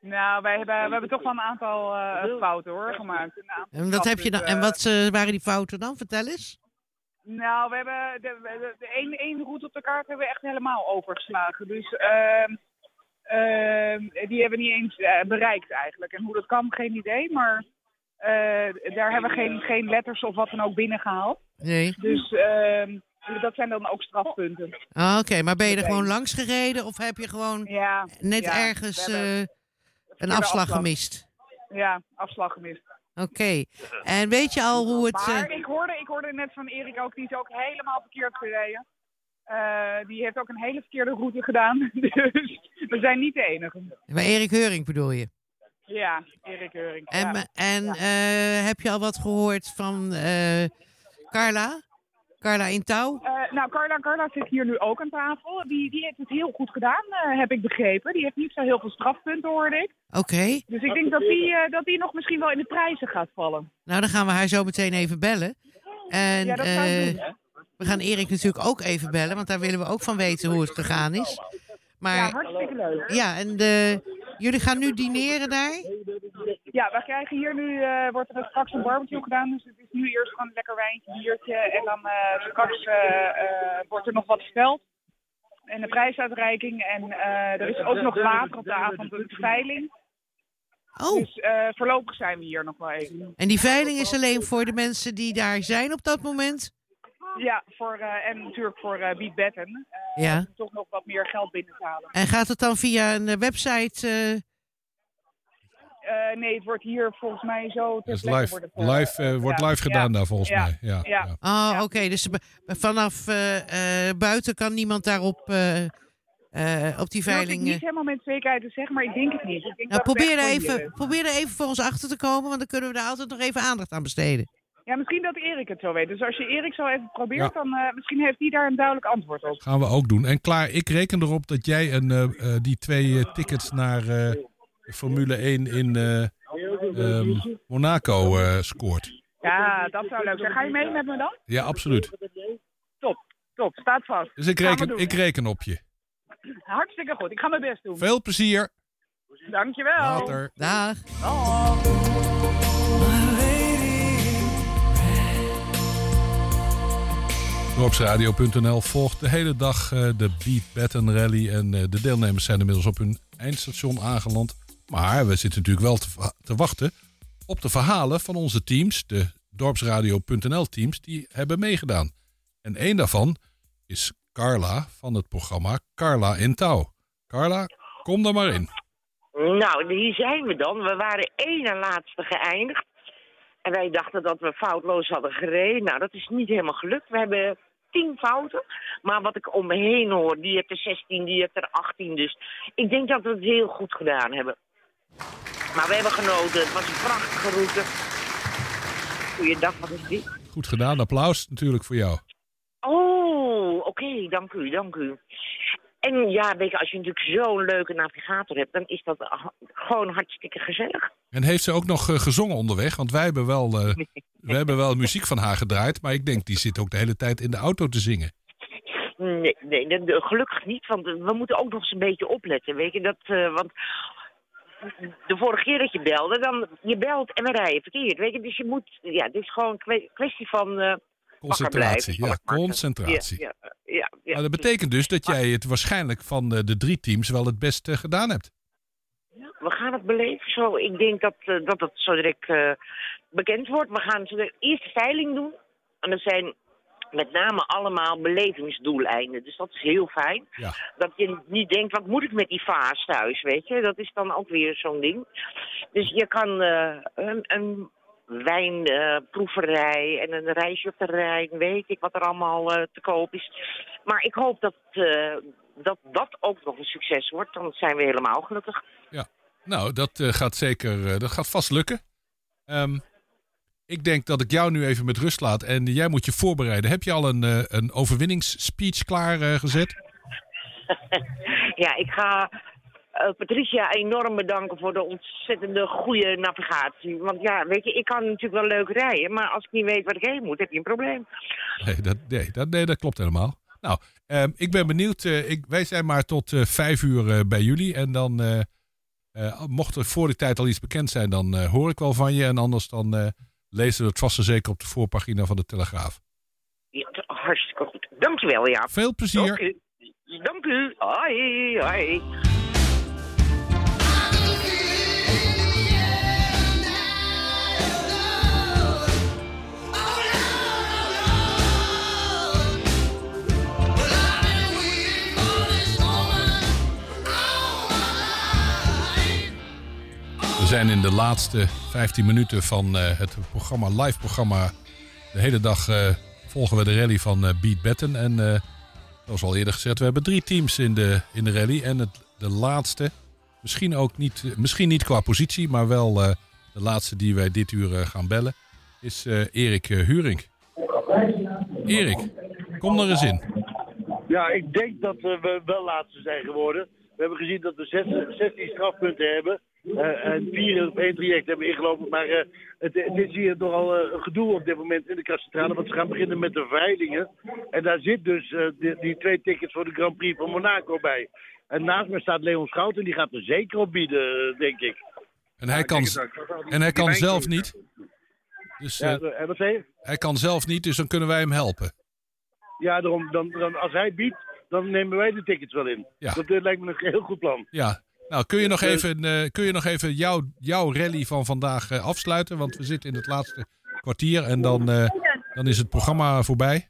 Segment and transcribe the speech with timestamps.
[0.00, 3.42] Nou, wij hebben, we hebben toch wel een aantal eh, fouten hoor, gemaakt.
[3.70, 5.96] En wat, heb je dan, en wat eh, waren die fouten dan?
[5.96, 6.58] Vertel eens.
[7.22, 10.42] Nou, we hebben de, de, de één, één route op de kaart hebben we echt
[10.42, 11.66] helemaal overgeslagen.
[11.66, 12.56] Dus ehm, ehm,
[14.28, 16.12] die hebben we niet eens eh, bereikt eigenlijk.
[16.12, 17.32] En hoe dat kan, geen idee.
[17.32, 17.64] Maar
[18.16, 21.38] eh, daar hebben we geen, geen letters of wat dan ook binnengehaald.
[21.56, 21.94] Nee.
[21.96, 22.98] Dus ehm,
[23.40, 24.76] dat zijn dan ook strafpunten.
[24.92, 27.62] Ah, Oké, maar ben je er gewoon langs gereden of heb je gewoon
[28.20, 29.46] net ja, ergens eh, een
[30.18, 30.68] afslag afslag.
[30.68, 31.28] gemist?
[31.68, 32.82] Ja, afslag gemist.
[33.14, 33.64] Oké.
[34.02, 35.26] En weet je al hoe het...
[35.26, 38.86] Maar ik, hoorde, ik hoorde net van Erik ook, die is ook helemaal verkeerd gereden.
[39.48, 41.78] Eh, die heeft ook een hele verkeerde route gedaan.
[41.92, 43.80] Dus we zijn niet de enige.
[44.06, 45.28] bij Erik Heuring bedoel je?
[45.86, 47.08] Ja, Erik Heuring.
[47.08, 47.46] En, ja.
[47.54, 50.64] en eh, heb je al wat gehoord van eh,
[51.30, 51.80] Carla?
[52.38, 53.20] Carla in touw?
[53.50, 55.64] Nou, Carla, Carla zit hier nu ook aan tafel.
[55.66, 57.04] Die, die heeft het heel goed gedaan,
[57.38, 58.12] heb ik begrepen.
[58.12, 59.90] Die heeft niet zo heel veel strafpunten, hoorde ik.
[60.10, 60.60] Oké.
[60.66, 63.72] Dus ik denk dat die, dat die nog misschien wel in de prijzen gaat vallen.
[63.84, 65.54] Nou, dan gaan we haar zo meteen even bellen.
[66.08, 67.30] En Ja, dat ik eh, doen, hè?
[67.78, 70.60] We gaan Erik natuurlijk ook even bellen, want daar willen we ook van weten hoe
[70.60, 71.40] het gegaan is.
[71.98, 73.10] Maar, Ja, hartstikke leuk.
[73.10, 74.00] Ja, en de,
[74.38, 75.72] jullie gaan nu dineren daar?
[76.64, 79.50] Ja, we krijgen hier nu, eh, wordt er straks een barbecue gedaan.
[79.50, 81.54] Dus het is nu eerst gewoon een lekker wijntje, biertje.
[81.56, 82.94] En dan eh, straks eh,
[83.28, 84.80] eh, wordt er nog wat verteld.
[85.64, 86.82] En de prijsuitreiking.
[86.82, 89.92] En eh, er is ook nog later op de avond een veiling.
[91.02, 91.18] Oh.
[91.18, 93.32] Dus eh, voorlopig zijn we hier nog wel even.
[93.36, 96.76] En die veiling is alleen voor de mensen die daar zijn op dat moment?
[97.38, 99.86] Ja, voor, eh, en natuurlijk voor eh Beat Betten.
[100.14, 100.38] eh, Ja.
[100.38, 102.08] om toch nog wat meer geld binnen te halen.
[102.12, 104.08] En gaat het dan via een website?
[104.08, 104.46] eh,
[106.08, 108.00] Eh, nee, het wordt hier volgens mij zo...
[108.00, 110.78] plekke live, eh, live, wordt ja, live gedaan ja, daar volgens ja, mij.
[110.80, 111.36] Ja, ja.
[111.40, 112.08] Oh, oké.
[112.08, 112.28] Dus
[112.66, 117.62] vanaf eh, eh, buiten kan niemand daarop eh, eh, op die durf ik veiling.
[117.62, 119.64] niet helemaal met zekerheid te zeggen, maar ik denk het niet.
[119.64, 120.92] Ik denk nou, dat probeer er, voor even,
[121.26, 123.60] er even voor ons achter te komen, want dan kunnen we daar altijd nog even
[123.60, 124.48] aandacht aan besteden.
[124.88, 126.08] Ja, misschien dat Erik het zo weet.
[126.08, 127.62] Dus als je Erik zo even probeert, Ja.
[127.62, 129.60] dan eh, misschien heeft hij daar een duidelijk antwoord op.
[129.60, 130.24] Gaan we ook doen.
[130.24, 134.30] En klaar, ik reken erop dat jij een, eh, eh, die twee tickets naar eh,
[134.94, 137.28] Formule 1 in eh, ehm,
[137.66, 139.22] Monaco eh, scoort.
[139.40, 140.52] Ja, dat zou leuk zijn.
[140.52, 141.36] Ga je mee met me dan?
[141.44, 142.10] Ja, absoluut.
[142.98, 143.16] Top,
[143.54, 143.74] top.
[143.76, 144.30] Staat vast.
[144.34, 145.78] Dus ik reken, ik reken op je.
[146.62, 147.30] Hartstikke goed.
[147.32, 147.98] Ik ga mijn best doen.
[147.98, 148.68] Veel plezier.
[149.50, 149.98] Dankjewel.
[149.98, 150.50] Later.
[150.54, 150.96] Dag.
[157.78, 161.48] Dorpsradio.nl volgt de hele dag eh, de Beat Baton Rally.
[161.48, 164.54] En eh, de deelnemers zijn inmiddels op hun eindstation aangeland.
[164.86, 166.90] Maar we zitten natuurlijk wel te, wa- te wachten
[167.46, 169.06] op de verhalen van onze teams.
[169.06, 172.10] De Dorpsradio.nl teams die hebben meegedaan.
[172.62, 173.36] En één daarvan
[173.86, 176.92] is Carla van het programma Carla in Touw.
[177.26, 177.66] Carla,
[178.02, 178.68] kom er maar in.
[179.32, 180.76] Nou, hier zijn we dan.
[180.82, 182.84] We waren één na laatste geëindigd.
[183.62, 185.84] En wij dachten dat we foutloos hadden gereden.
[185.84, 187.08] Nou, dat is niet helemaal gelukt.
[187.08, 187.58] We hebben
[187.98, 188.62] tien fouten.
[189.02, 192.16] Maar wat ik om me heen hoor, die heeft er 16, die heeft er 18.
[192.16, 192.38] Dus
[192.74, 194.56] ik denk dat we het heel goed gedaan hebben.
[195.76, 196.60] Maar we hebben genoten.
[196.60, 197.82] Het was een prachtige route.
[199.36, 200.24] Goeiedag, wat is dit?
[200.50, 201.00] Goed gedaan.
[201.00, 202.18] Applaus natuurlijk voor jou.
[202.80, 205.18] Oh, oké, dank u, dank u.
[206.00, 209.16] En ja, weet je, als je natuurlijk zo'n leuke navigator hebt, dan is dat
[209.72, 211.10] gewoon hartstikke gezellig.
[211.30, 212.96] En heeft ze ook nog eh, gezongen onderweg?
[212.96, 213.94] Want wij hebben wel, eh,
[214.40, 216.02] we hebben wel muziek van haar gedraaid.
[216.02, 218.32] Maar ik denk, die zit ook de hele tijd in de auto te zingen.
[219.16, 219.86] Nee, nee
[220.20, 223.00] gelukkig niet, want we moeten ook nog eens een beetje opletten, weet je.
[223.00, 223.72] Dat, eh, want
[225.26, 228.40] de vorige keer dat je belde, dan je belt en we rijden verkeerd, weet je.
[228.40, 231.00] Dus je moet, ja, het is gewoon een kwe- kwestie van
[231.38, 232.24] Concentratie.
[232.24, 233.40] Ja, concentratie.
[233.40, 234.32] Ja, ja, ja, ja.
[234.32, 237.58] Maar dat betekent dus dat jij het waarschijnlijk van de, de drie teams wel het
[237.58, 238.50] beste gedaan hebt.
[239.58, 240.76] We gaan het beleven zo.
[240.76, 242.72] Ik denk dat, eh, dat het zo direct eh,
[243.30, 243.90] bekend wordt.
[243.90, 245.52] We gaan zo eerst de veiling doen.
[246.00, 246.54] En dat zijn
[247.10, 249.44] met name allemaal belevingsdoeleinden.
[249.44, 250.48] Dus dat is heel fijn.
[250.50, 250.72] Ja.
[250.96, 253.80] Dat je niet denkt, wat moet ik met die vaas thuis, weet je?
[253.80, 255.26] Dat is dan ook weer zo'n ding.
[255.92, 257.90] Dus je kan eh, een, een
[258.28, 263.34] wijnproeverij en een reisje op de Rijn, weet ik wat er allemaal eh, te koop
[263.34, 263.50] is.
[264.04, 265.36] Maar ik hoop dat, eh,
[265.74, 267.54] dat dat ook nog een succes wordt.
[267.54, 268.82] Dan zijn we helemaal gelukkig.
[269.68, 272.00] Nou, dat eh, gaat zeker, eh, dat gaat vast lukken.
[272.64, 272.98] Ehm,
[273.86, 276.90] ik denk dat ik jou nu even met rust laat en jij moet je voorbereiden.
[276.90, 279.60] Heb je al een, eh, een overwinningsspeech klaargezet?
[279.60, 279.94] gezet?
[281.84, 282.50] ja, ik ga
[283.18, 287.18] eh, Patricia enorm bedanken voor de ontzettende goede navigatie.
[287.18, 290.04] Want ja, weet je, ik kan natuurlijk wel leuk rijden, maar als ik niet weet
[290.04, 291.26] waar ik heen moet, heb je een probleem.
[291.84, 293.54] Nee, dat, nee, dat, nee, dat klopt helemaal.
[293.80, 295.24] Nou, ehm, ik ben benieuwd.
[295.24, 297.94] eh, ik, wij zijn maar tot eh, vijf uur bij jullie.
[297.94, 298.64] En dan,
[299.68, 302.44] mocht er voor die tijd al iets bekend zijn, dan hoor ik wel van je.
[302.44, 303.32] En anders dan
[303.68, 306.20] lezen we het vast en zeker op de voorpagina van de Telegraaf.
[306.90, 308.08] Ja, hartstikke goed.
[308.18, 308.88] Dankjewel, ja.
[308.90, 309.46] Veel plezier.
[309.46, 309.80] Dank u.
[310.42, 310.94] Dank u.
[310.98, 312.22] Hoi, hoi.
[330.68, 334.70] Zijn in de laatste 15 minuten van eh, het programma, live programma.
[335.32, 336.08] De hele dag eh,
[336.46, 338.16] volgen we de rally van eh, Beat Batten.
[338.16, 338.60] En
[339.26, 341.82] zoals al eerder gezegd, we hebben drie teams in de, in de rally.
[341.82, 343.10] En het, de laatste,
[343.62, 348.06] misschien ook niet, misschien niet qua positie, maar wel de laatste die wij dit uur
[348.06, 348.52] gaan bellen,
[349.00, 350.46] is Erik Huring.
[351.86, 352.18] Erik,
[352.78, 353.42] kom er eens in.
[354.26, 356.88] Ja, ik denk dat we wel laatste zijn geworden.
[357.16, 359.60] We hebben gezien dat we zes- 16 strafpunten hebben.
[359.96, 362.08] Eh, en vier op één traject hebben ingelopen.
[362.08, 362.44] Maar eh,
[362.78, 365.74] het, het is hier nogal eh, een gedoe op dit moment in de kastcentrale.
[365.74, 367.28] Want ze gaan beginnen met de veilingen.
[367.70, 370.98] En daar zit dus eh, die, die twee tickets voor de Grand Prix van Monaco
[371.00, 371.28] bij.
[371.66, 373.04] En naast me staat Leon Schouten.
[373.04, 374.96] Die gaat er zeker op bieden, eh, denk ik.
[375.58, 376.04] En hij kan,
[376.68, 377.74] en hij kan zelf niet.
[378.78, 379.84] Dus Ja, eh, eh, wat zei je?
[380.00, 381.92] hij kan zelf niet, dus dan kunnen wij hem helpen.
[382.78, 384.36] Ja, daarom, dan, dan, als hij biedt,
[384.68, 386.06] dan nemen wij de tickets wel in.
[386.18, 386.32] Ja.
[386.32, 387.66] Dat eh, lijkt me een heel goed plan.
[387.70, 391.44] Ja, nou kun je nog even, eh, kun je nog even jouw, jouw rally van
[391.44, 392.58] vandaag eh, afsluiten?
[392.58, 393.64] Want we zitten in het laatste
[394.00, 395.08] kwartier en dan, eh,
[395.54, 396.88] dan is het programma voorbij.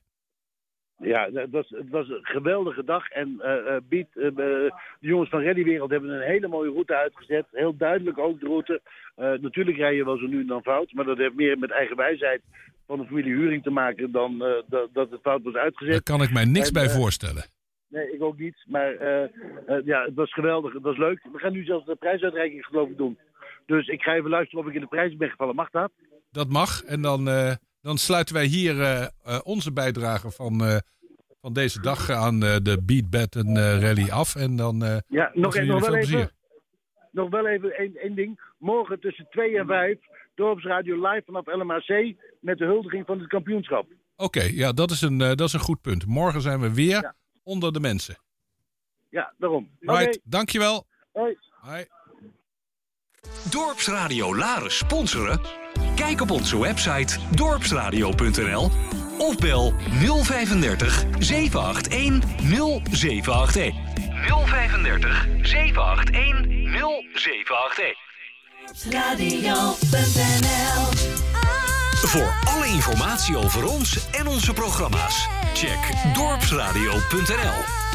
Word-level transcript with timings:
Ja, 1.02 1.28
het 1.32 1.50
was, 1.50 1.68
het 1.68 1.90
was 1.90 2.08
een 2.08 2.20
geweldige 2.22 2.84
dag. 2.84 3.08
En 3.08 3.40
eh 3.40 3.50
eh, 3.50 3.76
eh, 3.88 4.26
eh, 4.26 4.34
de 4.36 4.72
jongens 5.00 5.30
van 5.30 5.42
Rallywereld 5.42 5.90
hebben 5.90 6.10
een 6.10 6.28
hele 6.28 6.48
mooie 6.48 6.70
route 6.70 6.96
uitgezet. 6.96 7.46
Heel 7.50 7.76
duidelijk 7.76 8.18
ook 8.18 8.40
de 8.40 8.46
route. 8.46 8.80
Eh, 9.14 9.32
natuurlijk 9.40 9.76
rij 9.76 9.94
je 9.94 10.04
wel 10.04 10.18
zo 10.18 10.26
nu 10.26 10.40
en 10.40 10.46
dan 10.46 10.62
fout. 10.62 10.92
Maar 10.92 11.04
dat 11.04 11.18
heeft 11.18 11.34
meer 11.34 11.58
met 11.58 11.70
eigen 11.70 11.96
wijsheid 11.96 12.42
van 12.86 12.98
de 12.98 13.06
familie 13.06 13.34
Huring 13.34 13.62
te 13.62 13.70
maken 13.70 14.12
dan 14.12 14.44
eh, 14.44 14.50
dat, 14.68 14.88
dat 14.92 15.10
het 15.10 15.20
fout 15.20 15.42
was 15.42 15.54
uitgezet. 15.54 15.92
Daar 15.92 16.16
kan 16.16 16.22
ik 16.22 16.32
mij 16.32 16.44
niks 16.44 16.66
En, 16.66 16.72
bij 16.72 16.84
eh, 16.84 16.90
voorstellen. 16.90 17.44
Nee, 17.88 18.12
ik 18.14 18.22
ook 18.22 18.38
niet. 18.38 18.64
Maar 18.66 18.94
eh, 18.94 19.22
eh, 19.24 19.84
ja, 19.84 20.04
het 20.04 20.14
was 20.14 20.32
geweldig. 20.32 20.72
Het 20.72 20.82
was 20.82 20.96
leuk. 20.96 21.28
We 21.32 21.38
gaan 21.38 21.52
nu 21.52 21.64
zelfs 21.64 21.86
de 21.86 21.96
prijsuitreiking 21.96 22.64
geloof 22.64 22.88
ik 22.88 22.96
doen. 22.96 23.18
Dus 23.66 23.86
ik 23.86 24.02
ga 24.02 24.14
even 24.14 24.30
luisteren 24.30 24.64
of 24.64 24.70
ik 24.70 24.74
in 24.74 24.80
de 24.80 24.86
prijs 24.86 25.16
ben 25.16 25.30
gevallen. 25.30 25.54
Mag 25.54 25.70
dat? 25.70 25.90
Dat 26.30 26.48
mag. 26.48 26.82
En 26.82 27.02
dan, 27.02 27.28
eh, 27.28 27.52
dan 27.80 27.96
sluiten 27.96 28.34
wij 28.34 28.44
hier 28.44 29.10
onze 29.44 29.72
bijdrage 29.72 30.30
van, 30.30 30.62
van 31.40 31.52
deze 31.52 31.80
dag 31.80 32.10
aan 32.10 32.40
de 32.40 32.82
Beat 32.86 33.10
Batten 33.10 33.80
Rally 33.80 34.10
af. 34.10 34.36
En 34.36 34.56
dan 34.56 35.02
Ja, 35.08 35.30
nog, 35.34 35.54
we 35.54 35.64
nog 35.64 35.86
wel 35.86 35.96
even. 35.96 36.30
Nog 37.10 37.30
wel 37.30 37.46
even 37.46 37.72
één, 37.72 37.96
één 37.96 38.14
ding. 38.14 38.40
Morgen 38.58 39.00
tussen 39.00 39.26
2 39.30 39.58
en 39.58 39.66
5. 39.66 39.98
Dorpsradio 40.34 40.94
live 40.94 41.22
vanaf 41.26 41.46
LMAC. 41.46 42.14
Met 42.40 42.58
de 42.58 42.64
huldiging 42.64 43.06
van 43.06 43.18
het 43.18 43.28
kampioenschap. 43.28 43.86
Oké, 44.16 44.42
ja, 44.42 44.72
dat 44.72 44.90
is, 44.90 45.02
een, 45.02 45.18
dat 45.18 45.40
is 45.40 45.52
een 45.52 45.60
goed 45.60 45.80
punt. 45.80 46.06
Morgen 46.06 46.40
zijn 46.40 46.60
we 46.60 46.74
weer 46.74 47.14
onder 47.48 47.72
de 47.72 47.80
mensen. 47.80 48.18
Ja, 49.10 49.34
daarom. 49.38 49.70
Right, 49.80 50.06
Oké. 50.06 50.18
dankjewel. 50.24 50.86
Hoi. 51.12 51.38
Hoi. 51.50 51.86
Dorpsradio 53.50 54.36
Laren 54.36 54.70
sponsoren? 54.70 55.40
Kijk 55.96 56.20
op 56.20 56.30
onze 56.30 56.58
website 56.60 57.18
dorpsradio.nl 57.34 58.70
of 59.18 59.36
bel 59.38 59.72
035 60.22 61.04
781 61.18 62.24
0781. 62.92 63.74
035 64.46 65.26
781 65.42 66.46
0781. 67.12 68.06
Radio.nl 68.90 69.88
Voor 72.02 72.34
alle 72.44 72.66
informatie 72.66 73.36
over 73.36 73.64
ons 73.64 74.10
en 74.10 74.26
onze 74.26 74.52
programma's, 74.52 75.28
check 75.54 75.78
dorpsradio.nl. 76.14 77.87